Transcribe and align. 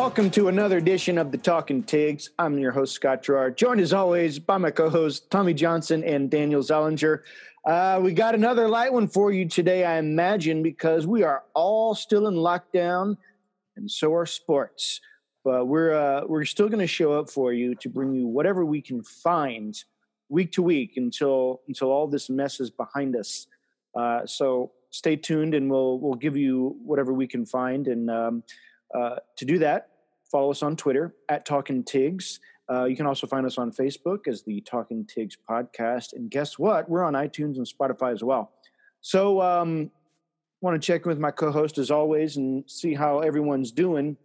welcome 0.00 0.30
to 0.30 0.48
another 0.48 0.78
edition 0.78 1.18
of 1.18 1.30
the 1.30 1.36
Talking 1.36 1.82
Tigs. 1.82 2.30
I'm 2.38 2.58
your 2.58 2.72
host, 2.72 2.94
Scott 2.94 3.22
Gerard, 3.22 3.58
joined 3.58 3.82
as 3.82 3.92
always 3.92 4.38
by 4.38 4.56
my 4.56 4.70
co 4.70 4.88
hosts, 4.88 5.26
Tommy 5.28 5.52
Johnson 5.52 6.02
and 6.04 6.30
Daniel 6.30 6.62
Zellinger. 6.62 7.20
Uh, 7.66 8.00
we 8.02 8.14
got 8.14 8.34
another 8.34 8.66
light 8.66 8.90
one 8.90 9.06
for 9.06 9.30
you 9.30 9.46
today, 9.46 9.84
I 9.84 9.98
imagine, 9.98 10.62
because 10.62 11.06
we 11.06 11.22
are 11.22 11.42
all 11.52 11.94
still 11.94 12.28
in 12.28 12.34
lockdown, 12.34 13.18
and 13.76 13.90
so 13.90 14.14
are 14.14 14.24
sports. 14.24 15.02
But 15.44 15.66
we're 15.66 15.92
uh, 15.92 16.22
we're 16.26 16.46
still 16.46 16.70
going 16.70 16.80
to 16.80 16.86
show 16.86 17.12
up 17.12 17.28
for 17.28 17.52
you 17.52 17.74
to 17.74 17.90
bring 17.90 18.14
you 18.14 18.26
whatever 18.26 18.64
we 18.64 18.80
can 18.80 19.02
find 19.02 19.76
week 20.30 20.50
to 20.52 20.62
week 20.62 20.94
until 20.96 21.60
until 21.68 21.88
all 21.92 22.08
this 22.08 22.30
mess 22.30 22.58
is 22.58 22.70
behind 22.70 23.16
us. 23.16 23.48
Uh, 23.94 24.24
so 24.24 24.72
stay 24.88 25.16
tuned, 25.16 25.52
and 25.52 25.70
we'll 25.70 25.98
we'll 25.98 26.14
give 26.14 26.38
you 26.38 26.78
whatever 26.82 27.12
we 27.12 27.26
can 27.26 27.44
find. 27.44 27.86
And 27.86 28.10
um, 28.10 28.42
uh, 28.94 29.16
to 29.36 29.44
do 29.44 29.58
that, 29.58 29.88
follow 30.30 30.50
us 30.50 30.62
on 30.62 30.76
Twitter 30.76 31.14
at 31.28 31.44
Talking 31.44 31.84
Tigs. 31.84 32.40
Uh, 32.70 32.84
you 32.84 32.96
can 32.96 33.06
also 33.06 33.26
find 33.26 33.44
us 33.46 33.58
on 33.58 33.72
Facebook 33.72 34.28
as 34.28 34.42
the 34.42 34.60
Talking 34.60 35.04
Tigs 35.04 35.36
podcast. 35.48 36.12
And 36.12 36.30
guess 36.30 36.58
what? 36.58 36.88
We're 36.88 37.02
on 37.02 37.14
iTunes 37.14 37.56
and 37.56 37.66
Spotify 37.66 38.12
as 38.12 38.22
well. 38.22 38.52
So, 39.00 39.40
um, 39.40 39.90
want 40.60 40.80
to 40.80 40.86
check 40.86 41.04
in 41.04 41.08
with 41.08 41.18
my 41.18 41.30
co-host 41.30 41.78
as 41.78 41.90
always 41.90 42.36
and 42.36 42.64
see 42.70 42.94
how 42.94 43.20
everyone's 43.20 43.72
doing, 43.72 44.16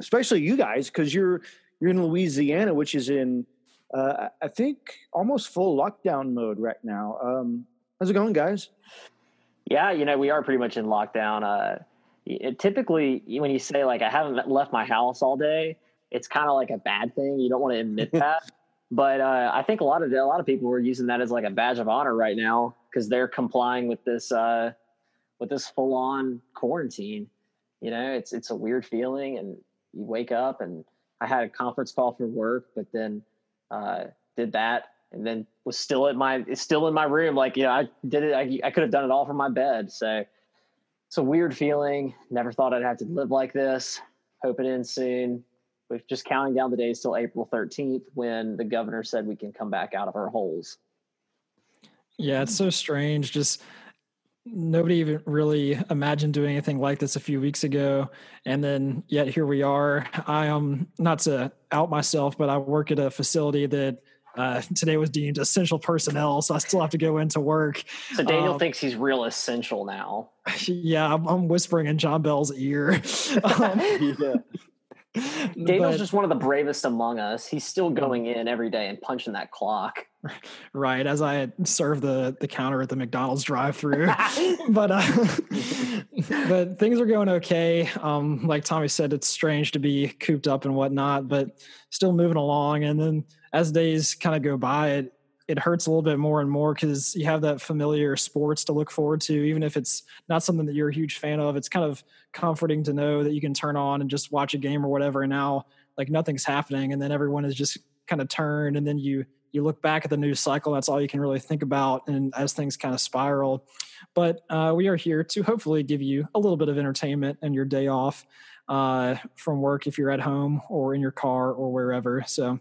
especially 0.00 0.42
you 0.42 0.56
guys, 0.56 0.88
because 0.88 1.14
you're 1.14 1.42
you're 1.80 1.90
in 1.90 2.02
Louisiana, 2.02 2.74
which 2.74 2.94
is 2.94 3.08
in 3.08 3.46
uh, 3.94 4.28
I 4.42 4.48
think 4.48 4.78
almost 5.12 5.48
full 5.48 5.76
lockdown 5.76 6.32
mode 6.32 6.58
right 6.58 6.82
now. 6.82 7.18
Um, 7.22 7.66
how's 8.00 8.10
it 8.10 8.14
going, 8.14 8.32
guys? 8.32 8.70
Yeah, 9.70 9.92
you 9.92 10.04
know 10.04 10.18
we 10.18 10.30
are 10.30 10.42
pretty 10.42 10.58
much 10.58 10.76
in 10.76 10.86
lockdown. 10.86 11.42
Uh, 11.44 11.82
it, 12.26 12.58
typically, 12.58 13.22
when 13.26 13.50
you 13.50 13.58
say 13.58 13.84
like 13.84 14.02
I 14.02 14.10
haven't 14.10 14.48
left 14.48 14.72
my 14.72 14.84
house 14.84 15.22
all 15.22 15.36
day, 15.36 15.78
it's 16.10 16.28
kind 16.28 16.48
of 16.48 16.56
like 16.56 16.70
a 16.70 16.78
bad 16.78 17.14
thing. 17.14 17.38
You 17.38 17.48
don't 17.48 17.60
want 17.60 17.74
to 17.74 17.80
admit 17.80 18.10
that. 18.12 18.50
But 18.90 19.20
uh, 19.20 19.50
I 19.52 19.62
think 19.62 19.80
a 19.80 19.84
lot 19.84 20.02
of 20.02 20.12
a 20.12 20.24
lot 20.24 20.40
of 20.40 20.46
people 20.46 20.70
are 20.70 20.78
using 20.78 21.06
that 21.06 21.20
as 21.20 21.30
like 21.30 21.44
a 21.44 21.50
badge 21.50 21.78
of 21.78 21.88
honor 21.88 22.14
right 22.14 22.36
now 22.36 22.74
because 22.90 23.08
they're 23.08 23.28
complying 23.28 23.88
with 23.88 24.04
this 24.04 24.30
uh, 24.32 24.72
with 25.38 25.50
this 25.50 25.68
full 25.68 25.94
on 25.94 26.40
quarantine. 26.54 27.28
You 27.80 27.90
know, 27.90 28.12
it's 28.12 28.32
it's 28.32 28.50
a 28.50 28.54
weird 28.54 28.84
feeling, 28.84 29.38
and 29.38 29.56
you 29.92 30.04
wake 30.04 30.32
up 30.32 30.60
and 30.60 30.84
I 31.20 31.26
had 31.26 31.44
a 31.44 31.48
conference 31.48 31.92
call 31.92 32.12
for 32.12 32.26
work, 32.26 32.66
but 32.74 32.86
then 32.92 33.22
uh, 33.70 34.04
did 34.36 34.52
that 34.52 34.90
and 35.12 35.26
then 35.26 35.46
was 35.64 35.78
still 35.78 36.08
at 36.08 36.16
my 36.16 36.44
still 36.54 36.86
in 36.88 36.94
my 36.94 37.04
room. 37.04 37.34
Like 37.34 37.56
you 37.56 37.64
know, 37.64 37.70
I 37.70 37.88
did 38.08 38.22
it. 38.22 38.34
I, 38.34 38.60
I 38.66 38.70
could 38.70 38.82
have 38.82 38.90
done 38.90 39.04
it 39.04 39.10
all 39.10 39.26
from 39.26 39.36
my 39.36 39.48
bed. 39.48 39.90
So 39.90 40.24
it's 41.16 41.18
a 41.22 41.24
weird 41.24 41.56
feeling. 41.56 42.14
Never 42.28 42.52
thought 42.52 42.74
I'd 42.74 42.82
have 42.82 42.98
to 42.98 43.06
live 43.06 43.30
like 43.30 43.54
this. 43.54 44.02
Hope 44.44 44.60
it 44.60 44.66
ends 44.66 44.90
soon. 44.90 45.42
We're 45.88 46.02
just 46.10 46.26
counting 46.26 46.54
down 46.54 46.70
the 46.70 46.76
days 46.76 47.00
till 47.00 47.16
April 47.16 47.48
13th 47.50 48.02
when 48.12 48.58
the 48.58 48.64
governor 48.64 49.02
said 49.02 49.26
we 49.26 49.34
can 49.34 49.50
come 49.50 49.70
back 49.70 49.94
out 49.94 50.08
of 50.08 50.14
our 50.14 50.28
holes. 50.28 50.76
Yeah, 52.18 52.42
it's 52.42 52.54
so 52.54 52.68
strange. 52.68 53.32
Just 53.32 53.62
nobody 54.44 54.96
even 54.96 55.22
really 55.24 55.80
imagined 55.88 56.34
doing 56.34 56.50
anything 56.50 56.78
like 56.78 56.98
this 56.98 57.16
a 57.16 57.20
few 57.20 57.40
weeks 57.40 57.64
ago 57.64 58.08
and 58.44 58.62
then 58.62 59.02
yet 59.08 59.26
here 59.26 59.44
we 59.44 59.60
are 59.60 60.06
i 60.28 60.46
am 60.46 60.54
um, 60.54 60.88
not 61.00 61.18
to 61.18 61.50
out 61.72 61.90
myself 61.90 62.38
but 62.38 62.48
i 62.48 62.56
work 62.56 62.92
at 62.92 63.00
a 63.00 63.10
facility 63.10 63.66
that 63.66 63.98
uh, 64.36 64.60
today 64.74 64.96
was 64.96 65.10
deemed 65.10 65.38
essential 65.38 65.78
personnel 65.78 66.42
so 66.42 66.54
i 66.54 66.58
still 66.58 66.80
have 66.80 66.90
to 66.90 66.98
go 66.98 67.18
into 67.18 67.40
work 67.40 67.82
so 68.14 68.22
daniel 68.22 68.54
um, 68.54 68.58
thinks 68.58 68.78
he's 68.78 68.96
real 68.96 69.24
essential 69.24 69.84
now 69.84 70.30
yeah 70.66 71.12
i'm, 71.12 71.26
I'm 71.26 71.48
whispering 71.48 71.86
in 71.86 71.98
john 71.98 72.22
bel's 72.22 72.52
ear 72.54 73.00
um, 73.44 73.80
yeah. 74.20 74.34
Daniel's 75.54 75.94
but, 75.94 75.98
just 75.98 76.12
one 76.12 76.24
of 76.24 76.28
the 76.30 76.36
bravest 76.36 76.84
among 76.84 77.18
us. 77.18 77.46
He's 77.46 77.64
still 77.64 77.90
going 77.90 78.26
in 78.26 78.48
every 78.48 78.70
day 78.70 78.88
and 78.88 79.00
punching 79.00 79.32
that 79.32 79.50
clock. 79.50 80.06
Right, 80.72 81.06
as 81.06 81.22
I 81.22 81.52
serve 81.64 82.00
the 82.00 82.36
the 82.40 82.48
counter 82.48 82.82
at 82.82 82.88
the 82.88 82.96
McDonald's 82.96 83.44
drive-through. 83.44 84.06
but 84.70 84.90
uh, 84.90 85.36
but 86.48 86.78
things 86.78 87.00
are 87.00 87.06
going 87.06 87.28
okay. 87.28 87.88
Um, 88.00 88.46
like 88.46 88.64
Tommy 88.64 88.88
said, 88.88 89.12
it's 89.12 89.28
strange 89.28 89.72
to 89.72 89.78
be 89.78 90.08
cooped 90.08 90.48
up 90.48 90.64
and 90.64 90.74
whatnot, 90.74 91.28
but 91.28 91.58
still 91.90 92.12
moving 92.12 92.36
along. 92.36 92.84
And 92.84 93.00
then 93.00 93.24
as 93.52 93.72
days 93.72 94.14
kind 94.14 94.36
of 94.36 94.42
go 94.42 94.56
by, 94.56 94.90
it 94.90 95.12
it 95.48 95.58
hurts 95.58 95.86
a 95.86 95.90
little 95.90 96.02
bit 96.02 96.18
more 96.18 96.40
and 96.40 96.50
more 96.50 96.74
because 96.74 97.14
you 97.14 97.24
have 97.24 97.40
that 97.42 97.60
familiar 97.60 98.16
sports 98.16 98.64
to 98.64 98.72
look 98.72 98.90
forward 98.90 99.20
to, 99.20 99.32
even 99.32 99.62
if 99.62 99.76
it's 99.76 100.02
not 100.28 100.42
something 100.42 100.66
that 100.66 100.74
you're 100.74 100.88
a 100.88 100.94
huge 100.94 101.18
fan 101.18 101.38
of. 101.38 101.56
It's 101.56 101.68
kind 101.68 101.84
of 101.84 102.02
comforting 102.32 102.82
to 102.84 102.92
know 102.92 103.22
that 103.22 103.32
you 103.32 103.40
can 103.40 103.54
turn 103.54 103.76
on 103.76 104.00
and 104.00 104.10
just 104.10 104.32
watch 104.32 104.54
a 104.54 104.58
game 104.58 104.84
or 104.84 104.88
whatever. 104.88 105.22
And 105.22 105.30
now, 105.30 105.66
like 105.96 106.10
nothing's 106.10 106.44
happening, 106.44 106.92
and 106.92 107.00
then 107.00 107.12
everyone 107.12 107.44
is 107.44 107.54
just 107.54 107.78
kind 108.06 108.20
of 108.20 108.28
turned, 108.28 108.76
and 108.76 108.86
then 108.86 108.98
you 108.98 109.24
you 109.52 109.62
look 109.62 109.80
back 109.80 110.04
at 110.04 110.10
the 110.10 110.16
news 110.16 110.40
cycle. 110.40 110.72
That's 110.72 110.88
all 110.88 111.00
you 111.00 111.08
can 111.08 111.20
really 111.20 111.38
think 111.38 111.62
about, 111.62 112.08
and 112.08 112.34
as 112.36 112.52
things 112.52 112.76
kind 112.76 112.92
of 112.92 113.00
spiral. 113.00 113.66
But 114.14 114.42
uh, 114.50 114.72
we 114.76 114.88
are 114.88 114.96
here 114.96 115.22
to 115.24 115.42
hopefully 115.42 115.82
give 115.82 116.02
you 116.02 116.28
a 116.34 116.38
little 116.38 116.56
bit 116.56 116.68
of 116.68 116.76
entertainment 116.76 117.38
and 117.40 117.54
your 117.54 117.64
day 117.64 117.86
off 117.86 118.26
uh, 118.68 119.14
from 119.36 119.60
work 119.60 119.86
if 119.86 119.96
you're 119.96 120.10
at 120.10 120.20
home 120.20 120.60
or 120.68 120.94
in 120.94 121.00
your 121.00 121.12
car 121.12 121.52
or 121.52 121.72
wherever. 121.72 122.24
So 122.26 122.58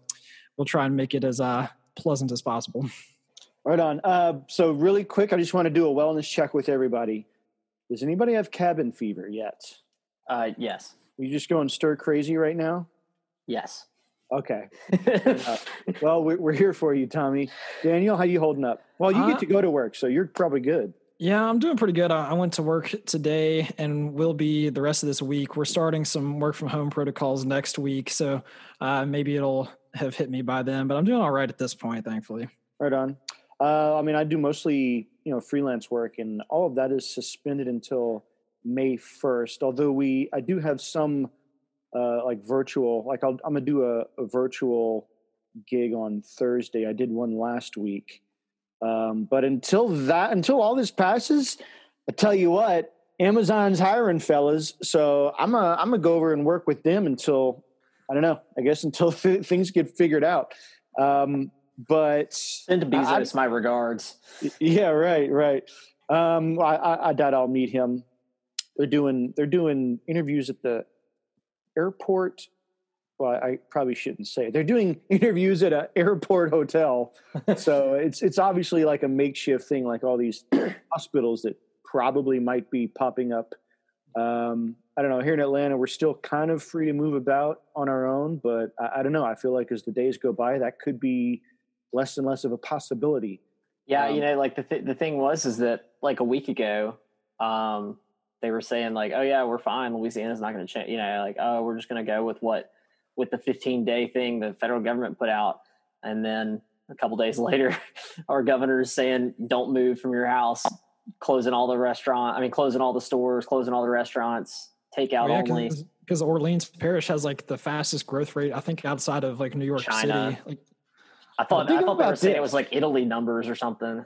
we'll 0.57 0.65
try 0.65 0.85
and 0.85 0.95
make 0.95 1.13
it 1.13 1.23
as 1.23 1.39
uh, 1.39 1.67
pleasant 1.95 2.31
as 2.31 2.41
possible. 2.41 2.89
Right 3.63 3.79
on. 3.79 3.99
Uh, 4.03 4.33
so, 4.47 4.71
really 4.71 5.03
quick, 5.03 5.33
I 5.33 5.37
just 5.37 5.53
want 5.53 5.65
to 5.65 5.71
do 5.71 5.89
a 5.89 5.93
wellness 5.93 6.29
check 6.29 6.53
with 6.53 6.69
everybody. 6.69 7.25
Does 7.89 8.03
anybody 8.03 8.33
have 8.33 8.51
cabin 8.51 8.91
fever 8.91 9.27
yet? 9.27 9.61
Uh, 10.29 10.49
yes. 10.57 10.95
Are 11.17 11.23
you 11.23 11.31
just 11.31 11.49
going 11.49 11.69
stir 11.69 11.95
crazy 11.95 12.37
right 12.37 12.55
now? 12.55 12.87
Yes. 13.47 13.87
Okay. 14.31 14.69
uh, 15.07 15.57
well, 16.01 16.23
we're, 16.23 16.37
we're 16.37 16.53
here 16.53 16.73
for 16.73 16.93
you, 16.93 17.07
Tommy. 17.07 17.49
Daniel, 17.83 18.17
how 18.17 18.23
you 18.23 18.39
holding 18.39 18.65
up? 18.65 18.83
Well, 18.97 19.11
you 19.11 19.25
get 19.27 19.37
uh, 19.37 19.39
to 19.39 19.45
go 19.45 19.61
to 19.61 19.69
work, 19.69 19.95
so 19.95 20.07
you're 20.07 20.25
probably 20.25 20.61
good. 20.61 20.93
Yeah, 21.17 21.47
I'm 21.47 21.59
doing 21.59 21.77
pretty 21.77 21.93
good. 21.93 22.11
I 22.11 22.33
went 22.33 22.53
to 22.53 22.63
work 22.63 22.93
today 23.05 23.69
and 23.77 24.13
will 24.15 24.33
be 24.33 24.69
the 24.69 24.81
rest 24.81 25.01
of 25.01 25.07
this 25.07 25.21
week. 25.21 25.55
We're 25.55 25.63
starting 25.63 26.03
some 26.03 26.39
work 26.39 26.55
from 26.55 26.67
home 26.67 26.89
protocols 26.89 27.45
next 27.45 27.79
week, 27.79 28.09
so 28.09 28.43
uh, 28.81 29.05
maybe 29.05 29.35
it'll 29.37 29.69
have 29.95 30.15
hit 30.15 30.29
me 30.29 30.41
by 30.41 30.63
then. 30.63 30.87
But 30.87 30.97
I'm 30.97 31.05
doing 31.05 31.21
all 31.21 31.31
right 31.31 31.49
at 31.49 31.57
this 31.57 31.73
point, 31.73 32.05
thankfully. 32.05 32.47
Right 32.79 32.93
on. 32.93 33.17
Uh, 33.59 33.97
I 33.97 34.01
mean, 34.01 34.15
I 34.15 34.23
do 34.23 34.37
mostly 34.37 35.07
you 35.23 35.31
know 35.31 35.39
freelance 35.39 35.89
work, 35.89 36.15
and 36.17 36.41
all 36.49 36.67
of 36.67 36.75
that 36.75 36.91
is 36.91 37.07
suspended 37.13 37.67
until 37.67 38.25
May 38.63 38.97
1st. 38.97 39.63
Although 39.63 39.91
we, 39.91 40.29
I 40.33 40.41
do 40.41 40.59
have 40.59 40.81
some 40.81 41.29
uh, 41.95 42.25
like 42.25 42.45
virtual. 42.45 43.03
Like 43.07 43.23
i 43.23 43.27
am 43.29 43.37
gonna 43.43 43.61
do 43.61 43.83
a, 43.83 44.01
a 44.21 44.25
virtual 44.25 45.07
gig 45.67 45.93
on 45.93 46.21
Thursday. 46.21 46.85
I 46.85 46.93
did 46.93 47.09
one 47.09 47.37
last 47.37 47.77
week 47.77 48.21
um, 48.81 49.27
but 49.29 49.43
until 49.43 49.89
that, 49.89 50.31
until 50.31 50.61
all 50.61 50.75
this 50.75 50.91
passes, 50.91 51.57
I 52.09 52.11
tell 52.11 52.35
you 52.35 52.51
what, 52.51 52.93
Amazon's 53.19 53.79
hiring 53.79 54.19
fellas. 54.19 54.73
So 54.83 55.33
I'm 55.37 55.55
a, 55.55 55.77
I'm 55.79 55.89
gonna 55.89 55.99
go 55.99 56.15
over 56.15 56.33
and 56.33 56.45
work 56.45 56.67
with 56.67 56.83
them 56.83 57.05
until 57.05 57.63
I 58.09 58.13
don't 58.13 58.23
know. 58.23 58.39
I 58.57 58.61
guess 58.61 58.83
until 58.83 59.11
th- 59.11 59.45
things 59.47 59.71
get 59.71 59.89
figured 59.89 60.23
out. 60.23 60.53
Um, 60.99 61.51
but 61.77 62.33
send 62.33 62.81
to 62.81 62.87
Bezos 62.87 63.35
my 63.35 63.45
regards. 63.45 64.17
Yeah, 64.59 64.89
right, 64.89 65.29
right. 65.29 65.63
Um, 66.09 66.59
I, 66.59 66.75
I, 66.75 67.09
I 67.09 67.13
doubt 67.13 67.33
I'll 67.33 67.47
meet 67.47 67.69
him. 67.69 68.03
They're 68.77 68.87
doing 68.87 69.33
they're 69.35 69.45
doing 69.45 69.99
interviews 70.07 70.49
at 70.49 70.61
the 70.61 70.85
airport 71.77 72.47
well, 73.17 73.31
I 73.31 73.59
probably 73.69 73.95
shouldn't 73.95 74.27
say. 74.27 74.49
They're 74.49 74.63
doing 74.63 74.99
interviews 75.09 75.63
at 75.63 75.73
an 75.73 75.87
airport 75.95 76.49
hotel, 76.49 77.13
so 77.55 77.93
it's 78.01 78.21
it's 78.21 78.37
obviously 78.37 78.85
like 78.85 79.03
a 79.03 79.07
makeshift 79.07 79.67
thing, 79.67 79.85
like 79.85 80.03
all 80.03 80.17
these 80.17 80.45
hospitals 80.91 81.43
that 81.43 81.57
probably 81.83 82.39
might 82.39 82.69
be 82.69 82.87
popping 82.87 83.31
up. 83.31 83.53
Um, 84.15 84.75
I 84.97 85.01
don't 85.01 85.11
know. 85.11 85.19
Here 85.19 85.33
in 85.33 85.39
Atlanta, 85.39 85.75
we're 85.75 85.87
still 85.87 86.13
kind 86.13 86.49
of 86.49 86.63
free 86.63 86.85
to 86.85 86.93
move 86.93 87.15
about 87.15 87.61
on 87.75 87.89
our 87.89 88.07
own, 88.07 88.37
but 88.37 88.71
I, 88.79 88.99
I 88.99 89.03
don't 89.03 89.11
know. 89.11 89.25
I 89.25 89.35
feel 89.35 89.53
like 89.53 89.71
as 89.71 89.83
the 89.83 89.91
days 89.91 90.17
go 90.17 90.31
by, 90.31 90.57
that 90.59 90.79
could 90.79 90.99
be 90.99 91.41
less 91.91 92.17
and 92.17 92.25
less 92.25 92.43
of 92.45 92.51
a 92.51 92.57
possibility. 92.57 93.41
Yeah, 93.87 94.07
um, 94.07 94.15
you 94.15 94.21
know, 94.21 94.37
like 94.37 94.55
the 94.55 94.63
th- 94.63 94.85
the 94.85 94.95
thing 94.95 95.17
was 95.17 95.45
is 95.45 95.57
that 95.57 95.89
like 96.01 96.19
a 96.21 96.23
week 96.23 96.47
ago, 96.47 96.97
um, 97.39 97.97
they 98.41 98.51
were 98.51 98.61
saying 98.61 98.93
like, 98.93 99.11
oh 99.15 99.21
yeah, 99.21 99.43
we're 99.43 99.59
fine. 99.59 99.95
Louisiana's 99.95 100.39
not 100.39 100.53
going 100.53 100.65
to 100.65 100.73
change. 100.73 100.89
You 100.89 100.97
know, 100.97 101.23
like 101.25 101.37
oh, 101.39 101.61
we're 101.63 101.75
just 101.75 101.89
going 101.89 102.03
to 102.03 102.09
go 102.09 102.23
with 102.23 102.37
what 102.41 102.71
with 103.15 103.31
the 103.31 103.37
15 103.37 103.85
day 103.85 104.07
thing 104.07 104.39
the 104.39 104.53
federal 104.59 104.81
government 104.81 105.17
put 105.17 105.29
out. 105.29 105.61
And 106.03 106.23
then 106.23 106.61
a 106.89 106.95
couple 106.95 107.17
days 107.17 107.37
later, 107.39 107.77
our 108.29 108.43
governor 108.43 108.81
is 108.81 108.93
saying, 108.93 109.33
don't 109.47 109.73
move 109.73 109.99
from 109.99 110.13
your 110.13 110.27
house, 110.27 110.65
closing 111.19 111.53
all 111.53 111.67
the 111.67 111.77
restaurant. 111.77 112.37
I 112.37 112.41
mean, 112.41 112.51
closing 112.51 112.81
all 112.81 112.93
the 112.93 113.01
stores, 113.01 113.45
closing 113.45 113.73
all 113.73 113.83
the 113.83 113.89
restaurants, 113.89 114.71
takeout 114.97 115.29
oh, 115.29 115.33
yeah, 115.33 115.43
only. 115.49 115.71
Because 116.01 116.21
Orleans 116.21 116.65
Parish 116.65 117.07
has 117.07 117.25
like 117.25 117.47
the 117.47 117.57
fastest 117.57 118.05
growth 118.05 118.35
rate, 118.35 118.53
I 118.53 118.59
think, 118.59 118.85
outside 118.85 119.23
of 119.23 119.39
like 119.39 119.55
New 119.55 119.65
York 119.65 119.81
China. 119.81 120.31
City. 120.31 120.41
Like, 120.45 120.59
I 121.37 121.43
thought, 121.43 121.69
I 121.69 121.81
thought 121.81 121.97
they 121.97 122.05
were 122.05 122.15
saying 122.15 122.35
it 122.35 122.41
was 122.41 122.53
like 122.53 122.69
Italy 122.71 123.05
numbers 123.05 123.49
or 123.49 123.55
something. 123.55 124.05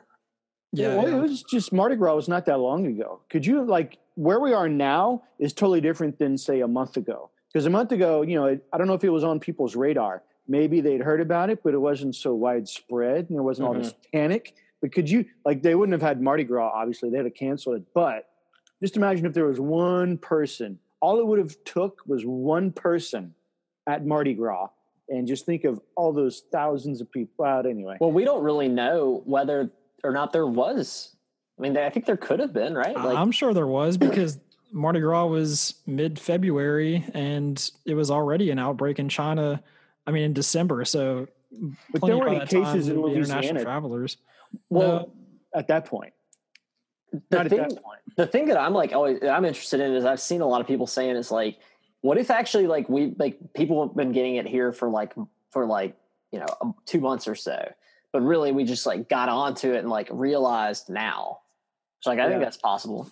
Yeah, 0.72 0.96
well, 0.96 1.10
yeah, 1.10 1.16
it 1.16 1.22
was 1.22 1.44
just 1.44 1.74
Mardi 1.74 1.96
Gras 1.96 2.16
was 2.16 2.28
not 2.28 2.46
that 2.46 2.60
long 2.60 2.86
ago. 2.86 3.22
Could 3.30 3.46
you 3.46 3.64
like 3.64 3.98
where 4.16 4.40
we 4.40 4.54
are 4.54 4.70
now 4.70 5.24
is 5.40 5.54
totally 5.54 5.82
different 5.82 6.20
than 6.20 6.38
say 6.38 6.62
a 6.62 6.68
month 6.68 6.98
ago 6.98 7.32
because 7.52 7.66
a 7.66 7.70
month 7.70 7.92
ago, 7.92 8.22
you 8.22 8.36
know, 8.36 8.46
it, 8.46 8.66
I 8.72 8.78
don't 8.78 8.88
know 8.88 8.94
if 8.94 9.04
it 9.04 9.10
was 9.10 9.24
on 9.24 9.40
people's 9.40 9.76
radar. 9.76 10.24
Maybe 10.48 10.82
they'd 10.82 11.02
heard 11.02 11.22
about 11.22 11.50
it, 11.50 11.64
but 11.64 11.74
it 11.74 11.80
wasn't 11.80 12.16
so 12.16 12.34
widespread, 12.34 13.30
and 13.30 13.36
there 13.36 13.44
wasn't 13.44 13.68
all 13.68 13.74
mm-hmm. 13.74 13.84
this 13.84 13.94
panic. 14.12 14.56
But 14.82 14.92
could 14.94 15.10
you 15.10 15.26
like 15.46 15.62
they 15.62 15.76
wouldn't 15.76 15.94
have 15.94 16.02
had 16.08 16.22
Mardi 16.22 16.44
Gras? 16.44 16.72
Obviously, 16.74 17.10
they 17.10 17.18
had 17.18 17.24
to 17.24 17.32
cancel 17.32 17.74
it. 17.74 17.84
But 17.94 18.28
just 18.82 18.96
imagine 18.98 19.26
if 19.26 19.34
there 19.34 19.46
was 19.46 19.60
one 19.60 20.18
person. 20.18 20.80
All 21.02 21.20
it 21.20 21.26
would 21.26 21.40
have 21.40 21.56
took 21.64 22.02
was 22.06 22.24
one 22.26 22.72
person 22.72 23.34
at 23.88 24.06
Mardi 24.06 24.34
Gras, 24.34 24.68
and 25.10 25.28
just 25.28 25.46
think 25.46 25.64
of 25.64 25.80
all 25.96 26.12
those 26.14 26.44
thousands 26.52 27.02
of 27.02 27.12
people 27.12 27.46
out 27.46 27.66
anyway. 27.66 27.98
Well, 28.00 28.12
we 28.12 28.26
don't 28.26 28.44
really 28.44 28.68
know 28.68 29.22
whether 29.26 29.70
or 30.04 30.12
not 30.12 30.32
there 30.34 30.48
was. 30.48 31.16
I 31.58 31.62
mean, 31.62 31.76
I 31.78 31.90
think 31.90 32.06
there 32.06 32.18
could 32.18 32.40
have 32.40 32.54
been, 32.54 32.74
right? 32.74 32.96
I- 32.96 33.16
I'm 33.16 33.32
sure 33.32 33.54
there 33.54 33.68
was 33.68 33.98
because 33.98 34.40
Mardi 34.72 35.00
Gras 35.02 35.26
was 35.26 35.76
mid 35.86 36.18
February 36.20 37.04
and 37.14 37.70
it 37.86 37.96
was 37.96 38.10
already 38.12 38.50
an 38.52 38.60
outbreak 38.60 39.00
in 39.00 39.10
China. 39.10 39.62
I 40.08 40.12
mean, 40.12 40.24
in 40.24 40.34
December. 40.34 40.86
So, 40.86 41.28
But 41.92 42.00
plenty 42.02 42.08
there 42.08 42.18
were 42.18 42.30
any 42.30 42.40
that 42.40 42.50
time 42.50 42.64
cases 42.64 42.88
in 42.88 43.02
would 43.02 43.12
international 43.12 43.38
Louisiana 43.40 43.64
travelers. 43.64 44.18
Well, 44.70 45.12
at 45.54 45.68
that 45.68 45.86
point. 45.86 46.14
the 47.12 47.22
Not 47.32 47.46
at 47.46 47.50
thing, 47.50 47.60
that 47.60 47.84
point. 47.84 48.00
the 48.18 48.28
thing 48.28 48.48
that 48.48 48.58
I'm 48.58 48.74
like 48.74 48.94
always 48.94 49.22
I'm 49.24 49.46
interested 49.46 49.80
in 49.80 49.94
is 49.94 50.06
I've 50.06 50.22
seen 50.22 50.42
a 50.42 50.48
lot 50.48 50.62
of 50.62 50.68
people 50.68 50.88
saying 50.88 51.16
is 51.16 51.32
like, 51.32 51.58
what 52.02 52.18
if 52.18 52.30
actually 52.32 52.68
like 52.68 52.88
we 52.90 53.16
like 53.18 53.38
people 53.54 53.86
have 53.88 53.96
been 53.96 54.12
getting 54.12 54.36
it 54.36 54.48
here 54.48 54.72
for 54.72 54.90
like 54.90 55.14
for 55.52 55.66
like 55.66 55.96
you 56.32 56.40
know 56.40 56.48
um, 56.62 56.76
two 56.86 57.00
months 57.00 57.28
or 57.28 57.36
so, 57.36 57.72
but 58.12 58.22
really 58.22 58.52
we 58.52 58.64
just 58.64 58.86
like 58.86 59.10
got 59.10 59.30
onto 59.30 59.74
it 59.74 59.80
and 59.80 59.90
like 59.90 60.08
realized 60.12 60.90
now. 60.90 61.40
So 62.02 62.10
like 62.12 62.20
I 62.20 62.30
think 62.30 62.42
that's 62.42 62.58
possible. 62.58 63.10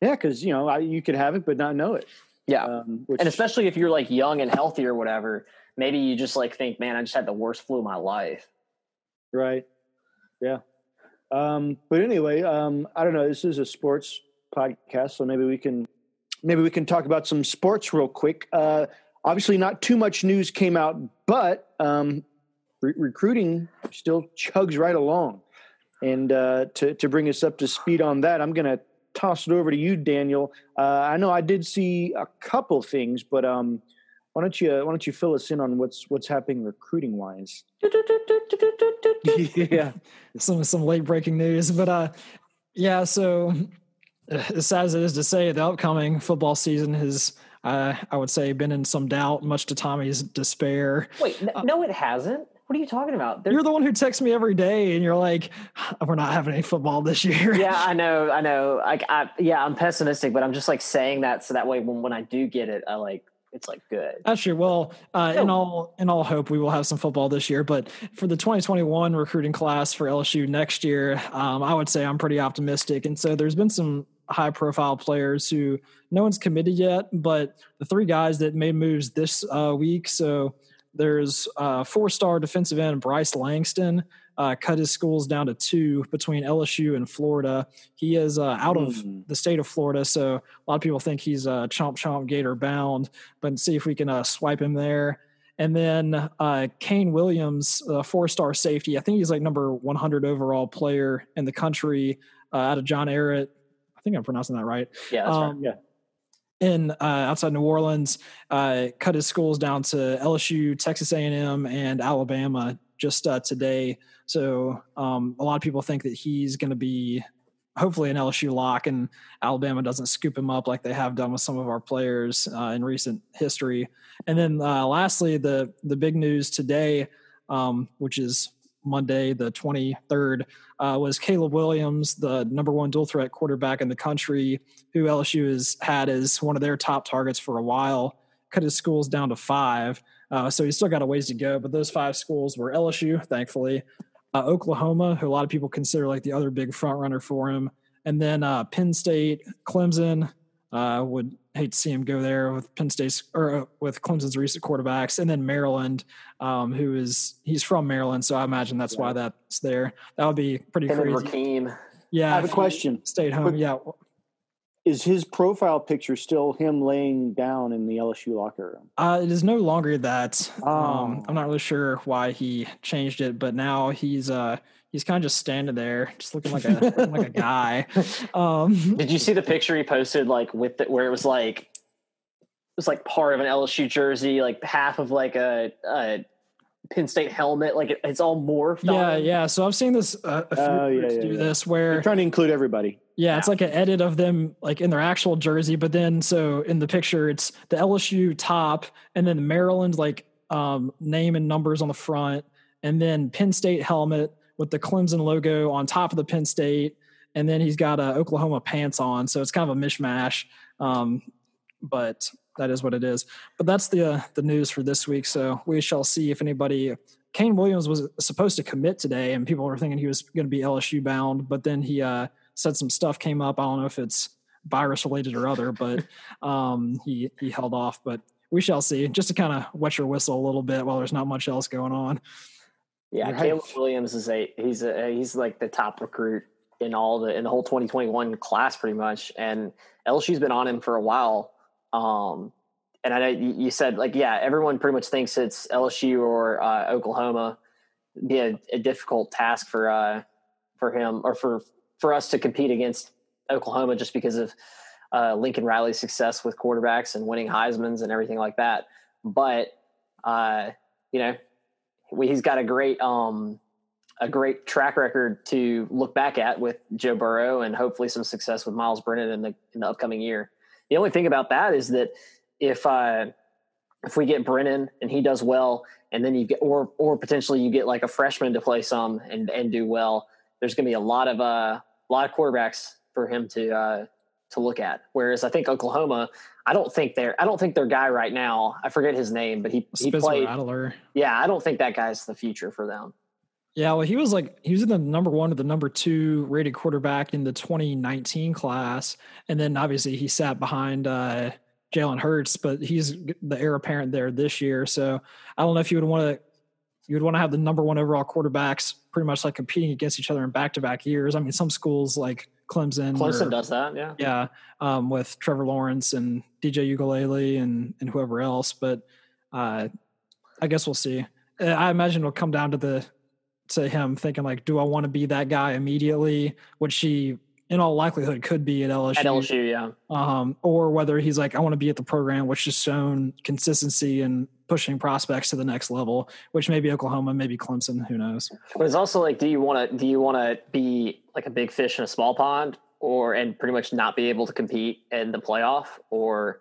Yeah, 0.00 0.12
because 0.12 0.44
you 0.44 0.52
know 0.52 0.68
I, 0.68 0.78
you 0.78 1.02
could 1.02 1.14
have 1.14 1.34
it 1.34 1.44
but 1.44 1.56
not 1.56 1.76
know 1.76 1.94
it. 1.94 2.06
Yeah, 2.46 2.64
Um, 2.64 3.04
which, 3.06 3.20
and 3.20 3.28
especially 3.28 3.66
if 3.68 3.76
you're 3.76 3.90
like 3.90 4.10
young 4.10 4.40
and 4.40 4.52
healthy 4.52 4.84
or 4.84 4.94
whatever, 4.94 5.46
maybe 5.76 5.98
you 5.98 6.16
just 6.16 6.34
like 6.34 6.56
think, 6.56 6.80
man, 6.80 6.96
I 6.96 7.02
just 7.02 7.14
had 7.14 7.24
the 7.24 7.32
worst 7.32 7.62
flu 7.66 7.78
of 7.78 7.84
my 7.84 7.94
life. 7.96 8.48
right, 9.32 9.64
yeah. 10.40 10.58
Um, 11.32 11.78
but 11.88 12.02
anyway, 12.02 12.42
um, 12.42 12.86
I 12.94 13.04
don't 13.04 13.14
know. 13.14 13.26
This 13.26 13.44
is 13.44 13.58
a 13.58 13.64
sports 13.64 14.20
podcast, 14.54 15.12
so 15.12 15.24
maybe 15.24 15.44
we 15.44 15.56
can 15.56 15.88
maybe 16.42 16.60
we 16.60 16.70
can 16.70 16.84
talk 16.84 17.06
about 17.06 17.26
some 17.26 17.42
sports 17.42 17.92
real 17.92 18.06
quick. 18.06 18.46
Uh, 18.52 18.86
obviously, 19.24 19.56
not 19.56 19.80
too 19.80 19.96
much 19.96 20.24
news 20.24 20.50
came 20.50 20.76
out, 20.76 21.00
but 21.26 21.70
um, 21.80 22.22
re- 22.82 22.92
recruiting 22.96 23.68
still 23.90 24.26
chugs 24.36 24.78
right 24.78 24.94
along. 24.94 25.40
And 26.02 26.30
uh, 26.30 26.66
to 26.74 26.94
to 26.94 27.08
bring 27.08 27.28
us 27.30 27.42
up 27.42 27.56
to 27.58 27.68
speed 27.68 28.02
on 28.02 28.20
that, 28.20 28.42
I'm 28.42 28.52
going 28.52 28.66
to 28.66 28.80
toss 29.14 29.46
it 29.46 29.52
over 29.52 29.70
to 29.70 29.76
you, 29.76 29.96
Daniel. 29.96 30.52
Uh, 30.76 30.82
I 30.82 31.16
know 31.16 31.30
I 31.30 31.40
did 31.40 31.64
see 31.66 32.12
a 32.14 32.26
couple 32.40 32.82
things, 32.82 33.22
but 33.22 33.44
um, 33.46 33.80
why 34.32 34.42
don't 34.42 34.60
you 34.60 34.70
why 34.70 34.92
don't 34.92 35.06
you 35.06 35.12
fill 35.12 35.34
us 35.34 35.50
in 35.50 35.60
on 35.60 35.78
what's 35.78 36.08
what's 36.08 36.26
happening 36.26 36.64
recruiting 36.64 37.16
wise? 37.16 37.64
yeah, 39.54 39.92
some 40.38 40.64
some 40.64 40.82
late 40.82 41.04
breaking 41.04 41.36
news, 41.36 41.70
but 41.70 41.88
uh, 41.88 42.08
yeah. 42.74 43.04
So 43.04 43.54
as 44.28 44.66
sad 44.66 44.86
as 44.86 44.94
it 44.94 45.02
is 45.02 45.12
to 45.14 45.24
say, 45.24 45.52
the 45.52 45.64
upcoming 45.64 46.18
football 46.20 46.54
season 46.54 46.94
has, 46.94 47.34
uh, 47.64 47.94
I 48.10 48.16
would 48.16 48.30
say, 48.30 48.52
been 48.52 48.72
in 48.72 48.84
some 48.84 49.08
doubt, 49.08 49.42
much 49.42 49.66
to 49.66 49.74
Tommy's 49.74 50.22
despair. 50.22 51.08
Wait, 51.20 51.40
n- 51.42 51.50
no, 51.64 51.82
it 51.82 51.90
hasn't. 51.90 52.48
What 52.66 52.76
are 52.78 52.80
you 52.80 52.86
talking 52.86 53.14
about? 53.14 53.44
There- 53.44 53.52
You're 53.52 53.62
the 53.62 53.72
one 53.72 53.82
who 53.82 53.92
texts 53.92 54.22
me 54.22 54.32
every 54.32 54.54
day, 54.54 54.94
and 54.94 55.04
you're 55.04 55.16
like, 55.16 55.50
"We're 56.06 56.14
not 56.14 56.32
having 56.32 56.54
any 56.54 56.62
football 56.62 57.02
this 57.02 57.22
year." 57.22 57.54
yeah, 57.54 57.74
I 57.86 57.92
know, 57.92 58.30
I 58.30 58.40
know. 58.40 58.80
Like, 58.82 59.04
I 59.10 59.28
yeah, 59.38 59.62
I'm 59.62 59.74
pessimistic, 59.74 60.32
but 60.32 60.42
I'm 60.42 60.54
just 60.54 60.68
like 60.68 60.80
saying 60.80 61.20
that 61.20 61.44
so 61.44 61.52
that 61.54 61.66
way 61.66 61.80
when 61.80 62.00
when 62.00 62.14
I 62.14 62.22
do 62.22 62.46
get 62.46 62.70
it, 62.70 62.82
I 62.88 62.94
like 62.94 63.24
it's 63.52 63.68
like 63.68 63.80
good. 63.90 64.16
That's 64.24 64.40
true. 64.40 64.56
Well, 64.56 64.92
uh, 65.12 65.34
in 65.36 65.50
all 65.50 65.94
in 65.98 66.08
all 66.08 66.24
hope, 66.24 66.50
we 66.50 66.58
will 66.58 66.70
have 66.70 66.86
some 66.86 66.98
football 66.98 67.28
this 67.28 67.50
year. 67.50 67.62
But 67.62 67.90
for 68.14 68.26
the 68.26 68.36
2021 68.36 69.14
recruiting 69.14 69.52
class 69.52 69.92
for 69.92 70.06
LSU 70.06 70.48
next 70.48 70.84
year, 70.84 71.22
um, 71.32 71.62
I 71.62 71.74
would 71.74 71.88
say 71.88 72.04
I'm 72.04 72.18
pretty 72.18 72.40
optimistic. 72.40 73.06
And 73.06 73.18
so 73.18 73.36
there's 73.36 73.54
been 73.54 73.70
some 73.70 74.06
high 74.28 74.50
profile 74.50 74.96
players 74.96 75.50
who 75.50 75.78
no 76.10 76.22
one's 76.22 76.38
committed 76.38 76.74
yet, 76.74 77.08
but 77.12 77.56
the 77.78 77.84
three 77.84 78.06
guys 78.06 78.38
that 78.38 78.54
made 78.54 78.74
moves 78.74 79.10
this 79.10 79.44
uh, 79.50 79.74
week. 79.76 80.08
So 80.08 80.54
there's 80.94 81.48
uh, 81.56 81.84
four 81.84 82.08
star 82.08 82.40
defensive 82.40 82.78
end 82.78 83.00
Bryce 83.00 83.34
Langston. 83.34 84.04
Uh, 84.38 84.54
cut 84.58 84.78
his 84.78 84.90
schools 84.90 85.26
down 85.26 85.46
to 85.46 85.54
two 85.54 86.04
between 86.10 86.42
LSU 86.42 86.96
and 86.96 87.08
Florida. 87.08 87.66
He 87.96 88.16
is 88.16 88.38
uh, 88.38 88.56
out 88.60 88.76
of 88.78 88.96
Hmm. 88.96 89.20
the 89.26 89.36
state 89.36 89.58
of 89.58 89.66
Florida, 89.66 90.04
so 90.04 90.36
a 90.36 90.42
lot 90.66 90.76
of 90.76 90.80
people 90.80 90.98
think 91.00 91.20
he's 91.20 91.46
uh, 91.46 91.66
chomp 91.68 91.96
chomp 91.96 92.26
gator 92.26 92.54
bound. 92.54 93.10
But 93.42 93.58
see 93.58 93.76
if 93.76 93.84
we 93.84 93.94
can 93.94 94.08
uh, 94.08 94.22
swipe 94.22 94.60
him 94.62 94.72
there. 94.72 95.20
And 95.58 95.76
then 95.76 96.30
uh, 96.40 96.68
Kane 96.80 97.12
Williams, 97.12 97.82
four 98.04 98.26
star 98.26 98.54
safety. 98.54 98.96
I 98.96 99.00
think 99.02 99.18
he's 99.18 99.30
like 99.30 99.42
number 99.42 99.74
100 99.74 100.24
overall 100.24 100.66
player 100.66 101.28
in 101.36 101.44
the 101.44 101.52
country 101.52 102.18
uh, 102.52 102.56
out 102.56 102.78
of 102.78 102.84
John 102.84 103.06
Ehret. 103.08 103.48
I 103.96 104.00
think 104.00 104.16
I'm 104.16 104.24
pronouncing 104.24 104.56
that 104.56 104.64
right. 104.64 104.88
Yeah, 105.12 105.24
that's 105.24 105.36
right. 105.36 105.44
Um, 105.50 105.62
Yeah. 105.62 105.74
In 106.60 106.90
uh, 106.92 106.94
outside 107.00 107.52
New 107.52 107.60
Orleans, 107.60 108.18
uh, 108.48 108.88
cut 109.00 109.14
his 109.16 109.26
schools 109.26 109.58
down 109.58 109.82
to 109.84 109.96
LSU, 110.22 110.78
Texas 110.78 111.12
A&M, 111.12 111.66
and 111.66 112.00
Alabama 112.00 112.78
just 113.02 113.26
uh, 113.26 113.40
today. 113.40 113.98
So 114.26 114.80
um, 114.96 115.34
a 115.40 115.44
lot 115.44 115.56
of 115.56 115.60
people 115.60 115.82
think 115.82 116.04
that 116.04 116.12
he's 116.14 116.56
going 116.56 116.70
to 116.70 116.76
be 116.76 117.22
hopefully 117.76 118.10
an 118.10 118.16
LSU 118.16 118.52
lock, 118.52 118.86
and 118.86 119.08
Alabama 119.42 119.82
doesn't 119.82 120.06
scoop 120.06 120.38
him 120.38 120.50
up 120.50 120.68
like 120.68 120.84
they 120.84 120.92
have 120.92 121.16
done 121.16 121.32
with 121.32 121.40
some 121.40 121.58
of 121.58 121.68
our 121.68 121.80
players 121.80 122.46
uh, 122.54 122.72
in 122.76 122.84
recent 122.84 123.20
history. 123.34 123.88
And 124.28 124.38
then 124.38 124.60
uh, 124.62 124.86
lastly, 124.86 125.36
the 125.36 125.74
the 125.82 125.96
big 125.96 126.14
news 126.14 126.48
today, 126.48 127.08
um, 127.48 127.88
which 127.98 128.18
is 128.18 128.50
Monday 128.84 129.32
the 129.32 129.50
23rd, 129.50 130.44
uh, 130.78 130.96
was 131.00 131.18
Caleb 131.18 131.52
Williams, 131.52 132.14
the 132.14 132.44
number 132.44 132.70
one 132.70 132.90
dual 132.90 133.06
threat 133.06 133.32
quarterback 133.32 133.80
in 133.80 133.88
the 133.88 133.96
country, 133.96 134.60
who 134.92 135.04
LSU 135.04 135.48
has 135.48 135.76
had 135.80 136.08
as 136.08 136.40
one 136.40 136.56
of 136.56 136.62
their 136.62 136.76
top 136.76 137.04
targets 137.04 137.40
for 137.40 137.58
a 137.58 137.62
while. 137.62 138.18
Cut 138.50 138.62
his 138.62 138.76
schools 138.76 139.08
down 139.08 139.30
to 139.30 139.36
five, 139.36 140.00
uh, 140.32 140.50
so 140.50 140.64
he's 140.64 140.74
still 140.76 140.88
got 140.88 141.02
a 141.02 141.06
ways 141.06 141.26
to 141.28 141.34
go. 141.34 141.58
But 141.60 141.70
those 141.70 141.90
five 141.90 142.16
schools 142.16 142.56
were 142.58 142.72
LSU, 142.72 143.24
thankfully, 143.26 143.82
uh, 144.34 144.42
Oklahoma, 144.44 145.14
who 145.14 145.28
a 145.28 145.30
lot 145.30 145.44
of 145.44 145.50
people 145.50 145.68
consider 145.68 146.08
like 146.08 146.22
the 146.24 146.32
other 146.32 146.50
big 146.50 146.74
front 146.74 146.98
runner 146.98 147.20
for 147.20 147.50
him, 147.50 147.70
and 148.04 148.20
then 148.20 148.42
uh, 148.42 148.64
Penn 148.64 148.92
State, 148.92 149.42
Clemson. 149.64 150.32
Uh, 150.72 151.04
would 151.04 151.36
hate 151.52 151.72
to 151.72 151.76
see 151.76 151.90
him 151.90 152.02
go 152.02 152.22
there 152.22 152.50
with 152.54 152.74
Penn 152.76 152.88
State's 152.88 153.24
or 153.34 153.60
uh, 153.60 153.64
with 153.80 154.00
Clemson's 154.00 154.38
recent 154.38 154.64
quarterbacks, 154.64 155.18
and 155.18 155.28
then 155.28 155.44
Maryland, 155.44 156.04
um, 156.40 156.72
who 156.72 156.94
is 156.94 157.34
he's 157.42 157.62
from 157.62 157.86
Maryland, 157.86 158.24
so 158.24 158.36
I 158.36 158.44
imagine 158.44 158.78
that's 158.78 158.96
why 158.96 159.12
that's 159.12 159.58
there. 159.60 159.92
That 160.16 160.26
would 160.26 160.34
be 160.36 160.56
pretty 160.56 160.86
Him 160.86 161.00
and 161.00 161.14
crazy. 161.14 161.26
Raheem. 161.26 161.72
Yeah, 162.10 162.32
I 162.32 162.36
have 162.36 162.44
a 162.44 162.46
if 162.46 162.50
he 162.52 162.54
question. 162.54 163.04
Stayed 163.04 163.34
home. 163.34 163.44
But- 163.44 163.56
yeah, 163.58 163.76
Is 164.84 165.02
his 165.04 165.24
profile 165.24 165.78
picture 165.78 166.16
still 166.16 166.54
him 166.54 166.80
laying 166.82 167.34
down 167.34 167.72
in 167.72 167.86
the 167.86 167.98
LSU 167.98 168.34
locker 168.34 168.72
room? 168.74 168.90
Uh, 168.98 169.20
it 169.22 169.30
is 169.30 169.44
no 169.44 169.56
longer 169.56 169.96
that. 169.98 170.50
Um, 170.62 170.68
Oh. 170.68 171.24
I'm 171.28 171.34
not 171.34 171.46
really 171.46 171.60
sure 171.60 171.96
why 172.04 172.32
he 172.32 172.66
changed 172.82 173.20
it, 173.20 173.38
but 173.38 173.54
now 173.54 173.90
he's 173.90 174.28
uh 174.28 174.56
he's 174.90 175.04
kind 175.04 175.16
of 175.16 175.22
just 175.22 175.36
standing 175.36 175.74
there, 175.76 176.12
just 176.18 176.34
looking 176.34 176.50
like 176.50 176.64
a 176.64 176.70
looking 176.70 177.12
like 177.12 177.26
a 177.28 177.30
guy. 177.40 177.86
Um, 178.34 178.96
Did 178.96 179.10
you 179.12 179.18
see 179.20 179.32
the 179.32 179.42
picture 179.42 179.76
he 179.76 179.84
posted 179.84 180.26
like 180.26 180.52
with 180.52 180.80
it 180.80 180.90
where 180.90 181.06
it 181.06 181.10
was 181.10 181.24
like 181.24 181.60
it 181.60 182.76
was 182.76 182.88
like 182.88 183.04
part 183.04 183.34
of 183.34 183.40
an 183.40 183.46
LSU 183.46 183.88
jersey, 183.88 184.40
like 184.42 184.64
half 184.64 184.98
of 184.98 185.10
like 185.12 185.36
a, 185.36 185.70
a 185.88 186.24
Penn 186.92 187.08
State 187.08 187.32
helmet, 187.32 187.74
like 187.74 187.90
it, 187.90 188.00
it's 188.04 188.20
all 188.20 188.40
morphed. 188.40 188.84
yeah, 188.84 189.16
him. 189.16 189.24
yeah. 189.24 189.46
So 189.46 189.66
I've 189.66 189.74
seen 189.74 189.92
this 189.92 190.14
uh, 190.24 190.42
a 190.50 190.56
few 190.56 190.64
Oh, 190.64 190.86
yeah, 190.88 191.00
yeah, 191.10 191.20
do 191.20 191.28
yeah. 191.28 191.36
this 191.38 191.62
They're 191.64 191.70
where 191.72 192.02
trying 192.02 192.18
to 192.18 192.22
include 192.22 192.50
everybody. 192.50 192.98
yeah, 193.16 193.38
it's 193.38 193.48
like 193.48 193.60
an 193.60 193.70
edit 193.70 194.00
of 194.00 194.16
them 194.16 194.54
like 194.62 194.80
in 194.80 194.90
their 194.90 195.00
actual 195.00 195.36
jersey, 195.36 195.76
but 195.76 195.92
then 195.92 196.20
so 196.22 196.60
in 196.62 196.78
the 196.78 196.86
picture 196.86 197.28
it's 197.30 197.52
the 197.70 197.76
LSU 197.76 198.34
top 198.36 198.86
and 199.14 199.26
then 199.26 199.36
the 199.36 199.42
Maryland 199.42 199.96
like 199.98 200.26
um, 200.50 200.92
name 201.00 201.34
and 201.36 201.48
numbers 201.48 201.80
on 201.82 201.88
the 201.88 201.94
front, 201.94 202.44
and 202.82 203.00
then 203.00 203.30
Penn 203.30 203.52
State 203.52 203.82
helmet 203.82 204.32
with 204.58 204.70
the 204.70 204.78
Clemson 204.78 205.20
logo 205.20 205.70
on 205.70 205.86
top 205.86 206.12
of 206.12 206.16
the 206.16 206.24
Penn 206.24 206.44
State, 206.44 206.96
and 207.34 207.48
then 207.48 207.60
he's 207.60 207.76
got 207.76 207.98
uh, 208.00 208.12
Oklahoma 208.16 208.60
pants 208.60 209.00
on, 209.00 209.26
so 209.26 209.40
it's 209.40 209.50
kind 209.50 209.70
of 209.70 209.76
a 209.76 209.80
mishmash. 209.80 210.44
Um, 210.78 211.22
but 211.80 212.30
that 212.58 212.70
is 212.70 212.82
what 212.82 212.94
it 212.94 213.04
is. 213.04 213.26
But 213.56 213.66
that's 213.66 213.88
the 213.88 214.14
uh, 214.14 214.20
the 214.34 214.42
news 214.42 214.70
for 214.70 214.82
this 214.82 215.08
week. 215.08 215.26
So 215.26 215.60
we 215.66 215.80
shall 215.80 216.04
see 216.04 216.30
if 216.30 216.42
anybody. 216.42 216.96
Kane 217.32 217.56
Williams 217.56 217.88
was 217.88 218.06
supposed 218.20 218.56
to 218.56 218.62
commit 218.62 218.98
today, 218.98 219.32
and 219.32 219.46
people 219.46 219.64
were 219.64 219.78
thinking 219.78 219.98
he 219.98 220.06
was 220.06 220.20
going 220.20 220.44
to 220.44 220.50
be 220.50 220.58
LSU 220.58 221.02
bound, 221.02 221.48
but 221.48 221.64
then 221.64 221.80
he 221.80 222.02
uh, 222.02 222.26
said 222.54 222.76
some 222.76 222.90
stuff 222.90 223.18
came 223.18 223.40
up. 223.40 223.58
I 223.58 223.62
don't 223.62 223.80
know 223.80 223.86
if 223.86 223.98
it's 223.98 224.28
virus 224.66 225.06
related 225.06 225.34
or 225.34 225.48
other, 225.48 225.72
but 225.72 226.04
um, 226.46 227.00
he 227.04 227.30
he 227.40 227.50
held 227.50 227.72
off. 227.72 228.00
But 228.04 228.20
we 228.50 228.60
shall 228.60 228.82
see. 228.82 229.08
Just 229.08 229.28
to 229.28 229.34
kind 229.34 229.52
of 229.52 229.66
wet 229.72 229.96
your 229.96 230.06
whistle 230.06 230.38
a 230.38 230.44
little 230.44 230.62
bit 230.62 230.84
while 230.84 230.98
there's 230.98 231.12
not 231.12 231.26
much 231.26 231.48
else 231.48 231.68
going 231.68 231.92
on. 231.92 232.20
Yeah, 233.10 233.30
Right. 233.30 233.42
Caleb 233.42 233.64
Williams 233.76 234.14
is 234.14 234.28
a 234.28 234.52
he's 234.56 234.82
a 234.82 235.14
he's 235.14 235.36
like 235.36 235.58
the 235.58 235.68
top 235.68 236.00
recruit 236.00 236.44
in 236.80 236.94
all 236.94 237.20
the 237.20 237.36
in 237.36 237.44
the 237.44 237.50
whole 237.50 237.62
2021 237.62 238.36
class 238.36 238.76
pretty 238.76 238.96
much, 238.96 239.32
and 239.36 239.72
LSU's 240.06 240.38
been 240.38 240.52
on 240.52 240.66
him 240.66 240.80
for 240.80 240.96
a 240.96 241.00
while. 241.00 241.51
Um, 241.92 242.52
and 243.04 243.12
I 243.12 243.18
know 243.18 243.28
you 243.28 243.70
said 243.70 243.98
like, 243.98 244.14
yeah, 244.14 244.38
everyone 244.40 244.78
pretty 244.78 244.94
much 244.94 245.06
thinks 245.06 245.36
it's 245.36 245.66
LSU 245.68 246.20
or 246.20 246.62
uh, 246.62 246.90
Oklahoma. 246.90 247.58
Be 248.26 248.38
a, 248.38 248.58
a, 248.72 248.78
difficult 248.78 249.30
task 249.30 249.68
for 249.68 249.90
uh, 249.90 250.22
for 250.78 250.92
him 250.96 251.22
or 251.24 251.34
for 251.34 251.62
for 251.98 252.12
us 252.12 252.28
to 252.30 252.38
compete 252.38 252.70
against 252.70 253.12
Oklahoma 253.50 253.96
just 253.96 254.12
because 254.12 254.36
of 254.36 254.52
uh, 255.12 255.34
Lincoln 255.34 255.64
Riley's 255.64 255.98
success 255.98 256.44
with 256.44 256.56
quarterbacks 256.56 257.14
and 257.14 257.26
winning 257.26 257.48
Heisman's 257.48 258.02
and 258.02 258.12
everything 258.12 258.38
like 258.38 258.56
that. 258.56 258.86
But 259.24 259.68
uh, 260.24 260.70
you 261.10 261.20
know, 261.20 261.36
we, 262.10 262.28
he's 262.28 262.42
got 262.42 262.58
a 262.58 262.64
great 262.64 263.00
um, 263.00 263.58
a 264.20 264.28
great 264.28 264.66
track 264.66 264.96
record 264.96 265.44
to 265.46 265.88
look 265.90 266.14
back 266.14 266.38
at 266.38 266.60
with 266.60 266.76
Joe 266.94 267.16
Burrow 267.16 267.62
and 267.62 267.74
hopefully 267.74 268.08
some 268.08 268.24
success 268.24 268.66
with 268.66 268.74
Myles 268.74 269.00
Brennan 269.00 269.30
in 269.30 269.42
the 269.42 269.54
in 269.74 269.80
the 269.80 269.88
upcoming 269.88 270.20
year. 270.20 270.50
The 270.92 270.98
only 270.98 271.08
thing 271.08 271.26
about 271.26 271.48
that 271.48 271.72
is 271.72 271.88
that 271.88 272.10
if 272.60 272.84
uh, 272.84 273.28
if 274.04 274.18
we 274.18 274.26
get 274.26 274.44
Brennan 274.44 274.90
and 275.00 275.10
he 275.10 275.22
does 275.22 275.42
well, 275.42 275.86
and 276.12 276.22
then 276.22 276.34
you 276.34 276.46
get 276.46 276.58
or 276.60 276.90
or 276.98 277.16
potentially 277.16 277.62
you 277.62 277.70
get 277.70 277.86
like 277.86 278.02
a 278.02 278.08
freshman 278.08 278.52
to 278.52 278.60
play 278.60 278.82
some 278.82 279.18
and 279.30 279.48
and 279.48 279.72
do 279.72 279.86
well, 279.86 280.28
there's 280.60 280.74
going 280.74 280.84
to 280.84 280.90
be 280.90 280.92
a 280.92 281.00
lot 281.00 281.28
of 281.28 281.40
uh, 281.40 281.80
a 281.80 281.82
lot 282.10 282.28
of 282.28 282.36
quarterbacks 282.36 282.96
for 283.14 283.26
him 283.26 283.48
to 283.48 283.74
uh, 283.74 284.06
to 284.50 284.60
look 284.60 284.80
at. 284.80 285.04
Whereas 285.14 285.44
I 285.44 285.48
think 285.48 285.66
Oklahoma, 285.66 286.28
I 286.66 286.74
don't 286.74 286.92
think 286.92 287.14
they're 287.14 287.40
I 287.40 287.46
don't 287.46 287.58
think 287.58 287.74
their 287.74 287.86
guy 287.86 288.10
right 288.10 288.30
now. 288.30 288.76
I 288.84 288.90
forget 288.90 289.14
his 289.14 289.32
name, 289.32 289.62
but 289.62 289.72
he 289.72 289.88
he 289.98 290.10
played. 290.10 290.44
Rattler. 290.44 290.92
Yeah, 291.14 291.34
I 291.34 291.46
don't 291.46 291.62
think 291.62 291.78
that 291.78 291.96
guy's 291.96 292.26
the 292.26 292.34
future 292.34 292.70
for 292.70 292.86
them. 292.86 293.14
Yeah, 293.74 293.92
well, 293.92 294.02
he 294.02 294.16
was 294.16 294.32
like 294.32 294.58
he 294.62 294.72
was 294.72 294.82
in 294.82 294.90
the 294.90 294.98
number 294.98 295.30
one 295.30 295.50
or 295.50 295.54
the 295.54 295.64
number 295.64 295.88
two 295.88 296.44
rated 296.44 296.74
quarterback 296.74 297.32
in 297.32 297.42
the 297.42 297.52
2019 297.52 298.52
class, 298.52 299.16
and 299.48 299.58
then 299.58 299.76
obviously 299.78 300.14
he 300.14 300.28
sat 300.28 300.60
behind 300.60 301.06
uh, 301.06 301.52
Jalen 301.94 302.18
Hurts, 302.18 302.56
but 302.58 302.82
he's 302.82 303.16
the 303.40 303.58
heir 303.58 303.74
apparent 303.74 304.12
there 304.12 304.30
this 304.30 304.60
year. 304.60 304.84
So 304.84 305.20
I 305.56 305.62
don't 305.62 305.74
know 305.74 305.80
if 305.80 305.90
you 305.90 305.96
would 305.98 306.04
want 306.04 306.36
to 306.36 306.42
you 307.06 307.16
would 307.16 307.22
want 307.22 307.34
to 307.34 307.40
have 307.40 307.50
the 307.50 307.58
number 307.58 307.82
one 307.82 307.98
overall 307.98 308.24
quarterbacks 308.24 308.94
pretty 309.10 309.26
much 309.26 309.44
like 309.44 309.54
competing 309.54 309.90
against 309.90 310.20
each 310.20 310.30
other 310.30 310.44
in 310.44 310.50
back 310.50 310.74
to 310.74 310.80
back 310.80 311.06
years. 311.06 311.34
I 311.34 311.40
mean, 311.40 311.52
some 311.52 311.70
schools 311.70 312.16
like 312.16 312.48
Clemson, 312.68 313.16
Clemson 313.16 313.46
or, 313.46 313.50
does 313.50 313.68
that, 313.70 313.94
yeah, 313.96 314.14
yeah, 314.18 314.46
um, 314.80 315.08
with 315.08 315.38
Trevor 315.38 315.64
Lawrence 315.64 316.12
and 316.12 316.42
DJ 316.62 316.96
Uiagalelei 316.96 317.60
and 317.60 317.94
and 318.00 318.10
whoever 318.10 318.42
else. 318.42 318.74
But 318.74 319.00
uh, 319.50 319.88
I 320.60 320.66
guess 320.66 320.86
we'll 320.86 320.94
see. 320.94 321.24
I 321.58 321.90
imagine 321.90 322.22
it'll 322.22 322.32
come 322.32 322.50
down 322.50 322.72
to 322.72 322.76
the 322.76 323.04
to 323.74 323.88
him 323.88 324.16
thinking 324.16 324.44
like, 324.44 324.64
do 324.64 324.78
I 324.78 324.82
want 324.82 325.04
to 325.04 325.08
be 325.08 325.26
that 325.26 325.48
guy 325.48 325.72
immediately? 325.72 326.56
Which 326.78 326.92
she 326.92 327.38
in 327.68 327.80
all 327.80 327.94
likelihood 327.94 328.42
could 328.42 328.64
be 328.64 328.84
at 328.84 328.90
LSU. 328.90 329.18
At 329.18 329.26
LSU, 329.26 329.70
yeah. 329.70 329.90
Um, 330.10 330.56
or 330.62 330.90
whether 330.90 331.18
he's 331.18 331.38
like, 331.38 331.54
I 331.54 331.60
want 331.60 331.72
to 331.72 331.78
be 331.78 331.88
at 331.88 331.96
the 331.96 332.02
program, 332.02 332.46
which 332.46 332.66
has 332.66 332.74
shown 332.74 333.32
consistency 333.44 334.20
and 334.20 334.46
pushing 334.68 334.98
prospects 334.98 335.50
to 335.50 335.56
the 335.56 335.64
next 335.64 335.90
level, 335.90 336.28
which 336.52 336.68
maybe 336.68 336.92
Oklahoma, 336.92 337.32
maybe 337.32 337.56
Clemson, 337.56 338.06
who 338.06 338.18
knows. 338.18 338.50
But 338.76 338.84
it's 338.84 338.94
also 338.94 339.20
like, 339.20 339.38
do 339.38 339.48
you 339.48 339.60
want 339.60 339.90
to 339.90 339.96
do 339.96 340.06
you 340.06 340.20
want 340.20 340.36
to 340.36 340.58
be 340.70 341.22
like 341.34 341.46
a 341.46 341.50
big 341.50 341.70
fish 341.70 341.98
in 341.98 342.04
a 342.04 342.08
small 342.08 342.34
pond, 342.34 342.76
or 343.00 343.34
and 343.34 343.58
pretty 343.58 343.72
much 343.72 343.92
not 343.92 344.16
be 344.16 344.28
able 344.28 344.46
to 344.46 344.52
compete 344.52 345.04
in 345.10 345.32
the 345.32 345.38
playoff, 345.38 345.86
or 346.10 346.60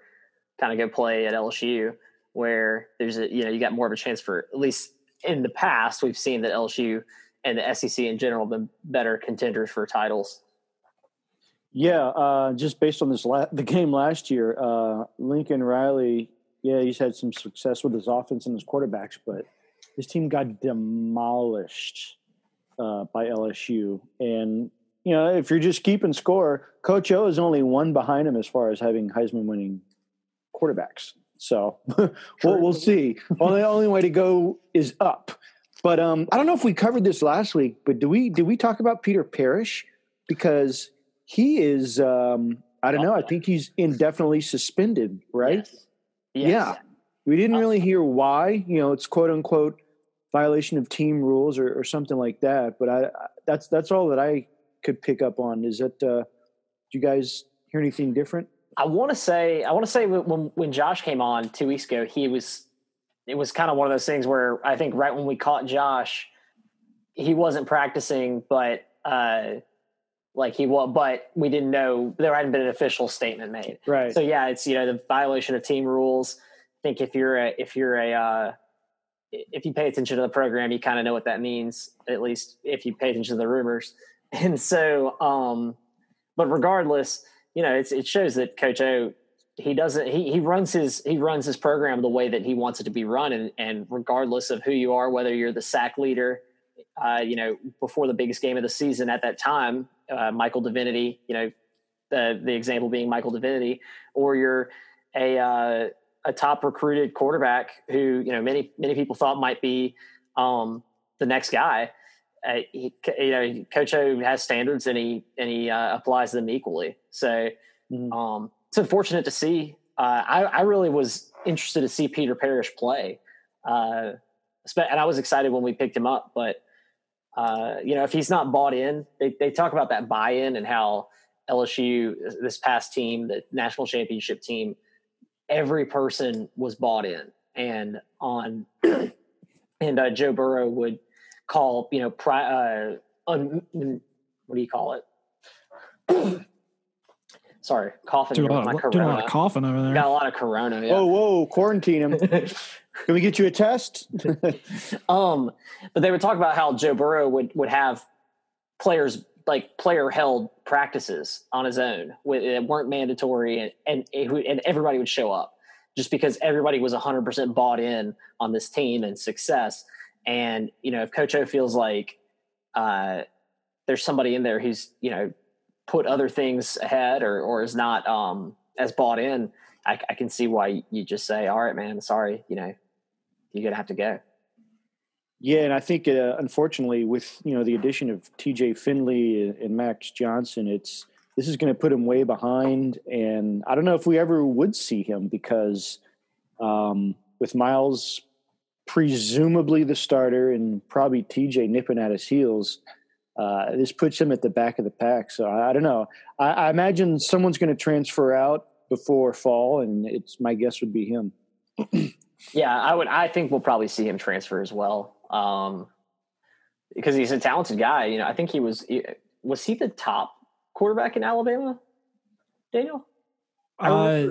kind 0.60 0.72
of 0.72 0.77
go 0.77 0.94
play 0.94 1.27
at 1.27 1.34
LSU 1.34 1.94
where 2.34 2.88
there's 3.00 3.18
a 3.18 3.32
you 3.32 3.44
know 3.44 3.50
you 3.50 3.60
got 3.60 3.74
more 3.74 3.88
of 3.88 3.91
a 3.91 3.96
chance 3.96 4.22
for 4.22 4.48
at 4.53 4.60
least 4.60 4.94
in 5.23 5.43
the 5.43 5.49
past, 5.49 6.03
we've 6.03 6.17
seen 6.17 6.41
that 6.41 6.51
LSU 6.51 7.03
and 7.43 7.57
the 7.57 7.73
SEC 7.73 8.05
in 8.05 8.17
general 8.17 8.45
have 8.45 8.51
been 8.51 8.69
better 8.83 9.17
contenders 9.17 9.69
for 9.69 9.85
titles. 9.85 10.41
Yeah, 11.73 12.07
uh, 12.09 12.53
just 12.53 12.79
based 12.79 13.01
on 13.01 13.09
this 13.09 13.25
la- 13.25 13.47
the 13.51 13.63
game 13.63 13.91
last 13.91 14.29
year, 14.29 14.57
uh, 14.59 15.05
Lincoln 15.17 15.63
Riley, 15.63 16.29
yeah, 16.61 16.81
he's 16.81 16.97
had 16.97 17.15
some 17.15 17.33
success 17.33 17.83
with 17.83 17.93
his 17.93 18.07
offense 18.07 18.45
and 18.45 18.55
his 18.55 18.63
quarterbacks, 18.63 19.17
but 19.25 19.45
his 19.95 20.05
team 20.05 20.29
got 20.29 20.61
demolished 20.61 22.17
uh, 22.77 23.05
by 23.13 23.25
LSU. 23.25 23.99
And 24.19 24.69
you 25.03 25.13
know, 25.13 25.35
if 25.35 25.49
you're 25.49 25.59
just 25.59 25.83
keeping 25.83 26.13
score, 26.13 26.69
Coach 26.83 27.11
O 27.11 27.25
is 27.25 27.39
only 27.39 27.63
one 27.63 27.93
behind 27.93 28.27
him 28.27 28.35
as 28.35 28.47
far 28.47 28.69
as 28.69 28.79
having 28.79 29.09
Heisman 29.09 29.45
winning 29.45 29.81
quarterbacks. 30.55 31.13
So 31.41 31.79
we'll, 31.98 32.62
we'll 32.62 32.71
see. 32.74 33.17
only 33.39 33.63
only 33.63 33.88
way 33.88 34.01
to 34.01 34.12
go 34.12 34.60
is 34.75 34.93
up. 35.00 35.31
But 35.81 36.00
um, 36.00 36.27
I 36.31 36.38
don't 36.38 36.45
know 36.45 36.53
if 36.53 36.63
we 36.63 36.75
covered 36.75 37.03
this 37.03 37.24
last 37.24 37.55
week, 37.55 37.77
but 37.83 37.98
do 37.98 38.07
we 38.07 38.29
did 38.29 38.43
we 38.43 38.55
talk 38.55 38.79
about 38.79 39.01
Peter 39.01 39.24
Parrish 39.24 39.83
because 40.27 40.91
he 41.25 41.57
is 41.57 42.00
um, 42.00 42.60
I 42.83 42.91
don't 42.91 43.01
know. 43.01 43.15
I 43.15 43.24
think 43.24 43.48
he's 43.48 43.71
indefinitely 43.75 44.41
suspended, 44.41 45.19
right? 45.33 45.67
Yes. 45.67 45.88
Yes. 46.36 46.48
Yeah, 46.48 46.75
we 47.25 47.38
didn't 47.38 47.57
really 47.57 47.79
hear 47.79 48.03
why. 48.03 48.63
You 48.67 48.77
know, 48.77 48.91
it's 48.91 49.07
quote 49.07 49.31
unquote 49.31 49.81
violation 50.31 50.77
of 50.77 50.89
team 50.89 51.21
rules 51.21 51.57
or, 51.57 51.74
or 51.74 51.83
something 51.83 52.17
like 52.17 52.41
that. 52.41 52.77
But 52.77 52.88
I, 52.88 53.10
that's 53.48 53.67
that's 53.67 53.89
all 53.89 54.10
that 54.10 54.19
I 54.19 54.45
could 54.83 55.01
pick 55.01 55.24
up 55.24 55.39
on. 55.39 55.65
Is 55.65 55.79
that 55.79 56.03
uh, 56.03 56.21
do 56.21 56.25
you 56.91 57.01
guys 57.01 57.45
hear 57.71 57.81
anything 57.81 58.13
different? 58.13 58.48
I 58.81 58.85
want 58.85 59.11
to 59.11 59.15
say 59.15 59.63
I 59.63 59.73
want 59.73 59.85
to 59.85 59.91
say 59.91 60.07
when 60.07 60.51
when 60.55 60.71
Josh 60.71 61.03
came 61.03 61.21
on 61.21 61.50
two 61.50 61.67
weeks 61.67 61.85
ago, 61.85 62.03
he 62.03 62.27
was 62.27 62.65
it 63.27 63.35
was 63.35 63.51
kind 63.51 63.69
of 63.69 63.77
one 63.77 63.85
of 63.85 63.93
those 63.93 64.07
things 64.07 64.25
where 64.25 64.65
I 64.65 64.75
think 64.75 64.95
right 64.95 65.13
when 65.13 65.25
we 65.25 65.35
caught 65.35 65.67
Josh, 65.67 66.27
he 67.13 67.35
wasn't 67.35 67.67
practicing, 67.67 68.41
but 68.50 68.88
uh, 69.05 69.57
like 70.33 70.55
he 70.55 70.65
was, 70.65 70.89
but 70.95 71.29
we 71.35 71.50
didn't 71.50 71.69
know 71.69 72.15
there 72.17 72.33
hadn't 72.33 72.53
been 72.53 72.61
an 72.61 72.69
official 72.69 73.07
statement 73.07 73.51
made. 73.51 73.77
Right. 73.85 74.15
So 74.15 74.19
yeah, 74.19 74.47
it's 74.47 74.65
you 74.65 74.73
know 74.73 74.88
the 74.88 75.00
violation 75.07 75.53
of 75.53 75.61
team 75.61 75.85
rules. 75.85 76.38
I 76.39 76.88
think 76.88 77.01
if 77.01 77.13
you're 77.13 77.38
a 77.38 77.53
if 77.59 77.75
you're 77.75 77.95
a 77.95 78.13
uh, 78.13 78.51
if 79.31 79.63
you 79.63 79.73
pay 79.73 79.89
attention 79.89 80.15
to 80.15 80.23
the 80.23 80.29
program, 80.29 80.71
you 80.71 80.79
kind 80.79 80.97
of 80.97 81.05
know 81.05 81.13
what 81.13 81.25
that 81.25 81.39
means. 81.39 81.91
At 82.09 82.19
least 82.19 82.57
if 82.63 82.83
you 82.88 82.95
pay 82.95 83.11
attention 83.11 83.35
to 83.35 83.39
the 83.39 83.47
rumors. 83.47 83.93
And 84.33 84.57
so, 84.57 85.19
um, 85.19 85.75
but 86.38 86.50
regardless, 86.50 87.25
you 87.53 87.63
know, 87.63 87.74
it's, 87.74 87.91
it 87.91 88.08
shows 88.08 88.36
that 88.36 88.58
Coach 88.58 88.81
O 88.81 89.13
he 89.58 89.74
doesn't 89.74 90.08
he, 90.08 90.31
he 90.31 90.39
runs 90.39 90.72
his 90.72 91.01
he 91.05 91.17
runs 91.17 91.46
his 91.46 91.58
program 91.58 92.01
the 92.01 92.10
way 92.10 92.29
that 92.29 92.43
he 92.43 92.53
wants 92.53 92.79
it 92.79 92.86
to 92.86 92.89
be 92.89 93.03
run. 93.03 93.34
And, 93.34 93.51
and 93.58 93.86
regardless 93.89 94.50
of 94.50 94.63
who 94.63 94.72
you 94.72 94.93
are 94.93 95.10
whether 95.10 95.34
you're 95.34 95.51
the 95.51 95.62
sack 95.62 95.98
leader 95.98 96.41
uh, 97.01 97.22
you 97.24 97.36
know 97.36 97.58
before 97.79 98.08
the 98.08 98.13
biggest 98.13 98.41
game 98.41 98.58
of 98.58 98.63
the 98.63 98.70
season 98.70 99.10
at 99.10 99.22
that 99.22 99.38
time 99.38 99.88
uh, 100.10 100.31
michael 100.31 100.62
divinity 100.62 101.20
you 101.27 101.34
know 101.34 101.51
the 102.10 102.41
the 102.43 102.53
example 102.53 102.89
being 102.89 103.10
michael 103.10 103.31
divinity 103.31 103.81
or 104.13 104.36
you're 104.36 104.70
a 105.15 105.38
uh, 105.38 105.89
a 106.25 106.34
top 106.34 106.63
recruited 106.63 107.13
quarterback 107.13 107.72
who 107.89 108.22
you 108.25 108.31
know 108.31 108.41
many 108.41 108.72
many 108.77 108.96
people 108.96 109.15
thought 109.15 109.39
might 109.39 109.62
be 109.62 109.96
um, 110.38 110.84
the 111.20 111.25
next 111.25 111.51
guy 111.51 111.91
uh, 112.48 112.60
he, 112.71 112.93
you 113.19 113.31
know, 113.31 113.65
Coach 113.74 113.93
O 113.93 114.19
has 114.19 114.43
standards 114.43 114.88
and 114.88 114.98
he 114.98 115.24
and 115.38 115.50
he 115.50 115.69
uh, 115.69 115.95
applies 115.95 116.31
them 116.31 116.50
equally. 116.50 116.95
So 117.12 117.50
mm-hmm. 117.91 118.12
um, 118.12 118.51
it's 118.69 118.77
unfortunate 118.77 119.25
to 119.25 119.31
see. 119.31 119.75
Uh, 119.98 120.24
I, 120.27 120.43
I, 120.43 120.62
really 120.62 120.89
was 120.89 121.31
interested 121.45 121.81
to 121.81 121.89
see 121.89 122.07
Peter 122.07 122.33
Parrish 122.33 122.75
play, 122.75 123.19
uh, 123.65 124.13
and 124.75 125.00
I 125.00 125.05
was 125.05 125.19
excited 125.19 125.51
when 125.51 125.62
we 125.62 125.74
picked 125.74 125.95
him 125.95 126.07
up. 126.07 126.31
But 126.33 126.63
uh, 127.38 127.75
you 127.83 127.93
know, 127.93 128.03
if 128.03 128.12
he's 128.12 128.29
not 128.29 128.51
bought 128.51 128.74
in, 128.74 129.05
they, 129.19 129.36
they 129.39 129.51
talk 129.51 129.74
about 129.74 129.89
that 129.89 130.07
buy-in 130.07 130.55
and 130.55 130.65
how 130.65 131.10
LSU, 131.50 132.15
this 132.41 132.57
past 132.57 132.93
team, 132.93 133.27
the 133.27 133.43
national 133.51 133.86
championship 133.86 134.41
team, 134.41 134.75
every 135.50 135.86
person 135.86 136.50
was 136.55 136.74
bought 136.75 137.05
in, 137.05 137.31
and 137.55 138.01
on 138.19 138.65
and 138.83 140.00
uh, 140.00 140.10
Joe 140.10 140.33
Burrow 140.33 140.67
would 140.67 140.98
call 141.51 141.89
you 141.91 142.00
know 142.00 142.10
pri- 142.10 142.46
uh, 142.46 142.96
un, 143.27 143.62
what 144.48 144.55
do 144.55 144.62
you 144.62 144.67
call 144.67 144.93
it? 146.08 146.46
Sorry, 147.62 147.91
coughing. 148.08 148.36
Doing 148.36 148.50
a, 148.50 148.53
lot, 148.53 148.84
of, 148.84 148.91
doing 148.91 149.03
a 149.03 149.08
lot 149.08 149.24
of 149.24 149.29
coughing 149.29 149.65
over 149.65 149.84
there. 149.84 149.93
Got 149.93 150.08
a 150.08 150.10
lot 150.10 150.25
of 150.25 150.34
corona. 150.34 150.81
Yeah. 150.81 150.93
Oh, 150.93 151.05
whoa! 151.05 151.46
Quarantine 151.46 152.01
him. 152.01 152.17
Can 153.05 153.13
we 153.13 153.22
get 153.22 153.38
you 153.38 153.46
a 153.46 153.51
test? 153.51 154.08
um, 155.10 155.51
but 155.93 156.01
they 156.01 156.12
would 156.12 156.22
talk 156.22 156.38
about 156.38 156.55
how 156.55 156.74
Joe 156.74 156.96
Burrow 156.96 157.29
would 157.29 157.51
would 157.53 157.70
have 157.70 158.03
players 158.79 159.24
like 159.46 159.77
player 159.77 160.10
held 160.10 160.50
practices 160.65 161.43
on 161.51 161.65
his 161.65 161.77
own 161.77 162.13
that 162.25 162.65
weren't 162.67 162.89
mandatory, 162.89 163.60
and 163.60 163.72
and, 163.86 164.08
and 164.13 164.62
everybody 164.65 164.98
would 164.98 165.10
show 165.10 165.31
up 165.31 165.53
just 165.98 166.10
because 166.10 166.38
everybody 166.41 166.79
was 166.79 166.93
100% 166.93 167.53
bought 167.53 167.79
in 167.79 168.15
on 168.39 168.53
this 168.53 168.70
team 168.70 169.03
and 169.03 169.20
success. 169.20 169.84
And 170.25 170.71
you 170.81 170.91
know, 170.91 171.03
if 171.03 171.11
Coach 171.11 171.35
O 171.35 171.45
feels 171.45 171.75
like 171.75 172.17
uh, 172.75 173.23
there's 173.87 174.03
somebody 174.03 174.35
in 174.35 174.43
there 174.43 174.59
who's 174.59 174.91
you 175.01 175.11
know 175.11 175.33
put 175.87 176.05
other 176.05 176.29
things 176.29 176.77
ahead 176.81 177.23
or 177.23 177.41
or 177.41 177.63
is 177.63 177.75
not 177.75 178.07
um, 178.07 178.55
as 178.77 178.91
bought 178.91 179.19
in, 179.19 179.51
I, 179.85 179.99
I 180.09 180.13
can 180.13 180.29
see 180.29 180.47
why 180.47 180.83
you 180.91 181.03
just 181.03 181.25
say, 181.25 181.47
"All 181.47 181.61
right, 181.61 181.75
man, 181.75 182.01
sorry, 182.01 182.43
you 182.47 182.55
know, 182.55 182.73
you're 183.53 183.63
gonna 183.63 183.75
have 183.75 183.87
to 183.87 183.93
go." 183.93 184.19
Yeah, 185.39 185.61
and 185.61 185.73
I 185.73 185.79
think 185.79 186.07
uh, 186.07 186.35
unfortunately, 186.37 187.03
with 187.03 187.41
you 187.43 187.55
know 187.55 187.63
the 187.63 187.75
addition 187.75 188.11
of 188.11 188.29
T.J. 188.37 188.75
Finley 188.75 189.49
and 189.49 189.75
Max 189.75 190.11
Johnson, 190.11 190.67
it's 190.67 191.07
this 191.35 191.47
is 191.47 191.57
going 191.57 191.73
to 191.73 191.79
put 191.79 191.91
him 191.91 192.05
way 192.05 192.23
behind, 192.23 192.99
and 193.11 193.63
I 193.65 193.73
don't 193.73 193.85
know 193.85 193.95
if 193.95 194.05
we 194.05 194.19
ever 194.19 194.45
would 194.45 194.75
see 194.75 195.01
him 195.01 195.27
because 195.27 195.97
um, 196.59 197.15
with 197.39 197.55
Myles 197.55 198.21
presumably 198.88 199.83
the 199.83 199.95
starter 199.95 200.51
and 200.51 200.88
probably 200.89 201.23
TJ 201.23 201.69
nipping 201.69 201.97
at 201.97 202.11
his 202.11 202.27
heels. 202.27 202.79
Uh, 203.38 203.75
this 203.75 203.91
puts 203.91 204.19
him 204.19 204.31
at 204.31 204.41
the 204.41 204.50
back 204.50 204.77
of 204.77 204.85
the 204.85 204.91
pack. 204.91 205.31
So 205.31 205.45
I, 205.45 205.69
I 205.69 205.73
don't 205.73 205.83
know. 205.83 206.07
I, 206.39 206.50
I 206.50 206.69
imagine 206.69 207.19
someone's 207.19 207.57
going 207.57 207.69
to 207.69 207.81
transfer 207.81 208.33
out 208.33 208.67
before 208.89 209.33
fall, 209.33 209.79
and 209.79 210.05
it's 210.05 210.39
my 210.39 210.53
guess 210.53 210.81
would 210.81 210.91
be 210.93 211.05
him. 211.05 211.31
yeah, 212.51 212.77
I 212.77 212.93
would. 212.93 213.07
I 213.07 213.29
think 213.29 213.50
we'll 213.50 213.61
probably 213.61 213.88
see 213.88 214.07
him 214.07 214.17
transfer 214.17 214.61
as 214.61 214.73
well, 214.73 215.15
um, 215.29 215.88
because 216.93 217.15
he's 217.15 217.31
a 217.31 217.39
talented 217.39 217.79
guy. 217.79 218.07
You 218.07 218.17
know, 218.17 218.27
I 218.27 218.33
think 218.33 218.51
he 218.51 218.59
was. 218.59 218.85
Was 219.43 219.63
he 219.63 219.73
the 219.73 219.88
top 219.88 220.35
quarterback 220.73 221.15
in 221.15 221.23
Alabama? 221.23 221.79
Daniel. 222.71 223.07
Uh, 223.79 224.27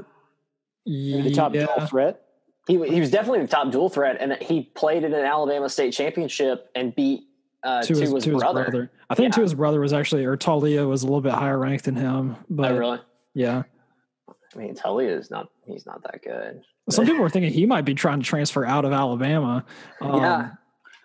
the 0.86 1.32
top 1.34 1.54
yeah. 1.54 1.66
dual 1.66 1.86
threat. 1.86 2.22
He 2.66 2.74
he 2.88 3.00
was 3.00 3.10
definitely 3.10 3.40
the 3.40 3.48
top 3.48 3.72
dual 3.72 3.88
threat, 3.88 4.18
and 4.20 4.34
he 4.40 4.64
played 4.74 5.04
in 5.04 5.12
an 5.12 5.24
Alabama 5.24 5.68
state 5.68 5.92
championship 5.92 6.70
and 6.74 6.94
beat 6.94 7.22
uh, 7.62 7.82
to, 7.82 7.94
his, 7.94 8.10
to 8.10 8.16
his 8.16 8.40
brother. 8.40 8.64
brother. 8.64 8.90
I 9.08 9.14
think 9.14 9.32
yeah. 9.32 9.36
to 9.36 9.42
his 9.42 9.54
brother 9.54 9.80
was 9.80 9.92
actually, 9.92 10.24
or 10.24 10.36
Taulia 10.36 10.88
was 10.88 11.02
a 11.02 11.06
little 11.06 11.20
bit 11.20 11.32
higher 11.32 11.58
ranked 11.58 11.86
than 11.86 11.96
him. 11.96 12.36
But 12.48 12.72
oh, 12.72 12.78
really? 12.78 13.00
Yeah. 13.34 13.62
I 14.28 14.58
mean, 14.58 14.74
Taulia 14.74 15.18
is 15.18 15.30
not. 15.30 15.48
He's 15.64 15.86
not 15.86 16.02
that 16.02 16.22
good. 16.22 16.62
Some 16.88 17.04
people 17.06 17.20
were 17.20 17.30
thinking 17.30 17.52
he 17.52 17.66
might 17.66 17.84
be 17.84 17.94
trying 17.94 18.20
to 18.20 18.26
transfer 18.26 18.64
out 18.64 18.84
of 18.84 18.92
Alabama. 18.92 19.64
Um, 20.00 20.20
yeah. 20.20 20.50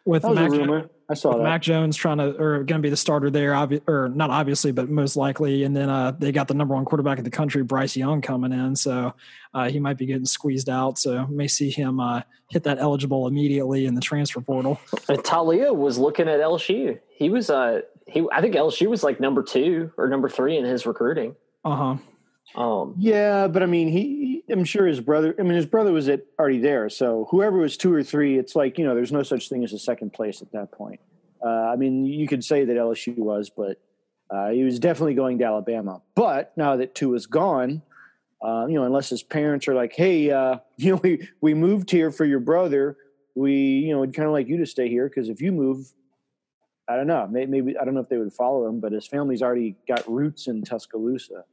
With 0.06 0.22
that 0.22 0.30
was 0.30 0.40
Mac, 0.40 0.50
a 0.50 0.52
rumor. 0.52 0.90
I 1.10 1.14
saw 1.14 1.38
that. 1.38 1.44
Mac 1.44 1.62
Jones 1.62 1.96
trying 1.96 2.18
to 2.18 2.36
or 2.42 2.64
going 2.64 2.80
to 2.80 2.80
be 2.80 2.90
the 2.90 2.98
starter 2.98 3.30
there, 3.30 3.54
obvi- 3.54 3.88
or 3.88 4.10
not 4.10 4.30
obviously, 4.32 4.72
but 4.72 4.90
most 4.90 5.16
likely. 5.16 5.64
And 5.64 5.76
then 5.76 5.90
uh, 5.90 6.12
they 6.12 6.32
got 6.32 6.48
the 6.48 6.54
number 6.54 6.74
one 6.74 6.86
quarterback 6.86 7.20
in 7.20 7.24
the 7.24 7.30
country, 7.30 7.64
Bryce 7.64 7.96
Young, 7.96 8.22
coming 8.22 8.52
in, 8.52 8.76
so 8.76 9.14
uh, 9.54 9.70
he 9.70 9.80
might 9.80 9.98
be 9.98 10.06
getting 10.06 10.26
squeezed 10.26 10.70
out. 10.70 10.98
So 10.98 11.28
may 11.28 11.48
see 11.48 11.70
him 11.70 12.00
uh, 12.00 12.22
hit 12.50 12.64
that 12.64 12.80
eligible 12.80 13.28
immediately 13.28 13.86
in 13.86 13.94
the 13.96 14.02
transfer 14.02 14.42
portal. 14.42 14.80
And 15.08 15.20
Taulia 15.20 15.76
was 15.76 15.98
looking 15.98 16.28
at 16.28 16.40
LSU. 16.40 17.00
He 17.10 17.30
was 17.30 17.50
uh 17.50 17.82
he 18.08 18.28
I 18.32 18.42
think 18.42 18.56
LSU 18.56 18.88
was 18.88 19.04
like 19.04 19.20
number 19.20 19.44
two 19.44 19.92
or 19.98 20.08
number 20.08 20.30
three 20.30 20.58
in 20.58 20.66
his 20.66 20.86
recruiting. 20.86 21.36
Uh 21.64 21.76
huh. 21.76 21.98
Um, 22.56 22.96
yeah, 22.98 23.48
but 23.48 23.64
I 23.64 23.66
mean, 23.66 23.90
he, 23.90 24.35
I'm 24.50 24.66
sure 24.66 24.86
his 24.86 25.02
brother. 25.02 25.36
I 25.40 25.44
mean, 25.44 25.54
his 25.54 25.66
brother 25.66 25.92
was 25.92 26.08
at, 26.10 26.22
already 26.40 26.60
there, 26.60 26.90
so 26.90 27.28
whoever 27.32 27.58
was 27.58 27.78
two 27.78 27.94
or 27.94 28.04
three, 28.04 28.38
it's 28.38 28.56
like 28.56 28.78
you 28.78 28.86
know, 28.86 28.94
there's 28.94 29.12
no 29.12 29.24
such 29.24 29.50
thing 29.50 29.64
as 29.64 29.74
a 29.74 29.80
second 29.80 30.14
place 30.14 30.42
at 30.42 30.52
that 30.52 30.72
point. 30.72 31.00
Uh, 31.44 31.50
I 31.50 31.76
mean, 31.76 32.06
you 32.06 32.28
could 32.28 32.44
say 32.44 32.66
that 32.66 32.76
LSU 32.76 33.18
was, 33.18 33.50
but 33.50 33.80
uh, 34.30 34.50
he 34.50 34.64
was 34.64 34.80
definitely 34.80 35.14
going 35.14 35.40
to 35.40 35.46
Alabama. 35.46 36.02
But 36.16 36.56
now 36.58 36.76
that 36.78 36.96
two 36.96 37.14
is 37.16 37.26
gone, 37.28 37.82
uh, 38.44 38.66
you 38.68 38.76
know, 38.76 38.84
unless 38.84 39.10
his 39.10 39.24
parents 39.24 39.68
are 39.68 39.74
like, 39.74 39.94
"Hey, 39.94 40.32
uh, 40.32 40.58
you 40.78 40.92
know, 40.92 41.02
we 41.04 41.28
we 41.42 41.54
moved 41.54 41.90
here 41.90 42.12
for 42.12 42.26
your 42.26 42.40
brother. 42.40 42.98
We, 43.36 43.54
you 43.54 43.94
know, 43.94 44.00
would 44.00 44.14
kind 44.14 44.28
of 44.28 44.34
like 44.34 44.48
you 44.48 44.58
to 44.58 44.66
stay 44.66 44.88
here 44.88 45.10
because 45.10 45.28
if 45.28 45.42
you 45.42 45.52
move, 45.52 45.92
I 46.88 46.96
don't 46.96 47.08
know, 47.08 47.28
maybe, 47.30 47.52
maybe 47.52 47.78
I 47.78 47.84
don't 47.84 47.94
know 47.94 48.00
if 48.00 48.08
they 48.08 48.18
would 48.18 48.32
follow 48.32 48.66
him, 48.68 48.80
but 48.80 48.94
his 48.94 49.06
family's 49.06 49.42
already 49.42 49.76
got 49.88 50.10
roots 50.10 50.48
in 50.48 50.64
Tuscaloosa." 50.64 51.44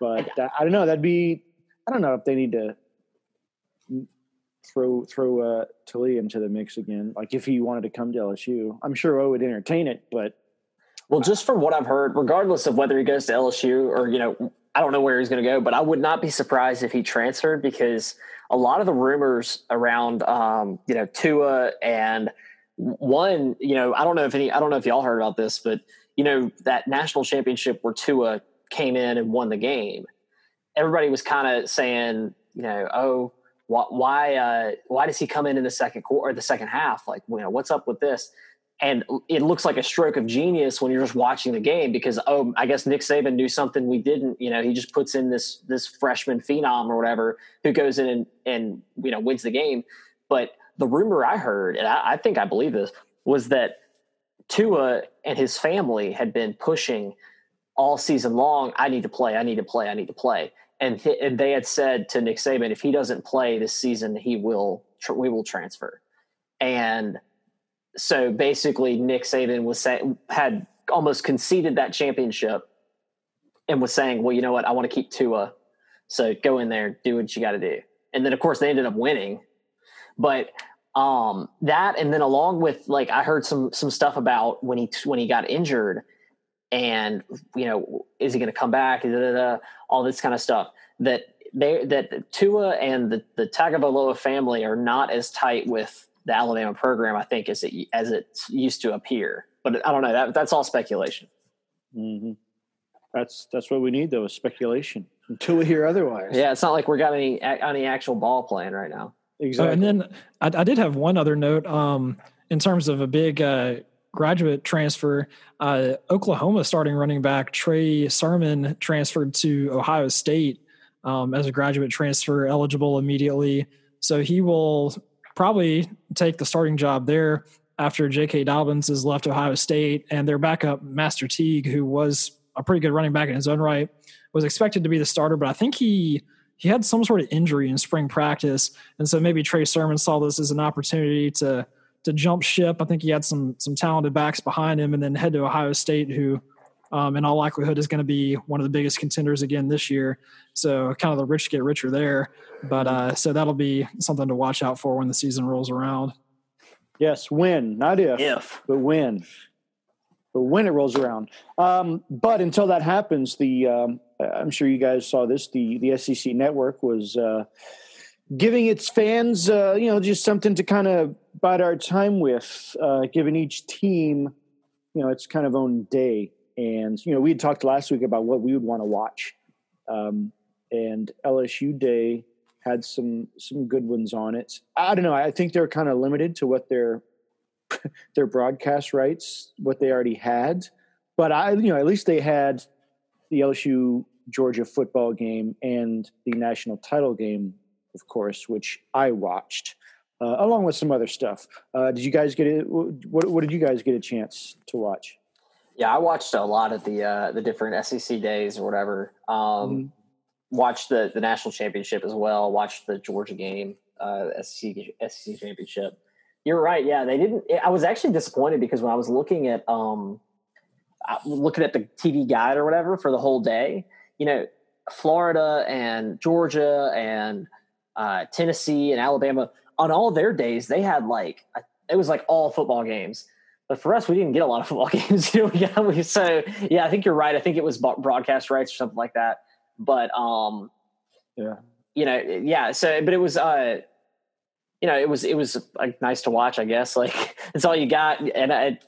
But 0.00 0.28
that, 0.36 0.52
I 0.58 0.64
don't 0.64 0.72
know. 0.72 0.86
That'd 0.86 1.02
be 1.02 1.44
I 1.86 1.92
don't 1.92 2.00
know 2.00 2.14
if 2.14 2.24
they 2.24 2.34
need 2.34 2.52
to 2.52 2.76
throw 4.72 5.04
throw 5.04 5.40
uh, 5.40 5.64
Taulia 5.86 6.18
into 6.18 6.40
the 6.40 6.48
mix 6.48 6.76
again. 6.76 7.12
Like 7.16 7.34
if 7.34 7.44
he 7.44 7.60
wanted 7.60 7.82
to 7.82 7.90
come 7.90 8.12
to 8.12 8.18
LSU, 8.18 8.78
I'm 8.82 8.94
sure 8.94 9.20
O 9.20 9.30
would 9.30 9.42
entertain 9.42 9.86
it. 9.86 10.04
But 10.10 10.38
well, 11.08 11.20
just 11.20 11.44
from 11.44 11.60
what 11.60 11.74
I've 11.74 11.86
heard, 11.86 12.16
regardless 12.16 12.66
of 12.66 12.76
whether 12.76 12.96
he 12.98 13.04
goes 13.04 13.26
to 13.26 13.32
LSU 13.32 13.86
or 13.88 14.08
you 14.08 14.18
know, 14.18 14.52
I 14.74 14.80
don't 14.80 14.92
know 14.92 15.00
where 15.00 15.18
he's 15.18 15.28
going 15.28 15.42
to 15.42 15.48
go, 15.48 15.60
but 15.60 15.74
I 15.74 15.80
would 15.80 16.00
not 16.00 16.22
be 16.22 16.30
surprised 16.30 16.82
if 16.82 16.92
he 16.92 17.02
transferred 17.02 17.62
because 17.62 18.14
a 18.50 18.56
lot 18.56 18.80
of 18.80 18.86
the 18.86 18.92
rumors 18.92 19.64
around 19.70 20.22
um, 20.22 20.78
you 20.86 20.94
know 20.94 21.06
Tua 21.06 21.72
and 21.82 22.30
one, 22.76 23.54
you 23.60 23.76
know, 23.76 23.94
I 23.94 24.02
don't 24.04 24.16
know 24.16 24.24
if 24.24 24.34
any, 24.34 24.50
I 24.50 24.58
don't 24.58 24.70
know 24.70 24.76
if 24.76 24.86
y'all 24.86 25.02
heard 25.02 25.20
about 25.20 25.36
this, 25.36 25.58
but 25.58 25.80
you 26.16 26.24
know 26.24 26.50
that 26.64 26.88
national 26.88 27.24
championship 27.24 27.80
where 27.82 27.94
Tua 27.94 28.40
came 28.70 28.96
in 28.96 29.18
and 29.18 29.30
won 29.30 29.48
the 29.48 29.56
game, 29.56 30.06
everybody 30.76 31.08
was 31.08 31.22
kind 31.22 31.62
of 31.62 31.68
saying, 31.68 32.34
you 32.54 32.62
know, 32.62 32.88
oh, 32.92 33.32
why 33.66 33.84
why, 33.88 34.34
uh, 34.34 34.72
why 34.88 35.06
does 35.06 35.18
he 35.18 35.26
come 35.26 35.46
in 35.46 35.56
in 35.56 35.64
the 35.64 35.70
second 35.70 36.02
quarter 36.02 36.30
or 36.30 36.34
the 36.34 36.42
second 36.42 36.68
half? 36.68 37.08
Like, 37.08 37.22
you 37.28 37.38
know, 37.38 37.50
what's 37.50 37.70
up 37.70 37.86
with 37.86 38.00
this? 38.00 38.30
And 38.80 39.04
it 39.28 39.40
looks 39.40 39.64
like 39.64 39.76
a 39.76 39.82
stroke 39.82 40.16
of 40.16 40.26
genius 40.26 40.82
when 40.82 40.90
you're 40.90 41.00
just 41.00 41.14
watching 41.14 41.52
the 41.52 41.60
game 41.60 41.92
because 41.92 42.18
oh, 42.26 42.52
I 42.56 42.66
guess 42.66 42.86
Nick 42.86 43.02
Saban 43.02 43.34
knew 43.34 43.48
something 43.48 43.86
we 43.86 43.98
didn't. 43.98 44.40
You 44.40 44.50
know, 44.50 44.62
he 44.62 44.72
just 44.72 44.92
puts 44.92 45.14
in 45.14 45.30
this 45.30 45.60
this 45.68 45.86
freshman 45.86 46.40
phenom 46.40 46.88
or 46.88 46.96
whatever 46.96 47.38
who 47.62 47.72
goes 47.72 47.98
in 47.98 48.08
and 48.08 48.26
and 48.44 48.82
you 49.02 49.10
know 49.10 49.20
wins 49.20 49.42
the 49.42 49.50
game. 49.50 49.84
But 50.28 50.50
the 50.76 50.86
rumor 50.86 51.24
I 51.24 51.36
heard, 51.36 51.76
and 51.76 51.86
I, 51.86 52.12
I 52.12 52.16
think 52.16 52.36
I 52.36 52.44
believe 52.44 52.72
this, 52.72 52.90
was 53.24 53.48
that 53.50 53.78
Tua 54.48 55.02
and 55.24 55.38
his 55.38 55.56
family 55.56 56.12
had 56.12 56.32
been 56.32 56.54
pushing 56.54 57.14
all 57.76 57.96
season 57.96 58.34
long, 58.34 58.72
I 58.76 58.88
need 58.88 59.02
to 59.04 59.08
play, 59.08 59.36
I 59.36 59.42
need 59.42 59.56
to 59.56 59.64
play, 59.64 59.88
I 59.88 59.94
need 59.94 60.06
to 60.06 60.12
play. 60.12 60.52
And, 60.80 61.04
and 61.06 61.38
they 61.38 61.52
had 61.52 61.66
said 61.66 62.08
to 62.10 62.20
Nick 62.20 62.36
Saban, 62.36 62.70
if 62.70 62.80
he 62.80 62.90
doesn't 62.90 63.24
play 63.24 63.58
this 63.58 63.72
season, 63.72 64.16
he 64.16 64.36
will, 64.36 64.84
tr- 65.00 65.12
we 65.12 65.28
will 65.28 65.44
transfer. 65.44 66.00
And 66.60 67.18
so 67.96 68.32
basically 68.32 68.98
Nick 68.98 69.22
Saban 69.22 69.62
was 69.62 69.78
saying, 69.78 70.18
had 70.28 70.66
almost 70.90 71.24
conceded 71.24 71.76
that 71.76 71.92
championship 71.92 72.68
and 73.68 73.80
was 73.80 73.94
saying, 73.94 74.22
well, 74.22 74.34
you 74.34 74.42
know 74.42 74.52
what? 74.52 74.66
I 74.66 74.72
want 74.72 74.90
to 74.90 74.94
keep 74.94 75.10
Tua. 75.10 75.54
So 76.08 76.34
go 76.42 76.58
in 76.58 76.68
there, 76.68 76.98
do 77.04 77.16
what 77.16 77.34
you 77.34 77.40
got 77.40 77.52
to 77.52 77.58
do. 77.58 77.80
And 78.12 78.26
then 78.26 78.32
of 78.32 78.40
course 78.40 78.58
they 78.58 78.68
ended 78.68 78.84
up 78.84 78.94
winning, 78.94 79.40
but 80.18 80.50
um, 80.94 81.48
that, 81.62 81.98
and 81.98 82.12
then 82.12 82.20
along 82.20 82.60
with 82.60 82.88
like, 82.88 83.10
I 83.10 83.22
heard 83.22 83.46
some, 83.46 83.72
some 83.72 83.90
stuff 83.90 84.16
about 84.16 84.62
when 84.62 84.78
he, 84.78 84.90
when 85.04 85.18
he 85.18 85.26
got 85.26 85.48
injured, 85.48 86.02
and 86.74 87.22
you 87.54 87.66
know 87.66 88.04
is 88.18 88.32
he 88.32 88.40
going 88.40 88.50
to 88.52 88.58
come 88.58 88.72
back? 88.72 89.02
Da, 89.02 89.08
da, 89.08 89.32
da, 89.32 89.58
all 89.88 90.02
this 90.02 90.20
kind 90.20 90.34
of 90.34 90.40
stuff 90.40 90.70
that 90.98 91.22
they 91.52 91.84
that 91.84 92.32
Tua 92.32 92.70
and 92.72 93.10
the 93.12 93.24
the 93.36 93.46
Tagovailoa 93.46 94.16
family 94.16 94.64
are 94.64 94.74
not 94.76 95.10
as 95.10 95.30
tight 95.30 95.66
with 95.68 96.08
the 96.26 96.34
Alabama 96.34 96.74
program 96.74 97.14
I 97.16 97.22
think 97.22 97.48
as 97.48 97.62
it 97.62 97.72
as 97.92 98.10
it 98.10 98.26
used 98.48 98.82
to 98.82 98.92
appear. 98.92 99.46
But 99.62 99.86
I 99.86 99.92
don't 99.92 100.02
know 100.02 100.12
that 100.12 100.34
that's 100.34 100.52
all 100.52 100.64
speculation. 100.64 101.28
Mm-hmm. 101.96 102.32
that's 103.12 103.46
that's 103.52 103.70
what 103.70 103.80
we 103.80 103.92
need 103.92 104.10
though 104.10 104.24
is 104.24 104.32
speculation. 104.32 105.06
Until 105.28 105.56
we 105.56 105.64
hear 105.64 105.86
otherwise. 105.86 106.32
Yeah 106.32 106.50
it's 106.50 106.62
not 106.62 106.72
like 106.72 106.88
we 106.88 106.98
got 106.98 107.14
any 107.14 107.40
any 107.40 107.86
actual 107.86 108.16
ball 108.16 108.42
playing 108.42 108.72
right 108.72 108.90
now. 108.90 109.14
Exactly. 109.38 109.68
Uh, 109.68 109.72
and 109.72 109.82
then 109.82 110.08
I, 110.40 110.60
I, 110.60 110.64
did 110.64 110.78
have 110.78 110.96
one 110.96 111.16
other 111.16 111.36
note 111.36 111.66
um 111.66 112.16
in 112.50 112.58
terms 112.58 112.88
of 112.88 113.00
a 113.00 113.06
big 113.06 113.40
uh 113.40 113.76
graduate 114.14 114.64
transfer. 114.64 115.28
Uh, 115.60 115.94
Oklahoma 116.10 116.64
starting 116.64 116.94
running 116.94 117.22
back 117.22 117.52
Trey 117.52 118.08
Sermon 118.08 118.76
transferred 118.80 119.34
to 119.34 119.70
Ohio 119.72 120.08
State 120.08 120.60
um, 121.04 121.34
as 121.34 121.46
a 121.46 121.52
graduate 121.52 121.90
transfer, 121.90 122.46
eligible 122.46 122.98
immediately. 122.98 123.66
So 124.00 124.22
he 124.22 124.40
will 124.40 124.94
probably 125.34 125.88
take 126.14 126.38
the 126.38 126.46
starting 126.46 126.76
job 126.76 127.06
there 127.06 127.44
after 127.78 128.08
J.K. 128.08 128.44
Dobbins 128.44 128.88
has 128.88 129.04
left 129.04 129.26
Ohio 129.26 129.54
State, 129.54 130.06
and 130.10 130.28
their 130.28 130.38
backup 130.38 130.82
Master 130.82 131.26
Teague, 131.26 131.66
who 131.66 131.84
was 131.84 132.32
a 132.56 132.62
pretty 132.62 132.80
good 132.80 132.92
running 132.92 133.12
back 133.12 133.28
in 133.28 133.34
his 133.34 133.48
own 133.48 133.58
right, 133.58 133.88
was 134.32 134.44
expected 134.44 134.84
to 134.84 134.88
be 134.88 134.98
the 134.98 135.06
starter, 135.06 135.36
but 135.36 135.48
I 135.48 135.52
think 135.52 135.74
he 135.74 136.22
he 136.56 136.68
had 136.68 136.84
some 136.84 137.02
sort 137.02 137.20
of 137.20 137.26
injury 137.32 137.68
in 137.68 137.76
spring 137.76 138.06
practice, 138.06 138.70
and 138.98 139.08
so 139.08 139.18
maybe 139.18 139.42
Trey 139.42 139.64
Sermon 139.64 139.98
saw 139.98 140.20
this 140.20 140.38
as 140.38 140.52
an 140.52 140.60
opportunity 140.60 141.30
to 141.32 141.66
to 142.04 142.12
jump 142.12 142.42
ship. 142.42 142.80
I 142.80 142.84
think 142.84 143.02
he 143.02 143.10
had 143.10 143.24
some 143.24 143.56
some 143.58 143.74
talented 143.74 144.14
backs 144.14 144.40
behind 144.40 144.80
him, 144.80 144.94
and 144.94 145.02
then 145.02 145.14
head 145.14 145.32
to 145.32 145.44
Ohio 145.44 145.72
State, 145.72 146.10
who, 146.10 146.40
um, 146.92 147.16
in 147.16 147.24
all 147.24 147.36
likelihood, 147.36 147.78
is 147.78 147.86
going 147.86 147.98
to 147.98 148.04
be 148.04 148.34
one 148.34 148.60
of 148.60 148.64
the 148.64 148.70
biggest 148.70 148.98
contenders 148.98 149.42
again 149.42 149.68
this 149.68 149.90
year. 149.90 150.18
So 150.52 150.94
kind 150.94 151.12
of 151.12 151.18
the 151.18 151.24
rich 151.24 151.50
get 151.50 151.62
richer 151.62 151.90
there. 151.90 152.30
But 152.62 152.86
uh, 152.86 153.14
so 153.14 153.32
that'll 153.32 153.54
be 153.54 153.88
something 153.98 154.28
to 154.28 154.34
watch 154.34 154.62
out 154.62 154.78
for 154.78 154.96
when 154.96 155.08
the 155.08 155.14
season 155.14 155.46
rolls 155.46 155.70
around. 155.70 156.12
Yes, 156.98 157.30
win, 157.30 157.78
not 157.78 157.98
if, 157.98 158.20
if. 158.20 158.62
but 158.68 158.78
when. 158.78 159.26
But 160.32 160.42
when 160.42 160.66
it 160.66 160.70
rolls 160.70 160.96
around. 160.96 161.30
Um, 161.58 162.02
but 162.10 162.40
until 162.40 162.66
that 162.68 162.82
happens, 162.82 163.36
the 163.36 163.68
um, 163.68 164.00
I'm 164.20 164.50
sure 164.50 164.68
you 164.68 164.78
guys 164.78 165.08
saw 165.08 165.26
this. 165.26 165.48
The 165.48 165.78
the 165.78 165.96
SEC 165.96 166.34
network 166.34 166.82
was. 166.82 167.16
Uh, 167.16 167.44
giving 168.36 168.66
its 168.66 168.88
fans, 168.88 169.50
uh, 169.50 169.76
you 169.78 169.86
know, 169.86 170.00
just 170.00 170.24
something 170.24 170.54
to 170.54 170.62
kind 170.62 170.86
of 170.86 171.14
bide 171.40 171.60
our 171.60 171.76
time 171.76 172.20
with, 172.20 172.76
uh, 172.80 173.02
each 173.14 173.66
team, 173.66 174.32
you 174.94 175.02
know, 175.02 175.08
its 175.08 175.26
kind 175.26 175.46
of 175.46 175.54
own 175.54 175.84
day. 175.90 176.32
And, 176.56 177.04
you 177.04 177.12
know, 177.12 177.20
we 177.20 177.30
had 177.30 177.40
talked 177.40 177.64
last 177.64 177.90
week 177.90 178.02
about 178.02 178.24
what 178.24 178.40
we 178.40 178.52
would 178.52 178.62
want 178.62 178.80
to 178.80 178.84
watch. 178.84 179.34
Um, 179.88 180.32
and 180.70 181.10
LSU 181.24 181.78
Day 181.78 182.24
had 182.60 182.84
some 182.84 183.28
some 183.38 183.66
good 183.66 183.84
ones 183.84 184.14
on 184.14 184.34
it. 184.34 184.60
I 184.76 184.94
don't 184.94 185.04
know. 185.04 185.12
I 185.12 185.30
think 185.30 185.52
they're 185.52 185.68
kind 185.68 185.88
of 185.88 185.98
limited 185.98 186.36
to 186.36 186.46
what 186.46 186.68
their 186.68 187.02
their 188.14 188.26
broadcast 188.26 188.92
rights, 188.92 189.52
what 189.58 189.80
they 189.80 189.90
already 189.90 190.14
had. 190.14 190.66
But 191.16 191.32
I, 191.32 191.52
you 191.52 191.68
know, 191.68 191.76
at 191.76 191.86
least 191.86 192.06
they 192.06 192.20
had 192.20 192.64
the 193.30 193.40
LSU 193.40 194.04
Georgia 194.30 194.64
football 194.64 195.12
game 195.12 195.54
and 195.62 196.10
the 196.24 196.32
national 196.32 196.78
title 196.78 197.14
game 197.14 197.54
of 197.94 198.06
course, 198.06 198.48
which 198.48 198.80
I 198.92 199.10
watched 199.10 199.76
uh, 200.20 200.36
along 200.38 200.64
with 200.64 200.76
some 200.76 200.90
other 200.90 201.06
stuff. 201.06 201.46
Uh, 201.74 201.90
did 201.90 202.04
you 202.04 202.10
guys 202.10 202.34
get 202.34 202.46
it? 202.46 202.66
What, 202.68 203.28
what 203.28 203.40
did 203.40 203.52
you 203.52 203.58
guys 203.58 203.82
get 203.82 203.94
a 203.94 204.00
chance 204.00 204.56
to 204.68 204.76
watch? 204.76 205.18
Yeah, 205.76 205.94
I 205.94 205.98
watched 205.98 206.34
a 206.34 206.44
lot 206.44 206.72
of 206.72 206.84
the 206.84 207.02
uh, 207.02 207.32
the 207.32 207.42
different 207.42 207.84
SEC 207.84 208.20
days 208.20 208.58
or 208.58 208.64
whatever. 208.64 209.12
Um, 209.28 209.36
mm-hmm. 209.36 209.86
Watched 210.50 210.88
the 210.88 211.10
the 211.12 211.20
national 211.20 211.52
championship 211.52 212.04
as 212.04 212.14
well. 212.14 212.52
Watched 212.52 212.86
the 212.86 212.98
Georgia 212.98 213.34
game, 213.34 213.74
uh, 214.00 214.28
SEC 214.42 214.76
SEC 215.08 215.38
championship. 215.38 215.98
You're 216.44 216.60
right. 216.60 216.84
Yeah, 216.84 217.04
they 217.04 217.16
didn't. 217.16 217.44
I 217.64 217.70
was 217.70 217.82
actually 217.82 218.12
disappointed 218.12 218.60
because 218.60 218.82
when 218.82 218.92
I 218.92 218.94
was 218.94 219.08
looking 219.08 219.48
at 219.48 219.68
um, 219.68 220.20
looking 221.26 221.64
at 221.64 221.72
the 221.72 221.88
TV 221.96 222.28
guide 222.28 222.56
or 222.56 222.64
whatever 222.64 222.96
for 222.96 223.10
the 223.10 223.18
whole 223.18 223.40
day, 223.40 223.86
you 224.18 224.26
know, 224.26 224.46
Florida 224.92 225.64
and 225.66 226.20
Georgia 226.20 226.92
and 226.94 227.48
uh, 227.96 228.24
Tennessee 228.32 228.92
and 228.92 229.00
Alabama 229.00 229.50
on 229.78 229.90
all 229.90 230.10
their 230.10 230.32
days 230.32 230.68
they 230.68 230.82
had 230.82 231.06
like 231.06 231.44
it 231.88 231.96
was 231.96 232.08
like 232.08 232.24
all 232.28 232.50
football 232.50 232.84
games. 232.84 233.26
But 233.68 233.80
for 233.80 233.94
us, 233.94 234.08
we 234.08 234.14
didn't 234.14 234.32
get 234.32 234.42
a 234.42 234.46
lot 234.46 234.60
of 234.60 234.68
football 234.68 234.88
games. 234.88 235.34
you 235.34 235.50
know, 235.76 236.02
so 236.02 236.42
yeah, 236.70 236.84
I 236.84 236.90
think 236.90 237.04
you're 237.04 237.14
right. 237.14 237.34
I 237.34 237.40
think 237.40 237.56
it 237.56 237.64
was 237.64 237.78
broadcast 237.78 238.50
rights 238.50 238.72
or 238.72 238.76
something 238.76 238.96
like 238.96 239.14
that. 239.14 239.42
But 239.78 240.16
um, 240.16 240.70
yeah, 241.36 241.56
you 241.94 242.04
know, 242.04 242.18
yeah. 242.18 242.72
So, 242.72 243.00
but 243.02 243.14
it 243.14 243.18
was 243.18 243.36
uh, 243.36 243.80
you 244.80 244.88
know, 244.88 244.98
it 244.98 245.08
was 245.08 245.24
it 245.24 245.36
was 245.36 245.56
like 245.76 246.00
nice 246.02 246.22
to 246.22 246.30
watch. 246.30 246.58
I 246.58 246.64
guess 246.64 246.96
like 246.96 247.36
it's 247.54 247.64
all 247.64 247.76
you 247.76 247.86
got, 247.86 248.20
and 248.34 248.52
I, 248.52 248.78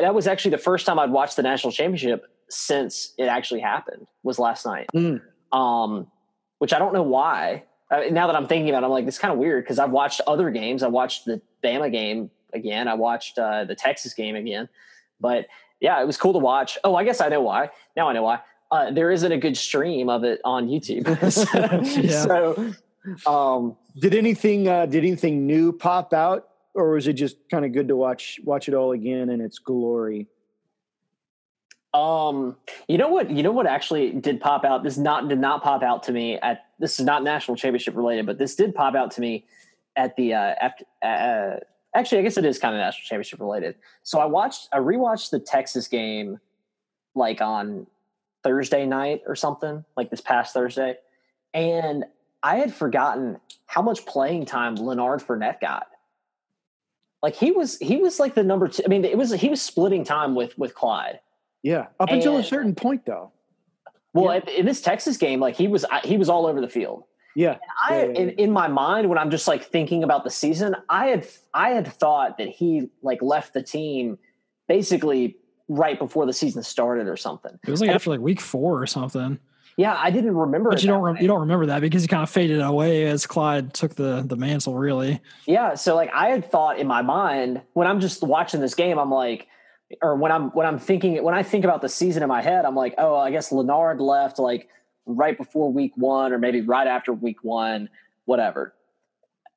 that 0.00 0.14
was 0.14 0.26
actually 0.26 0.52
the 0.52 0.58
first 0.58 0.86
time 0.86 0.98
I'd 0.98 1.10
watched 1.10 1.36
the 1.36 1.42
national 1.42 1.72
championship 1.72 2.26
since 2.48 3.14
it 3.18 3.24
actually 3.24 3.60
happened. 3.60 4.06
Was 4.22 4.38
last 4.38 4.66
night. 4.66 4.88
Mm. 4.94 5.20
Um, 5.52 6.06
which 6.58 6.72
I 6.72 6.78
don't 6.78 6.94
know 6.94 7.02
why 7.02 7.64
now 8.10 8.26
that 8.26 8.36
I'm 8.36 8.46
thinking 8.46 8.70
about 8.70 8.82
it, 8.82 8.86
I'm 8.86 8.92
like, 8.92 9.06
it's 9.06 9.18
kind 9.18 9.32
of 9.32 9.38
weird 9.38 9.64
because 9.64 9.78
I've 9.78 9.90
watched 9.90 10.20
other 10.26 10.50
games. 10.50 10.82
I 10.82 10.88
watched 10.88 11.24
the 11.24 11.40
Bama 11.62 11.90
game 11.90 12.30
again. 12.52 12.88
I 12.88 12.94
watched 12.94 13.38
uh, 13.38 13.64
the 13.64 13.74
Texas 13.74 14.14
game 14.14 14.36
again. 14.36 14.68
But 15.20 15.46
yeah, 15.80 16.00
it 16.00 16.06
was 16.06 16.16
cool 16.16 16.32
to 16.32 16.38
watch. 16.38 16.78
Oh, 16.84 16.94
I 16.94 17.04
guess 17.04 17.20
I 17.20 17.28
know 17.28 17.42
why. 17.42 17.70
Now 17.96 18.08
I 18.08 18.12
know 18.12 18.22
why. 18.22 18.40
Uh, 18.70 18.90
there 18.90 19.10
isn't 19.10 19.30
a 19.30 19.36
good 19.36 19.56
stream 19.56 20.08
of 20.08 20.24
it 20.24 20.40
on 20.44 20.68
YouTube. 20.68 21.06
so, 21.32 22.74
so 23.24 23.30
um, 23.30 23.76
did 23.98 24.14
anything 24.14 24.68
uh, 24.68 24.86
did 24.86 25.04
anything 25.04 25.46
new 25.46 25.72
pop 25.72 26.12
out, 26.12 26.48
or 26.74 26.92
was 26.92 27.06
it 27.06 27.14
just 27.14 27.36
kind 27.50 27.64
of 27.64 27.72
good 27.72 27.88
to 27.88 27.96
watch 27.96 28.40
watch 28.44 28.68
it 28.68 28.74
all 28.74 28.92
again 28.92 29.28
in 29.28 29.40
its 29.40 29.58
glory? 29.58 30.28
Um, 31.92 32.56
you 32.88 32.96
know 32.96 33.08
what? 33.08 33.30
You 33.30 33.42
know 33.42 33.52
what 33.52 33.66
actually 33.66 34.12
did 34.12 34.40
pop 34.40 34.64
out. 34.64 34.82
This 34.82 34.96
not 34.96 35.28
did 35.28 35.38
not 35.38 35.62
pop 35.62 35.82
out 35.82 36.04
to 36.04 36.12
me 36.12 36.38
at. 36.38 36.64
This 36.82 37.00
is 37.00 37.06
not 37.06 37.24
national 37.24 37.56
championship 37.56 37.96
related, 37.96 38.26
but 38.26 38.36
this 38.36 38.54
did 38.54 38.74
pop 38.74 38.94
out 38.94 39.12
to 39.12 39.22
me 39.22 39.46
at 39.96 40.14
the 40.16 40.34
uh, 40.34 40.54
after. 40.60 40.84
Uh, 41.00 41.60
actually, 41.94 42.18
I 42.18 42.22
guess 42.22 42.36
it 42.36 42.44
is 42.44 42.58
kind 42.58 42.74
of 42.74 42.80
national 42.80 43.04
championship 43.04 43.40
related. 43.40 43.76
So 44.02 44.18
I 44.18 44.26
watched, 44.26 44.68
I 44.72 44.78
rewatched 44.78 45.30
the 45.30 45.38
Texas 45.38 45.88
game, 45.88 46.38
like 47.14 47.40
on 47.40 47.86
Thursday 48.42 48.84
night 48.84 49.22
or 49.26 49.34
something, 49.34 49.84
like 49.96 50.10
this 50.10 50.20
past 50.20 50.52
Thursday, 50.52 50.96
and 51.54 52.04
I 52.42 52.56
had 52.56 52.74
forgotten 52.74 53.38
how 53.66 53.80
much 53.80 54.04
playing 54.04 54.44
time 54.44 54.76
Lanard 54.76 55.24
Fournette 55.24 55.60
got. 55.60 55.86
Like 57.22 57.36
he 57.36 57.52
was, 57.52 57.78
he 57.78 57.98
was 57.98 58.18
like 58.18 58.34
the 58.34 58.42
number 58.42 58.66
two. 58.66 58.82
I 58.84 58.88
mean, 58.88 59.04
it 59.04 59.16
was 59.16 59.32
he 59.32 59.48
was 59.48 59.62
splitting 59.62 60.04
time 60.04 60.34
with 60.34 60.58
with 60.58 60.74
Clyde 60.74 61.20
yeah, 61.62 61.86
up 62.00 62.08
and, 62.08 62.18
until 62.18 62.36
a 62.36 62.44
certain 62.44 62.74
point, 62.74 63.06
though. 63.06 63.32
Well, 64.14 64.34
yeah. 64.34 64.54
in 64.54 64.66
this 64.66 64.80
Texas 64.80 65.16
game, 65.16 65.40
like 65.40 65.56
he 65.56 65.68
was, 65.68 65.84
he 66.04 66.16
was 66.16 66.28
all 66.28 66.46
over 66.46 66.60
the 66.60 66.68
field. 66.68 67.04
Yeah, 67.34 67.56
I, 67.88 67.96
yeah, 67.96 68.04
yeah, 68.04 68.20
in, 68.20 68.28
in, 68.30 68.50
my 68.50 68.68
mind, 68.68 69.08
when 69.08 69.16
I'm 69.16 69.30
just 69.30 69.48
like 69.48 69.64
thinking 69.64 70.04
about 70.04 70.22
the 70.22 70.28
season, 70.28 70.76
I 70.90 71.06
had, 71.06 71.26
I 71.54 71.70
had 71.70 71.86
thought 71.86 72.36
that 72.36 72.48
he 72.48 72.90
like 73.02 73.22
left 73.22 73.54
the 73.54 73.62
team 73.62 74.18
basically 74.68 75.38
right 75.68 75.98
before 75.98 76.26
the 76.26 76.32
season 76.32 76.62
started 76.62 77.08
or 77.08 77.16
something. 77.16 77.58
It 77.66 77.70
was 77.70 77.80
like 77.80 77.90
after 77.90 78.10
like 78.10 78.20
week 78.20 78.40
four 78.40 78.80
or 78.80 78.86
something. 78.86 79.38
Yeah, 79.76 79.96
I 79.98 80.10
didn't 80.10 80.36
remember. 80.36 80.70
But 80.70 80.82
you 80.82 80.88
don't 80.88 81.02
re- 81.02 81.20
you 81.20 81.26
don't 81.26 81.40
remember 81.40 81.66
that 81.66 81.80
because 81.80 82.02
he 82.02 82.08
kind 82.08 82.22
of 82.22 82.30
faded 82.30 82.60
away 82.60 83.06
as 83.06 83.26
Clyde 83.26 83.72
took 83.72 83.94
the 83.94 84.22
the 84.26 84.36
mantle. 84.36 84.76
Really. 84.76 85.20
Yeah. 85.46 85.74
So 85.74 85.94
like 85.94 86.10
I 86.12 86.28
had 86.28 86.50
thought 86.50 86.78
in 86.78 86.86
my 86.86 87.02
mind 87.02 87.62
when 87.72 87.86
I'm 87.86 88.00
just 88.00 88.22
watching 88.22 88.60
this 88.60 88.74
game, 88.74 88.98
I'm 88.98 89.10
like, 89.10 89.48
or 90.00 90.16
when 90.16 90.32
I'm 90.32 90.50
when 90.50 90.66
I'm 90.66 90.78
thinking 90.78 91.22
when 91.22 91.34
I 91.34 91.42
think 91.42 91.64
about 91.64 91.82
the 91.82 91.88
season 91.88 92.22
in 92.22 92.28
my 92.28 92.42
head, 92.42 92.64
I'm 92.64 92.74
like, 92.74 92.94
oh, 92.98 93.16
I 93.16 93.30
guess 93.30 93.52
Leonard 93.52 94.00
left 94.00 94.38
like 94.38 94.68
right 95.06 95.36
before 95.36 95.72
week 95.72 95.92
one 95.96 96.32
or 96.32 96.38
maybe 96.38 96.60
right 96.60 96.86
after 96.86 97.12
week 97.12 97.42
one, 97.42 97.88
whatever. 98.24 98.74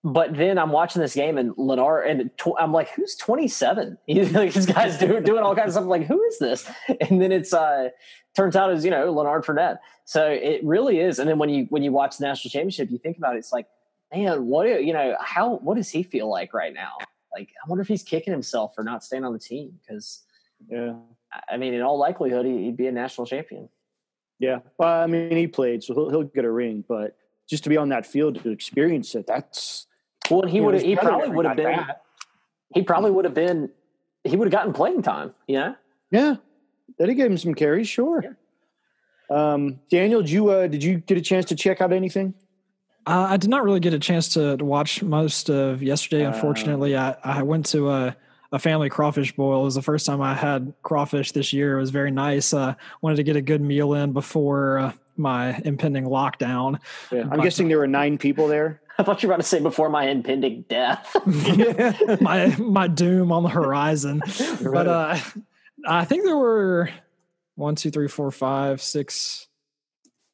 But 0.03 0.35
then 0.37 0.59
I'm 0.59 0.71
watching 0.71 1.01
this 1.01 1.15
game 1.15 1.37
and 1.37 1.53
Leonard 1.57 2.07
and 2.07 2.29
tw- 2.37 2.59
I'm 2.59 2.71
like, 2.71 2.89
who's 2.89 3.15
27? 3.15 3.97
like 4.07 4.53
this 4.53 4.65
guy's 4.65 4.97
doing 4.97 5.23
doing 5.23 5.43
all 5.43 5.55
kinds 5.55 5.69
of 5.69 5.73
stuff. 5.73 5.83
I'm 5.83 5.89
like, 5.89 6.05
who 6.05 6.23
is 6.23 6.39
this? 6.39 6.69
And 7.01 7.21
then 7.21 7.31
it's 7.31 7.53
uh 7.53 7.89
turns 8.35 8.55
out 8.55 8.71
is 8.71 8.83
you 8.83 8.91
know 8.91 9.13
Lanard 9.13 9.45
Fournette. 9.45 9.77
So 10.05 10.27
it 10.27 10.63
really 10.63 10.99
is. 10.99 11.19
And 11.19 11.29
then 11.29 11.39
when 11.39 11.49
you 11.49 11.65
when 11.69 11.83
you 11.83 11.91
watch 11.91 12.17
the 12.17 12.25
national 12.25 12.51
championship, 12.51 12.91
you 12.91 12.97
think 12.97 13.17
about 13.17 13.35
it, 13.35 13.39
it's 13.39 13.53
like, 13.53 13.67
man, 14.13 14.45
what 14.45 14.65
you 14.83 14.93
know 14.93 15.15
how 15.19 15.55
what 15.57 15.77
does 15.77 15.89
he 15.89 16.03
feel 16.03 16.29
like 16.29 16.53
right 16.53 16.73
now? 16.73 16.97
Like, 17.35 17.49
I 17.63 17.67
wonder 17.69 17.81
if 17.81 17.89
he's 17.89 18.03
kicking 18.03 18.31
himself 18.31 18.73
for 18.73 18.83
not 18.83 19.03
staying 19.03 19.25
on 19.25 19.33
the 19.33 19.39
team 19.39 19.77
because 19.81 20.23
yeah. 20.69 20.93
I 21.49 21.57
mean, 21.57 21.73
in 21.73 21.81
all 21.81 21.97
likelihood, 21.97 22.45
he'd 22.45 22.77
be 22.77 22.87
a 22.87 22.91
national 22.91 23.27
champion. 23.27 23.69
Yeah. 24.39 24.59
Well, 24.77 25.01
I 25.01 25.07
mean, 25.07 25.31
he 25.31 25.47
played, 25.47 25.83
so 25.83 25.93
he'll, 25.93 26.09
he'll 26.09 26.23
get 26.23 26.45
a 26.45 26.51
ring, 26.51 26.83
but 26.87 27.17
just 27.49 27.63
to 27.63 27.69
be 27.69 27.77
on 27.77 27.89
that 27.89 28.05
field 28.05 28.41
to 28.43 28.49
experience 28.49 29.15
it, 29.15 29.27
that's. 29.27 29.87
Well, 30.29 30.41
and 30.41 30.49
he 30.49 30.61
would 30.61 30.81
he 30.81 30.95
probably 30.95 31.29
would 31.29 31.45
have 31.45 31.57
been, 31.57 31.77
that. 31.77 32.01
he 32.73 32.81
probably 32.83 33.11
would 33.11 33.25
have 33.25 33.33
been, 33.33 33.69
he 34.23 34.35
would 34.35 34.47
have 34.47 34.51
gotten 34.51 34.73
playing 34.73 35.01
time, 35.01 35.33
Yeah. 35.47 35.75
Yeah. 36.11 36.35
That 36.97 37.09
he 37.09 37.15
gave 37.15 37.27
him 37.27 37.37
some 37.37 37.53
carries, 37.53 37.87
sure. 37.87 38.23
Yeah. 38.23 38.33
Um, 39.53 39.79
Daniel, 39.89 40.21
did 40.21 40.31
you, 40.31 40.49
uh, 40.49 40.67
did 40.67 40.83
you 40.83 40.97
get 40.97 41.17
a 41.17 41.21
chance 41.21 41.45
to 41.45 41.55
check 41.55 41.81
out 41.81 41.91
anything? 41.91 42.33
Uh, 43.07 43.27
I 43.29 43.37
did 43.37 43.49
not 43.49 43.63
really 43.63 43.79
get 43.79 43.93
a 43.93 43.99
chance 43.99 44.29
to, 44.29 44.57
to 44.57 44.65
watch 44.65 45.03
most 45.03 45.49
of 45.49 45.83
yesterday. 45.83 46.25
Uh, 46.25 46.33
unfortunately, 46.33 46.95
I, 46.95 47.15
I 47.23 47.43
went 47.43 47.67
to 47.67 47.89
uh, 47.89 48.11
a 48.55 48.59
family 48.59 48.89
crawfish 48.89 49.35
boil. 49.35 49.61
It 49.61 49.65
was 49.65 49.75
the 49.75 49.81
first 49.81 50.05
time 50.05 50.21
I 50.21 50.33
had 50.33 50.73
crawfish 50.81 51.33
this 51.33 51.51
year. 51.51 51.77
It 51.77 51.81
was 51.81 51.89
very 51.89 52.09
nice. 52.09 52.53
Uh, 52.53 52.75
wanted 53.01 53.17
to 53.17 53.23
get 53.23 53.35
a 53.35 53.41
good 53.41 53.59
meal 53.59 53.93
in 53.93 54.13
before 54.13 54.79
uh, 54.79 54.93
my 55.17 55.57
impending 55.65 56.05
lockdown. 56.05 56.79
Yeah, 57.11 57.27
I'm 57.29 57.41
guessing 57.41 57.67
there 57.67 57.79
were 57.79 57.85
nine 57.85 58.17
people 58.17 58.47
there. 58.47 58.81
I 58.97 59.03
thought 59.03 59.21
you 59.21 59.27
were 59.27 59.33
about 59.33 59.41
to 59.41 59.47
say 59.47 59.59
before 59.59 59.89
my 59.89 60.07
impending 60.07 60.63
death. 60.69 61.17
my 62.21 62.55
my 62.57 62.87
doom 62.87 63.33
on 63.33 63.43
the 63.43 63.49
horizon. 63.49 64.21
right. 64.61 64.73
But 64.73 64.87
uh, 64.87 65.17
I 65.85 66.05
think 66.05 66.23
there 66.23 66.37
were 66.37 66.89
one, 67.55 67.75
two, 67.75 67.91
three, 67.91 68.07
four, 68.07 68.31
five, 68.31 68.81
six. 68.81 69.47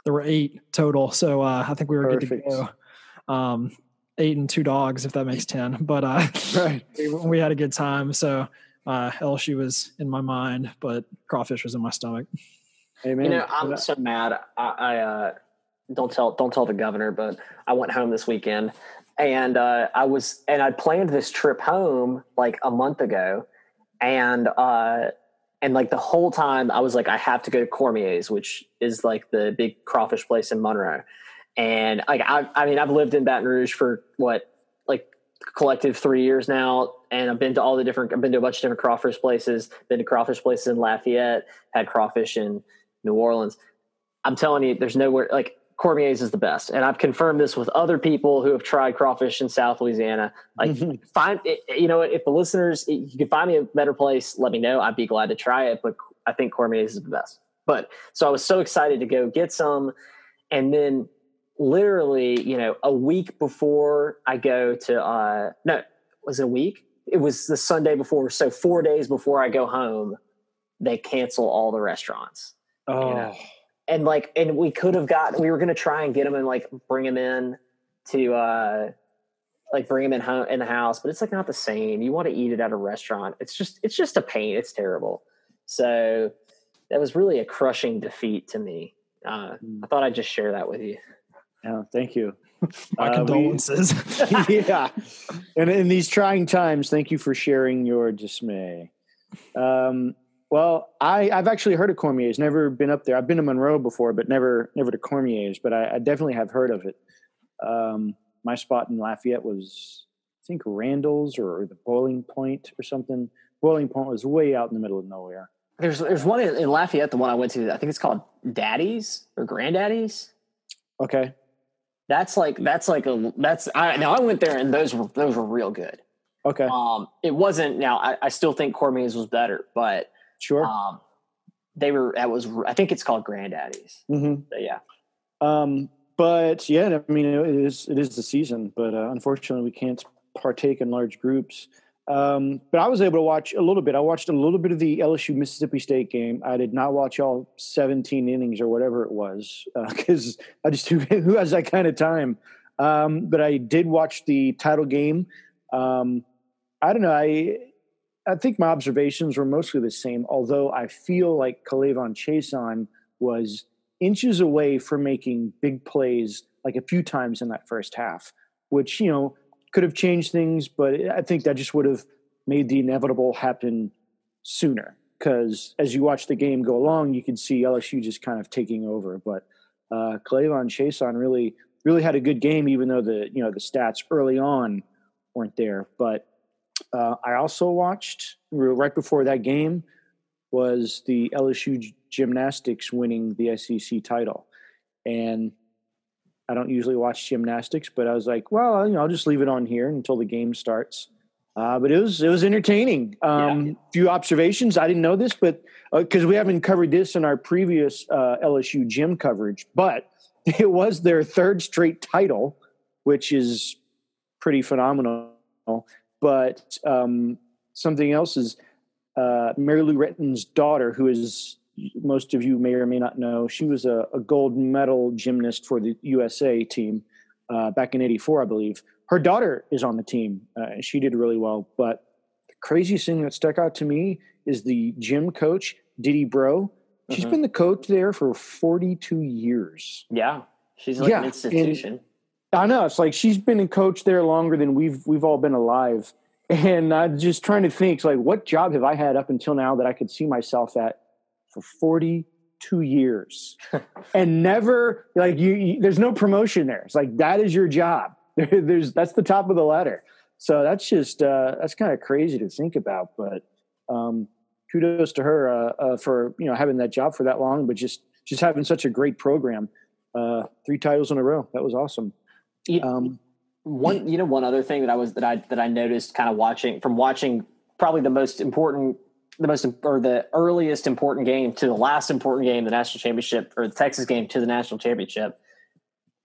There 0.06 0.14
were 0.14 0.22
eight 0.22 0.62
total. 0.72 1.10
So 1.10 1.42
uh, 1.42 1.66
I 1.68 1.74
think 1.74 1.90
we 1.90 1.98
were 1.98 2.04
Perfect. 2.04 2.30
good 2.30 2.52
to 2.52 2.70
go. 3.28 3.34
Um, 3.34 3.76
eight 4.18 4.38
and 4.38 4.50
two 4.50 4.64
dogs, 4.64 5.06
if 5.06 5.14
that 5.14 5.26
makes 5.26 5.46
ten. 5.46 5.78
But 5.82 6.04
uh, 6.04 6.28
right. 6.56 6.86
we, 6.98 7.10
we, 7.10 7.40
had 7.40 7.52
a 7.52 7.56
good 7.56 7.74
time. 7.74 8.14
So 8.14 8.48
uh, 8.86 9.12
LSU 9.12 9.58
was 9.58 9.92
in 10.00 10.10
my 10.10 10.22
mind, 10.22 10.72
but 10.80 11.06
crawfish 11.28 11.64
was 11.64 11.76
in 11.76 11.82
my 11.82 11.92
stomach. 11.92 12.28
Amen. 13.06 13.26
You 13.26 13.32
know, 13.32 13.46
I'm 13.50 13.76
so 13.78 13.96
mad. 13.96 14.34
I, 14.58 14.68
I 14.68 14.98
uh, 14.98 15.34
don't 15.94 16.12
tell 16.12 16.32
don't 16.34 16.54
tell 16.54 16.66
the 16.66 16.74
governor, 16.74 17.12
but 17.12 17.38
I 17.68 17.74
went 17.74 17.92
home 17.92 18.12
this 18.12 18.28
weekend, 18.28 18.72
and 19.18 19.58
uh, 19.58 19.88
I 19.94 20.06
was 20.06 20.44
and 20.48 20.62
I 20.62 20.72
planned 20.72 21.10
this 21.10 21.32
trip 21.32 21.60
home 21.62 22.24
like 22.38 22.60
a 22.64 22.72
month 22.72 23.02
ago, 23.02 23.48
and 24.00 24.48
uh, 24.48 25.06
and 25.62 25.74
like 25.74 25.90
the 25.90 25.98
whole 25.98 26.32
time 26.32 26.72
I 26.72 26.80
was 26.80 26.96
like, 26.96 27.08
I 27.08 27.18
have 27.18 27.44
to 27.44 27.52
go 27.52 27.60
to 27.60 27.68
Cormier's, 27.68 28.30
which 28.30 28.64
is 28.80 29.04
like 29.04 29.30
the 29.32 29.54
big 29.58 29.84
crawfish 29.86 30.28
place 30.28 30.52
in 30.52 30.62
Monroe. 30.62 31.04
And 31.58 32.02
like 32.08 32.22
I, 32.26 32.50
I 32.56 32.66
mean, 32.66 32.80
I've 32.80 32.90
lived 32.90 33.14
in 33.14 33.24
Baton 33.24 33.48
Rouge 33.48 33.74
for 33.74 34.04
what 34.18 34.52
like 34.88 35.08
collective 35.56 35.98
three 35.98 36.24
years 36.24 36.48
now, 36.48 36.94
and 37.12 37.30
I've 37.30 37.40
been 37.40 37.54
to 37.56 37.62
all 37.62 37.76
the 37.76 37.84
different. 37.84 38.14
I've 38.14 38.22
been 38.22 38.32
to 38.32 38.38
a 38.38 38.42
bunch 38.42 38.58
of 38.58 38.62
different 38.62 38.80
crawfish 38.80 39.20
places. 39.20 39.70
Been 39.90 40.00
to 40.00 40.06
crawfish 40.06 40.42
places 40.42 40.68
in 40.68 40.78
Lafayette. 40.78 41.48
Had 41.74 41.88
crawfish 41.88 42.38
in 42.38 42.64
New 43.04 43.14
Orleans. 43.14 43.58
I'm 44.24 44.36
telling 44.36 44.64
you, 44.64 44.76
there's 44.76 44.96
nowhere 44.96 45.30
like 45.32 45.58
Cormier's 45.78 46.22
is 46.22 46.32
the 46.32 46.38
best, 46.38 46.70
and 46.70 46.86
I've 46.86 47.00
confirmed 47.00 47.40
this 47.40 47.58
with 47.58 47.68
other 47.70 47.98
people 47.98 48.44
who 48.44 48.52
have 48.52 48.64
tried 48.64 48.96
crawfish 48.96 49.42
in 49.42 49.50
South 49.50 49.82
Louisiana. 49.82 50.32
Like, 50.58 50.78
find 51.14 51.40
you 51.68 51.88
know, 51.88 52.02
if 52.02 52.24
the 52.24 52.32
listeners, 52.32 52.86
you 52.88 53.18
can 53.18 53.28
find 53.28 53.50
me 53.50 53.58
a 53.58 53.64
better 53.64 53.94
place, 53.94 54.38
let 54.38 54.52
me 54.52 54.60
know. 54.60 54.80
I'd 54.80 54.96
be 54.96 55.08
glad 55.08 55.30
to 55.30 55.36
try 55.36 55.70
it. 55.70 55.82
But 55.82 55.96
I 56.26 56.34
think 56.34 56.54
Cormier's 56.54 56.96
is 56.96 57.04
the 57.04 57.10
best. 57.10 57.40
But 57.66 57.90
so 58.14 58.28
I 58.28 58.30
was 58.30 58.46
so 58.46 58.60
excited 58.60 59.00
to 59.00 59.06
go 59.06 59.30
get 59.30 59.52
some, 59.52 59.92
and 60.52 60.74
then 60.74 61.10
literally, 61.62 62.42
you 62.42 62.58
know, 62.58 62.76
a 62.84 62.92
week 62.92 63.38
before 63.38 64.18
I 64.26 64.38
go 64.38 64.76
to, 64.76 65.04
uh, 65.04 65.52
no, 65.64 65.84
was 66.26 66.40
it 66.40 66.44
a 66.44 66.48
week? 66.48 66.86
It 67.06 67.18
was 67.18 67.46
the 67.46 67.58
Sunday 67.58 67.96
before. 67.96 68.30
So 68.30 68.50
four 68.50 68.82
days 68.82 69.08
before 69.08 69.44
I 69.44 69.50
go 69.50 69.68
home, 69.68 70.18
they 70.80 70.98
cancel 70.98 71.48
all 71.48 71.72
the 71.72 71.80
restaurants. 71.80 72.56
Oh. 72.88 73.10
You 73.10 73.16
know? 73.16 73.36
And 73.88 74.06
like, 74.06 74.32
and 74.36 74.58
we 74.58 74.72
could 74.72 74.96
have 74.96 75.06
got, 75.06 75.40
we 75.40 75.52
were 75.52 75.58
going 75.58 75.68
to 75.68 75.76
try 75.76 76.04
and 76.04 76.14
get 76.14 76.24
them 76.24 76.34
and 76.34 76.46
like 76.46 76.68
bring 76.88 77.06
them 77.06 77.18
in 77.18 77.58
to 78.10 78.34
uh, 78.34 78.92
like 79.72 79.88
bring 79.88 80.04
them 80.04 80.14
in 80.14 80.22
home 80.22 80.48
in 80.50 80.60
the 80.60 80.66
house, 80.66 81.00
but 81.00 81.10
it's 81.10 81.22
like 81.22 81.32
not 81.32 81.46
the 81.46 81.54
same. 81.54 82.02
You 82.02 82.12
want 82.12 82.28
to 82.28 82.34
eat 82.34 82.52
it 82.52 82.60
at 82.60 82.72
a 82.72 82.76
restaurant. 82.76 83.36
It's 83.40 83.56
just 83.56 83.80
it's 83.84 83.96
just 83.96 84.18
a 84.18 84.22
pain. 84.22 84.56
It's 84.56 84.74
terrible. 84.74 85.24
So 85.66 86.32
that 86.90 87.00
was 87.00 87.16
really 87.16 87.40
a 87.40 87.46
crushing 87.46 88.00
defeat 88.00 88.48
to 88.50 88.60
me. 88.60 88.96
Uh, 89.26 89.56
I 89.84 89.88
thought 89.88 90.04
I'd 90.04 90.16
just 90.16 90.30
share 90.30 90.54
that 90.54 90.68
with 90.68 90.82
you. 90.82 90.98
Yeah, 91.64 91.84
thank 91.92 92.16
you. 92.16 92.36
My 92.98 93.08
Uh, 93.08 93.10
we- 93.12 93.16
condolences. 93.18 93.94
yeah. 94.50 94.90
And 95.56 95.70
in 95.70 95.88
these 95.88 96.08
trying 96.08 96.46
times, 96.46 96.90
thank 96.90 97.12
you 97.12 97.18
for 97.18 97.34
sharing 97.34 97.86
your 97.86 98.12
dismay. 98.12 98.92
Um, 99.56 100.16
well, 100.50 100.90
I, 101.00 101.30
I've 101.30 101.48
actually 101.48 101.76
heard 101.76 101.90
of 101.90 101.96
Cormier's, 101.96 102.38
never 102.38 102.70
been 102.70 102.90
up 102.90 103.06
there. 103.06 103.16
I've 103.16 103.28
been 103.28 103.38
to 103.38 103.44
Monroe 103.44 103.80
before, 103.80 104.12
but 104.12 104.28
never 104.28 104.70
never 104.76 104.92
to 104.92 104.98
Cormier's, 104.98 105.60
but 105.60 105.72
I, 105.74 105.96
I 105.96 106.00
definitely 106.00 106.34
have 106.34 106.52
heard 106.52 106.72
of 106.72 106.84
it. 106.86 106.98
Um, 107.66 108.16
my 108.44 108.56
spot 108.56 108.90
in 108.90 108.98
Lafayette 108.98 109.46
was, 109.46 110.06
I 110.44 110.44
think, 110.48 110.64
Randall's 110.66 111.40
or 111.40 111.66
the 111.70 111.78
Boiling 111.86 112.24
Point 112.24 112.72
or 112.78 112.84
something. 112.84 113.30
Boiling 113.62 113.88
Point 113.88 114.08
was 114.10 114.26
way 114.26 114.54
out 114.56 114.70
in 114.70 114.74
the 114.74 114.82
middle 114.82 115.00
of 115.00 115.06
nowhere. 115.06 115.50
There's 115.80 116.00
there's 116.00 116.26
one 116.26 116.42
in, 116.42 116.56
in 116.58 116.70
Lafayette, 116.70 117.12
the 117.12 117.18
one 117.18 117.30
I 117.30 117.36
went 117.36 117.54
to. 117.54 117.72
I 117.74 117.78
think 117.78 117.90
it's 117.90 118.00
called 118.00 118.22
Daddy's 118.52 119.28
or 119.38 119.46
Granddaddy's. 119.46 120.34
Okay. 121.00 121.34
That's 122.12 122.36
like 122.36 122.58
that's 122.58 122.90
like 122.90 123.06
a 123.06 123.32
that's 123.38 123.70
I 123.74 123.96
now 123.96 124.14
I 124.14 124.20
went 124.20 124.42
there 124.42 124.58
and 124.58 124.74
those 124.74 124.94
were 124.94 125.08
those 125.14 125.38
were 125.38 125.46
real 125.46 125.72
good. 125.72 126.02
Okay. 126.46 126.66
Um, 126.70 127.08
it 127.24 127.34
wasn't 127.34 127.78
now 127.80 128.00
I, 128.00 128.18
I 128.24 128.28
still 128.28 128.52
think 128.52 128.76
Cormier's 128.76 129.16
was 129.16 129.28
better, 129.28 129.64
but 129.74 130.12
Sure. 130.40 130.66
um, 130.66 131.00
they 131.78 131.94
were 131.94 132.12
that 132.18 132.30
was 132.30 132.50
I 132.68 132.74
think 132.74 132.92
it's 132.92 133.02
called 133.02 133.24
Granddaddy's. 133.24 134.04
hmm 134.10 134.36
But 134.50 134.62
yeah, 134.62 134.80
Um, 135.40 135.88
but 136.18 136.68
yeah, 136.68 137.00
I 137.08 137.12
mean, 137.12 137.26
it 137.28 137.56
is 137.56 137.88
it 137.88 137.98
is 137.98 138.14
the 138.18 138.24
season, 138.24 138.74
but 138.76 138.94
uh, 138.94 139.10
unfortunately, 139.12 139.64
we 139.64 139.72
can't 139.72 140.04
partake 140.38 140.82
in 140.82 140.92
large 140.92 141.18
groups. 141.22 141.70
Um, 142.08 142.62
but 142.72 142.80
I 142.80 142.88
was 142.88 143.02
able 143.02 143.20
to 143.20 143.22
watch 143.22 143.54
a 143.54 143.62
little 143.62 143.82
bit. 143.82 143.96
I 143.96 144.00
watched 144.00 144.28
a 144.30 144.34
little 144.34 144.60
bit 144.60 144.72
of 144.72 144.80
the 144.80 145.00
LSU 145.00 145.36
Mississippi 145.36 145.80
State 145.80 146.10
game. 146.10 146.42
I 146.46 146.58
did 146.58 146.74
not 146.74 146.94
watch 146.94 147.20
all 147.20 147.50
17 147.58 148.28
innings 148.28 148.60
or 148.60 148.68
whatever 148.68 149.04
it 149.04 149.12
was 149.12 149.66
because 149.90 150.38
I 150.66 150.72
just 150.72 150.90
who, 150.90 151.36
has 151.36 151.52
that 151.52 151.72
kind 151.72 151.88
of 151.88 151.96
time. 151.96 152.38
Um, 152.80 153.28
but 153.28 153.42
I 153.42 153.58
did 153.58 153.86
watch 153.86 154.26
the 154.26 154.54
title 154.54 154.86
game. 154.86 155.28
Um, 155.72 156.26
I 156.82 156.94
don't 156.94 157.04
know. 157.04 157.12
I 157.12 157.58
I 158.28 158.36
think 158.36 158.60
my 158.60 158.68
observations 158.68 159.38
were 159.38 159.46
mostly 159.46 159.82
the 159.82 159.92
same. 159.92 160.26
Although 160.30 160.72
I 160.72 160.88
feel 160.88 161.38
like 161.38 161.66
K'Lavon 161.66 162.14
Chaisson 162.14 162.88
was 163.20 163.66
inches 164.00 164.42
away 164.42 164.78
from 164.78 165.04
making 165.04 165.54
big 165.62 165.84
plays 165.86 166.44
like 166.64 166.76
a 166.76 166.82
few 166.82 167.02
times 167.04 167.42
in 167.42 167.50
that 167.50 167.68
first 167.68 167.96
half, 167.96 168.32
which, 168.70 169.00
you 169.00 169.12
know, 169.12 169.36
could 169.72 169.84
have 169.84 169.94
changed 169.94 170.32
things, 170.32 170.68
but 170.68 170.94
I 171.10 171.22
think 171.22 171.44
that 171.44 171.56
just 171.56 171.74
would 171.74 171.86
have 171.86 172.04
made 172.48 172.70
the 172.70 172.80
inevitable 172.80 173.34
happen 173.34 173.92
sooner. 174.44 174.98
Because 175.18 175.76
as 175.78 175.94
you 175.94 176.02
watch 176.02 176.28
the 176.28 176.36
game 176.36 176.64
go 176.64 176.76
along, 176.76 177.14
you 177.14 177.24
can 177.24 177.38
see 177.38 177.62
LSU 177.62 178.02
just 178.02 178.22
kind 178.22 178.40
of 178.40 178.50
taking 178.50 178.88
over. 178.88 179.20
But 179.20 179.46
uh, 179.92 180.18
K'Lavon 180.28 180.68
Chaisson 180.68 181.16
really, 181.18 181.54
really 181.86 182.02
had 182.02 182.16
a 182.16 182.20
good 182.20 182.40
game, 182.40 182.68
even 182.68 182.88
though 182.88 183.02
the 183.02 183.30
you 183.32 183.44
know 183.44 183.52
the 183.52 183.60
stats 183.60 184.04
early 184.10 184.40
on 184.40 184.82
weren't 185.36 185.56
there. 185.56 185.88
But 186.00 186.28
uh, 186.92 187.16
I 187.24 187.34
also 187.34 187.70
watched 187.70 188.38
right 188.52 188.94
before 188.94 189.24
that 189.26 189.44
game 189.44 189.84
was 190.52 191.04
the 191.06 191.32
LSU 191.36 191.94
gymnastics 192.10 192.92
winning 192.92 193.36
the 193.36 193.56
SEC 193.58 194.04
title, 194.04 194.48
and 195.06 195.52
I 196.52 196.54
don't 196.54 196.70
usually 196.70 196.98
watch 196.98 197.30
gymnastics, 197.30 197.90
but 197.90 198.08
I 198.08 198.14
was 198.14 198.28
like, 198.28 198.52
well, 198.52 198.86
you 198.86 198.94
know, 198.94 199.00
I'll 199.00 199.08
just 199.08 199.26
leave 199.26 199.42
it 199.42 199.48
on 199.48 199.66
here 199.66 199.88
until 199.88 200.18
the 200.18 200.26
game 200.26 200.54
starts. 200.54 201.08
Uh, 201.56 201.80
but 201.80 201.92
it 201.92 202.00
was 202.02 202.22
it 202.22 202.28
was 202.28 202.44
entertaining. 202.44 203.16
Um, 203.22 203.66
Yeah. 203.68 203.74
Few 203.94 204.10
observations. 204.10 204.78
I 204.78 204.88
didn't 204.88 205.02
know 205.02 205.16
this, 205.16 205.34
but 205.34 205.64
because 205.94 206.26
we 206.26 206.36
haven't 206.36 206.62
covered 206.62 206.92
this 206.92 207.16
in 207.16 207.24
our 207.24 207.38
previous 207.38 208.06
uh, 208.10 208.38
LSU 208.44 208.86
gym 208.86 209.16
coverage, 209.16 209.66
but 209.76 210.12
it 210.46 210.70
was 210.70 211.02
their 211.02 211.24
third 211.24 211.62
straight 211.62 212.02
title, 212.02 212.58
which 213.04 213.32
is 213.32 213.78
pretty 214.42 214.62
phenomenal. 214.62 215.32
But 216.20 216.78
um, 216.86 217.38
something 217.74 218.12
else 218.12 218.36
is 218.36 218.58
uh, 219.16 219.54
Mary 219.58 219.82
Lou 219.82 219.94
Retton's 219.94 220.46
daughter, 220.46 220.92
who 220.92 221.08
is 221.08 221.58
most 221.96 222.34
of 222.34 222.44
you 222.44 222.58
may 222.60 222.74
or 222.74 222.86
may 222.86 223.00
not 223.00 223.18
know, 223.18 223.48
she 223.48 223.66
was 223.66 223.86
a, 223.86 224.06
a 224.14 224.20
gold 224.20 224.58
medal 224.58 225.12
gymnast 225.16 225.66
for 225.66 225.80
the 225.80 225.96
USA 226.02 226.64
team 226.64 227.04
uh, 227.50 227.72
back 227.72 227.96
in 227.96 228.02
'84, 228.02 228.42
I 228.44 228.46
believe. 228.46 228.82
Her 229.08 229.20
daughter 229.20 229.66
is 229.72 229.84
on 229.84 229.98
the 229.98 230.04
team, 230.04 230.42
uh, 230.58 230.64
and 230.64 230.86
she 230.86 231.00
did 231.00 231.16
really 231.16 231.38
well. 231.38 231.68
But 231.78 232.04
the 232.48 232.56
craziest 232.62 233.06
thing 233.06 233.24
that 233.24 233.34
stuck 233.34 233.58
out 233.58 233.76
to 233.76 233.86
me 233.86 234.20
is 234.46 234.64
the 234.64 234.94
gym 235.00 235.32
coach, 235.32 235.76
D-D 236.00 236.26
Breaux. 236.26 236.72
She's 237.10 237.26
Mhm. 237.26 237.32
been 237.32 237.42
the 237.42 237.50
coach 237.50 237.88
there 237.88 238.14
for 238.14 238.34
42 238.34 239.22
years. 239.22 240.06
yeah, 240.10 240.44
she's 240.78 241.00
like 241.00 241.10
Yeah, 241.10 241.20
an 241.20 241.26
institution. 241.26 242.00
I 242.54 242.68
know 242.68 242.86
it's 242.86 243.00
like 243.00 243.14
she's 243.14 243.38
been 243.38 243.60
a 243.62 243.68
coach 243.68 244.04
there 244.04 244.24
longer 244.24 244.56
than 244.58 244.74
we've 244.76 245.06
we've 245.08 245.24
all 245.24 245.38
been 245.38 245.54
alive, 245.54 246.14
and 246.50 246.94
I'm 246.94 247.18
just 247.18 247.44
trying 247.44 247.64
to 247.64 247.70
think 247.70 248.04
like 248.06 248.18
what 248.18 248.46
job 248.46 248.74
have 248.74 248.84
I 248.84 248.96
had 248.96 249.16
up 249.18 249.30
until 249.30 249.56
now 249.56 249.76
that 249.76 249.86
I 249.88 249.94
could 249.94 250.10
see 250.12 250.26
myself 250.26 250.76
at 250.78 251.00
for 251.52 251.62
42 251.62 252.82
years, 252.82 253.58
and 254.14 254.42
never 254.44 255.08
like 255.16 255.38
you, 255.38 255.54
you. 255.56 255.82
There's 255.82 256.00
no 256.00 256.12
promotion 256.14 256.68
there. 256.68 256.82
It's 256.84 256.96
like 256.96 257.18
that 257.18 257.40
is 257.40 257.54
your 257.54 257.68
job. 257.68 258.14
there's 258.38 258.94
that's 258.94 259.14
the 259.14 259.22
top 259.24 259.50
of 259.50 259.56
the 259.56 259.64
ladder. 259.64 260.04
So 260.38 260.64
that's 260.64 260.88
just 260.88 261.22
uh, 261.22 261.56
that's 261.60 261.76
kind 261.76 261.92
of 261.92 262.00
crazy 262.00 262.40
to 262.40 262.50
think 262.50 262.76
about, 262.76 263.10
but 263.18 263.44
um, 263.90 264.28
kudos 264.72 265.12
to 265.14 265.24
her 265.24 265.50
uh, 265.50 265.74
uh, 265.84 265.98
for 265.98 266.34
you 266.40 266.48
know 266.48 266.56
having 266.56 266.78
that 266.78 266.92
job 266.92 267.16
for 267.16 267.24
that 267.26 267.40
long, 267.40 267.68
but 267.68 267.76
just 267.76 268.02
just 268.26 268.42
having 268.42 268.64
such 268.64 268.86
a 268.86 268.90
great 268.90 269.18
program. 269.18 269.70
Uh, 270.14 270.44
three 270.66 270.78
titles 270.78 271.12
in 271.12 271.18
a 271.18 271.24
row. 271.24 271.48
That 271.54 271.64
was 271.64 271.74
awesome. 271.74 272.12
You- 272.68 272.82
Um, 272.82 273.20
one 273.64 274.08
you 274.08 274.18
know 274.18 274.26
one 274.26 274.44
other 274.44 274.64
thing 274.64 274.82
that 274.82 274.90
i 274.90 274.96
was 274.96 275.14
that 275.14 275.24
i 275.24 275.36
that 275.50 275.60
i 275.60 275.68
noticed 275.68 276.16
kind 276.16 276.28
of 276.28 276.36
watching 276.36 276.82
from 276.82 276.98
watching 276.98 277.46
probably 277.78 278.02
the 278.02 278.10
most 278.10 278.42
important 278.42 278.98
the 279.42 279.48
most 279.48 279.66
or 279.84 280.00
the 280.00 280.28
earliest 280.34 280.88
important 280.88 281.26
game 281.26 281.54
to 281.54 281.66
the 281.68 281.74
last 281.74 282.10
important 282.10 282.46
game 282.46 282.64
the 282.64 282.72
national 282.72 283.00
championship 283.00 283.54
or 283.58 283.68
the 283.68 283.74
texas 283.74 284.06
game 284.06 284.28
to 284.28 284.40
the 284.40 284.46
national 284.46 284.78
championship 284.78 285.40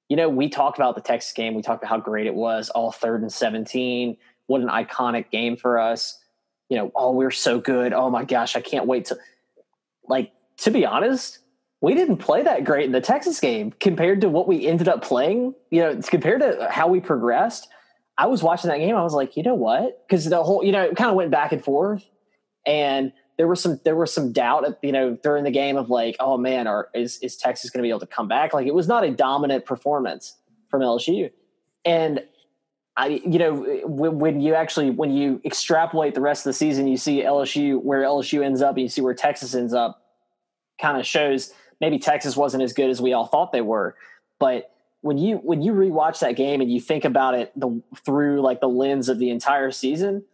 you 0.08 0.16
know 0.16 0.28
we 0.28 0.48
talked 0.48 0.78
about 0.78 0.94
the 0.94 1.00
texas 1.00 1.32
game 1.32 1.54
we 1.54 1.62
talked 1.62 1.82
about 1.82 1.90
how 1.90 1.98
great 1.98 2.26
it 2.26 2.34
was 2.34 2.70
all 2.70 2.92
third 2.92 3.22
and 3.22 3.32
17 3.32 4.16
what 4.46 4.60
an 4.60 4.68
iconic 4.68 5.30
game 5.30 5.56
for 5.56 5.78
us 5.78 6.18
you 6.68 6.76
know 6.76 6.92
oh 6.94 7.12
we're 7.12 7.30
so 7.30 7.58
good 7.58 7.92
oh 7.92 8.10
my 8.10 8.24
gosh 8.24 8.54
i 8.54 8.60
can't 8.60 8.86
wait 8.86 9.06
to 9.06 9.18
like 10.08 10.32
to 10.58 10.70
be 10.70 10.84
honest 10.86 11.40
we 11.80 11.94
didn't 11.94 12.16
play 12.16 12.42
that 12.42 12.64
great 12.64 12.86
in 12.86 12.92
the 12.92 13.00
Texas 13.00 13.38
game 13.38 13.72
compared 13.78 14.22
to 14.22 14.28
what 14.28 14.48
we 14.48 14.66
ended 14.66 14.88
up 14.88 15.02
playing. 15.02 15.54
You 15.70 15.82
know, 15.82 16.00
compared 16.00 16.40
to 16.40 16.68
how 16.70 16.88
we 16.88 17.00
progressed. 17.00 17.68
I 18.18 18.26
was 18.26 18.42
watching 18.42 18.70
that 18.70 18.78
game. 18.78 18.96
I 18.96 19.02
was 19.02 19.12
like, 19.12 19.36
you 19.36 19.42
know 19.42 19.54
what? 19.54 20.06
Because 20.06 20.24
the 20.24 20.42
whole, 20.42 20.64
you 20.64 20.72
know, 20.72 20.84
it 20.84 20.96
kind 20.96 21.10
of 21.10 21.16
went 21.16 21.30
back 21.30 21.52
and 21.52 21.62
forth, 21.62 22.02
and 22.66 23.12
there 23.38 23.46
was 23.46 23.60
some 23.60 23.80
there 23.84 23.96
was 23.96 24.12
some 24.12 24.32
doubt, 24.32 24.78
you 24.82 24.92
know, 24.92 25.16
during 25.22 25.44
the 25.44 25.50
game 25.50 25.76
of 25.76 25.90
like, 25.90 26.16
oh 26.20 26.36
man, 26.36 26.66
are 26.66 26.88
is 26.94 27.18
is 27.18 27.36
Texas 27.36 27.70
going 27.70 27.80
to 27.80 27.86
be 27.86 27.90
able 27.90 28.00
to 28.00 28.06
come 28.06 28.28
back? 28.28 28.52
Like, 28.52 28.66
it 28.66 28.74
was 28.74 28.88
not 28.88 29.04
a 29.04 29.10
dominant 29.10 29.64
performance 29.64 30.36
from 30.68 30.80
LSU, 30.80 31.30
and 31.84 32.22
I, 32.96 33.20
you 33.26 33.38
know, 33.38 33.54
when, 33.84 34.18
when 34.18 34.40
you 34.40 34.54
actually 34.54 34.90
when 34.90 35.12
you 35.12 35.40
extrapolate 35.44 36.14
the 36.14 36.20
rest 36.20 36.46
of 36.46 36.50
the 36.50 36.54
season, 36.54 36.86
you 36.86 36.96
see 36.96 37.22
LSU 37.22 37.80
where 37.82 38.02
LSU 38.02 38.42
ends 38.42 38.62
up, 38.62 38.76
and 38.76 38.82
you 38.82 38.88
see 38.88 39.02
where 39.02 39.14
Texas 39.14 39.54
ends 39.54 39.74
up. 39.74 40.02
Kind 40.80 40.98
of 40.98 41.06
shows 41.06 41.52
maybe 41.80 41.98
Texas 41.98 42.36
wasn't 42.36 42.62
as 42.62 42.72
good 42.72 42.90
as 42.90 43.00
we 43.00 43.12
all 43.12 43.26
thought 43.26 43.52
they 43.52 43.62
were, 43.62 43.96
but 44.38 44.70
when 45.02 45.18
you 45.18 45.36
when 45.36 45.62
you 45.62 45.72
rewatch 45.72 46.20
that 46.20 46.36
game 46.36 46.60
and 46.60 46.70
you 46.70 46.80
think 46.80 47.04
about 47.04 47.34
it 47.34 47.52
the, 47.54 47.80
through 48.04 48.40
like 48.40 48.60
the 48.60 48.68
lens 48.68 49.08
of 49.08 49.18
the 49.18 49.30
entire 49.30 49.70
season, 49.70 50.24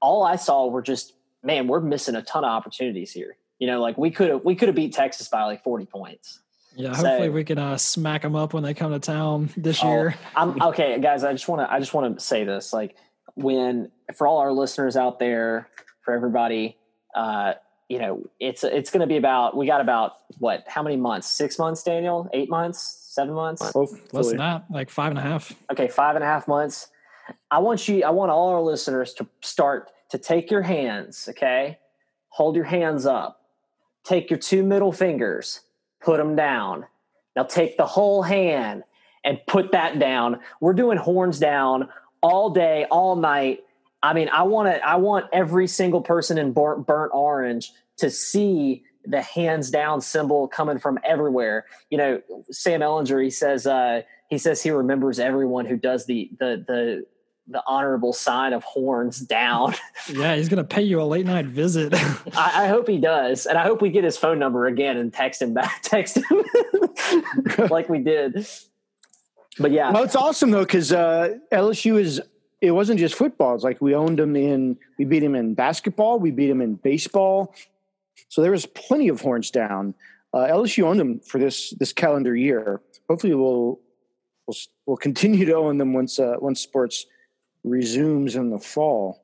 all 0.00 0.22
I 0.22 0.36
saw 0.36 0.68
were 0.68 0.82
just 0.82 1.12
man, 1.42 1.68
we're 1.68 1.80
missing 1.80 2.14
a 2.14 2.22
ton 2.22 2.44
of 2.44 2.48
opportunities 2.50 3.12
here. 3.12 3.36
You 3.58 3.66
know, 3.66 3.80
like 3.80 3.96
we 3.96 4.10
could 4.10 4.28
have 4.30 4.44
we 4.44 4.54
could 4.54 4.68
have 4.68 4.74
beat 4.76 4.92
Texas 4.92 5.28
by 5.28 5.44
like 5.44 5.62
forty 5.62 5.86
points. 5.86 6.40
Yeah, 6.76 6.92
So- 6.92 7.06
hopefully 7.06 7.30
we 7.30 7.44
can 7.44 7.58
uh, 7.58 7.78
smack 7.78 8.20
them 8.22 8.36
up 8.36 8.52
when 8.52 8.62
they 8.62 8.74
come 8.74 8.92
to 8.92 8.98
town 8.98 9.48
this 9.56 9.82
Oh, 9.82 9.88
year. 9.90 10.14
I'm 10.34 10.60
okay, 10.62 11.00
guys. 11.00 11.24
I 11.24 11.32
just 11.32 11.48
want 11.48 11.62
to 11.62 11.72
I 11.72 11.78
just 11.78 11.94
want 11.94 12.18
to 12.18 12.22
say 12.24 12.44
this, 12.44 12.72
like 12.74 12.96
when 13.34 13.90
for 14.14 14.26
all 14.26 14.38
our 14.38 14.52
listeners 14.52 14.96
out 14.96 15.18
there, 15.18 15.68
for 16.04 16.12
everybody, 16.12 16.76
uh, 17.14 17.54
you 17.88 17.98
know, 17.98 18.28
it's 18.40 18.62
it's 18.62 18.90
going 18.90 19.00
to 19.00 19.06
be 19.06 19.16
about 19.16 19.56
we 19.56 19.66
got 19.66 19.80
about 19.80 20.16
what? 20.38 20.64
How 20.66 20.82
many 20.82 20.96
months? 20.96 21.28
Six 21.28 21.58
months, 21.58 21.82
Daniel? 21.82 22.28
Eight 22.34 22.50
months? 22.50 23.04
Seven 23.10 23.32
months? 23.32 23.62
Less 24.12 24.28
than 24.28 24.36
that, 24.36 24.64
like 24.70 24.90
five 24.90 25.08
and 25.10 25.18
a 25.18 25.22
half. 25.22 25.54
okay, 25.72 25.88
five 25.88 26.14
and 26.16 26.22
a 26.22 26.26
half 26.26 26.46
months. 26.46 26.88
I 27.50 27.58
want 27.60 27.88
you, 27.88 28.04
I 28.04 28.10
want 28.10 28.30
all 28.30 28.50
our 28.50 28.60
listeners 28.60 29.14
to 29.14 29.26
start 29.40 29.90
to 30.16 30.22
take 30.22 30.50
your 30.50 30.62
hands, 30.62 31.28
okay? 31.30 31.78
Hold 32.28 32.56
your 32.56 32.64
hands 32.64 33.04
up. 33.04 33.42
Take 34.02 34.30
your 34.30 34.38
two 34.38 34.62
middle 34.62 34.92
fingers, 34.92 35.60
put 36.02 36.16
them 36.16 36.36
down. 36.36 36.86
Now 37.34 37.42
take 37.42 37.76
the 37.76 37.86
whole 37.86 38.22
hand 38.22 38.84
and 39.24 39.38
put 39.46 39.72
that 39.72 39.98
down. 39.98 40.40
We're 40.60 40.72
doing 40.72 40.96
horns 40.96 41.38
down 41.38 41.88
all 42.22 42.50
day, 42.50 42.86
all 42.90 43.16
night. 43.16 43.60
I 44.02 44.14
mean, 44.14 44.28
I 44.30 44.44
want 44.44 44.68
to. 44.68 44.86
I 44.86 44.96
want 44.96 45.26
every 45.32 45.66
single 45.66 46.00
person 46.00 46.38
in 46.38 46.52
burnt, 46.52 46.86
burnt 46.86 47.12
orange 47.12 47.72
to 47.98 48.10
see 48.10 48.84
the 49.04 49.20
hands 49.20 49.70
down 49.70 50.00
symbol 50.00 50.48
coming 50.48 50.78
from 50.78 50.98
everywhere. 51.04 51.66
You 51.90 51.98
know, 51.98 52.22
Sam 52.50 52.80
Ehlinger. 52.80 53.22
he 53.22 53.30
says 53.30 53.66
uh, 53.66 54.02
he 54.30 54.38
says 54.38 54.62
he 54.62 54.70
remembers 54.70 55.18
everyone 55.18 55.66
who 55.66 55.76
does 55.76 56.06
the 56.06 56.30
the 56.38 56.64
the 56.66 57.06
the 57.48 57.62
honorable 57.66 58.12
sign 58.12 58.52
of 58.52 58.64
horns 58.64 59.20
down. 59.20 59.74
Yeah, 60.08 60.36
he's 60.36 60.48
gonna 60.48 60.62
pay 60.62 60.82
you 60.82 61.00
a 61.00 61.04
late 61.04 61.26
night 61.26 61.46
visit. 61.46 61.92
I, 62.36 62.64
I, 62.64 62.66
hope 62.68 62.86
he 62.86 62.98
does, 62.98 63.46
and 63.46 63.58
I 63.58 63.64
hope 63.64 63.82
we 63.82 63.90
get 63.90 64.04
his 64.04 64.16
phone 64.16 64.38
number 64.38 64.66
again 64.66 64.96
and 64.96 65.12
text 65.12 65.42
him 65.42 65.52
back, 65.52 65.80
text 65.82 66.16
him 66.16 66.44
like 67.68 67.88
we 67.88 67.98
did. 67.98 68.46
But 69.58 69.72
yeah, 69.72 69.90
well, 69.90 70.04
it's 70.04 70.14
awesome 70.14 70.52
though 70.52 70.64
because 70.64 70.92
uh, 70.92 71.34
LSU 71.52 71.98
is. 71.98 72.20
It 72.62 72.70
wasn't 72.70 72.98
just 73.00 73.16
football. 73.16 73.54
It's 73.54 73.64
like 73.64 73.80
we 73.80 73.94
owned 73.94 74.18
them 74.18 74.34
in. 74.34 74.78
We 74.98 75.04
beat 75.04 75.22
him 75.22 75.34
in 75.34 75.54
basketball. 75.54 76.18
We 76.18 76.30
beat 76.30 76.48
him 76.48 76.62
in 76.62 76.76
baseball. 76.76 77.54
So 78.28 78.42
there 78.42 78.50
was 78.50 78.64
plenty 78.64 79.08
of 79.08 79.20
horns 79.20 79.50
down. 79.50 79.94
Uh, 80.32 80.46
LSU 80.46 80.84
owned 80.84 81.00
them 81.00 81.20
for 81.20 81.38
this 81.38 81.74
this 81.78 81.92
calendar 81.92 82.34
year. 82.34 82.80
Hopefully, 83.08 83.34
we'll 83.34 83.80
we'll, 84.46 84.56
we'll 84.86 84.96
continue 84.96 85.44
to 85.44 85.56
own 85.56 85.78
them 85.78 85.92
once 85.92 86.18
uh, 86.18 86.36
once 86.38 86.60
sports 86.60 87.06
resumes 87.66 88.36
in 88.36 88.48
the 88.50 88.58
fall. 88.58 89.22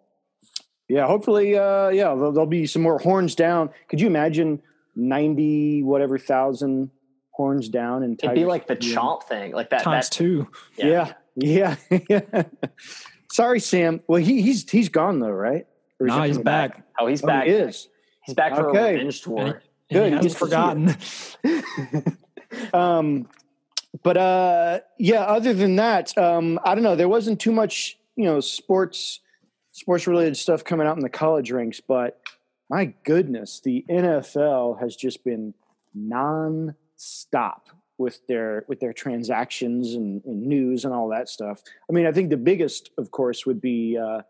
Yeah, 0.88 1.06
hopefully, 1.06 1.56
uh, 1.56 1.88
yeah, 1.88 2.14
there'll, 2.14 2.32
there'll, 2.32 2.46
be 2.46 2.66
some 2.66 2.82
more 2.82 2.98
horns 2.98 3.34
down. 3.34 3.70
Could 3.88 4.00
you 4.00 4.06
imagine 4.06 4.60
ninety 4.94 5.82
whatever 5.82 6.18
thousand 6.18 6.90
horns 7.30 7.70
down? 7.70 8.02
And 8.02 8.20
it'd 8.22 8.34
be 8.34 8.44
like 8.44 8.66
the 8.66 8.76
chomp 8.76 9.22
thing, 9.22 9.52
like 9.52 9.70
that. 9.70 9.84
Times 9.84 10.10
that, 10.10 10.14
two. 10.14 10.48
Yeah, 10.76 11.14
yeah, 11.34 11.76
yeah. 12.10 12.42
Sorry, 13.32 13.60
Sam. 13.60 14.02
Well, 14.06 14.20
he, 14.20 14.42
he's 14.42 14.68
he's 14.70 14.90
gone 14.90 15.20
though, 15.20 15.30
right? 15.30 15.66
No, 15.98 16.18
nah, 16.18 16.24
he's 16.24 16.36
back? 16.36 16.76
back? 16.76 16.86
Oh, 16.98 17.06
he's 17.06 17.22
back. 17.22 17.44
Oh, 17.44 17.50
he 17.50 17.52
is. 17.52 17.88
He's 18.24 18.34
back 18.34 18.54
for 18.54 18.68
okay. 18.70 18.78
a 18.78 18.92
revenge 18.92 19.22
tour. 19.22 19.62
He, 19.88 19.94
Good. 19.94 20.22
He's 20.22 20.36
forgotten. 20.36 20.94
um, 22.74 23.28
but 24.02 24.16
uh, 24.16 24.80
yeah. 24.98 25.22
Other 25.22 25.54
than 25.54 25.76
that, 25.76 26.16
um, 26.18 26.58
I 26.64 26.74
don't 26.74 26.84
know. 26.84 26.96
There 26.96 27.08
wasn't 27.08 27.40
too 27.40 27.52
much, 27.52 27.98
you 28.16 28.24
know, 28.24 28.40
sports 28.40 29.20
sports 29.72 30.06
related 30.06 30.36
stuff 30.36 30.64
coming 30.64 30.86
out 30.86 30.96
in 30.96 31.02
the 31.02 31.08
college 31.08 31.50
ranks, 31.50 31.80
but 31.80 32.20
my 32.68 32.86
goodness, 33.04 33.60
the 33.60 33.84
NFL 33.88 34.80
has 34.80 34.96
just 34.96 35.24
been 35.24 35.54
non-stop 35.94 37.68
with 37.98 38.26
their 38.26 38.64
with 38.68 38.80
their 38.80 38.92
transactions 38.92 39.94
and, 39.94 40.24
and, 40.24 40.42
news 40.42 40.84
and 40.84 40.94
all 40.94 41.08
that 41.08 41.28
stuff. 41.28 41.62
I 41.88 41.92
mean, 41.92 42.06
I 42.06 42.12
think 42.12 42.30
the 42.30 42.36
biggest, 42.36 42.90
of 42.98 43.10
course, 43.10 43.46
would 43.46 43.60
be 43.60 43.98
uh, 43.98 44.22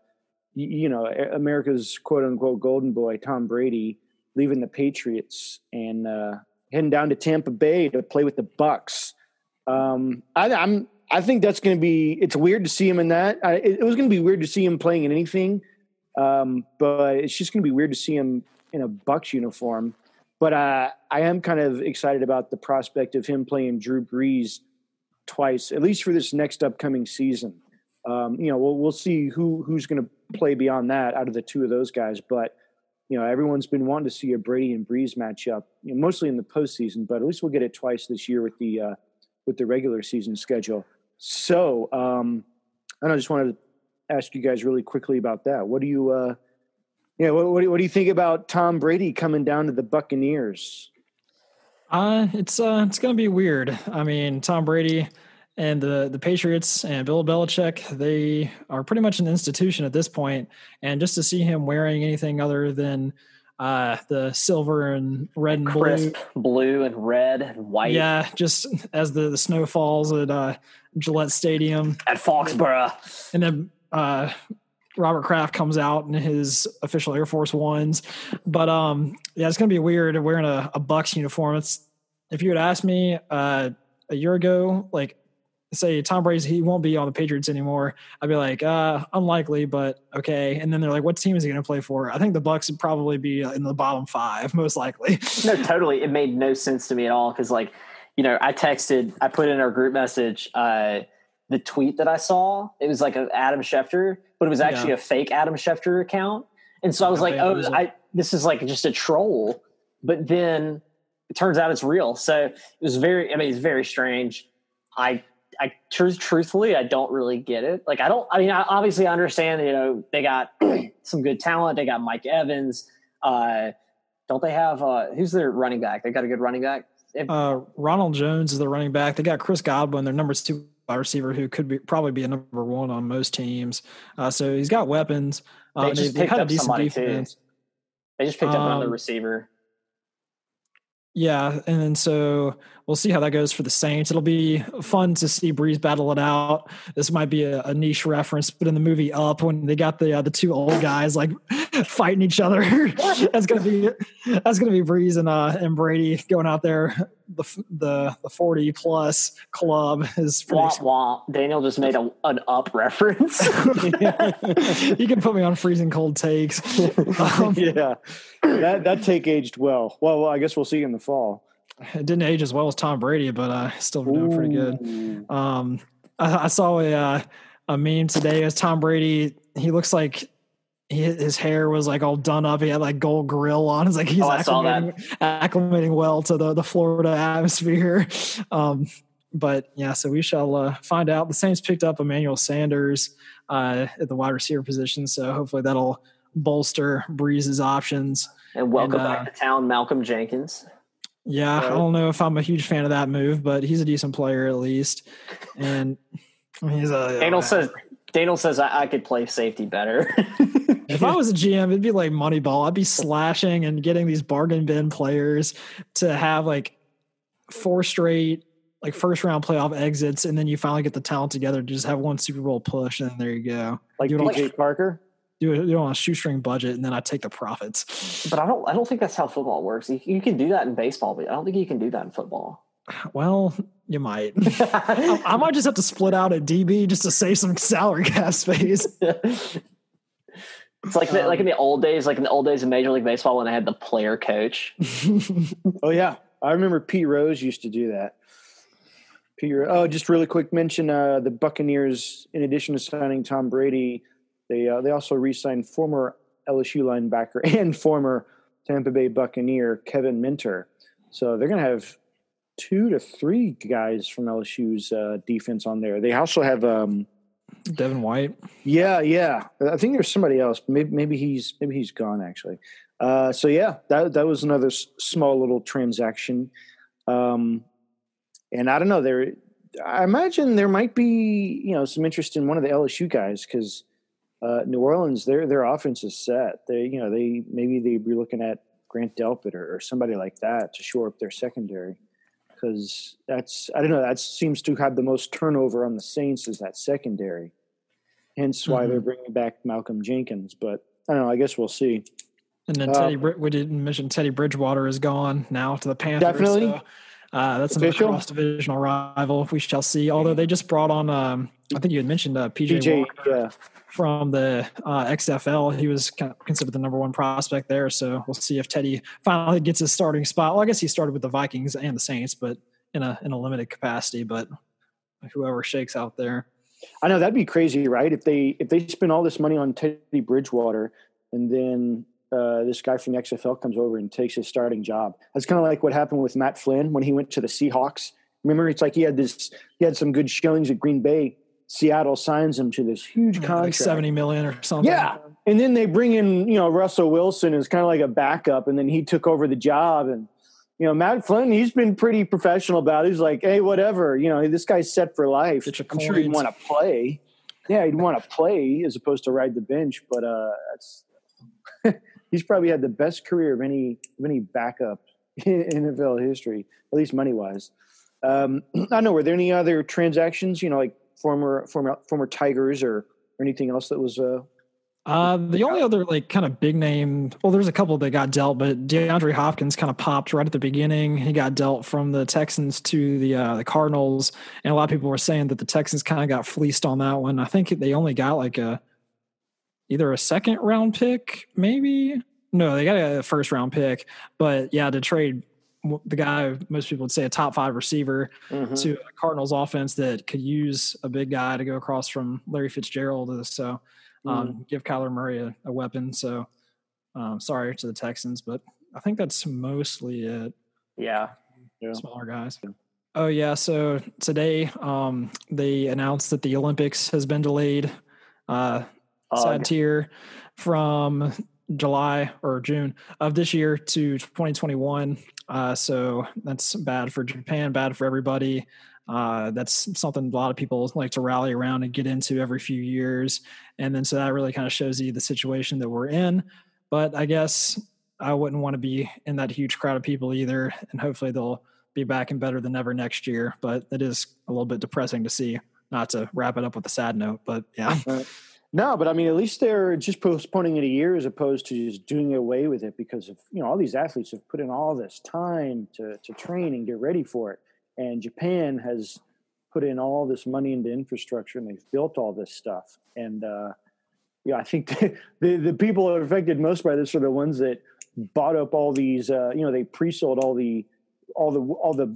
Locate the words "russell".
346.69-347.09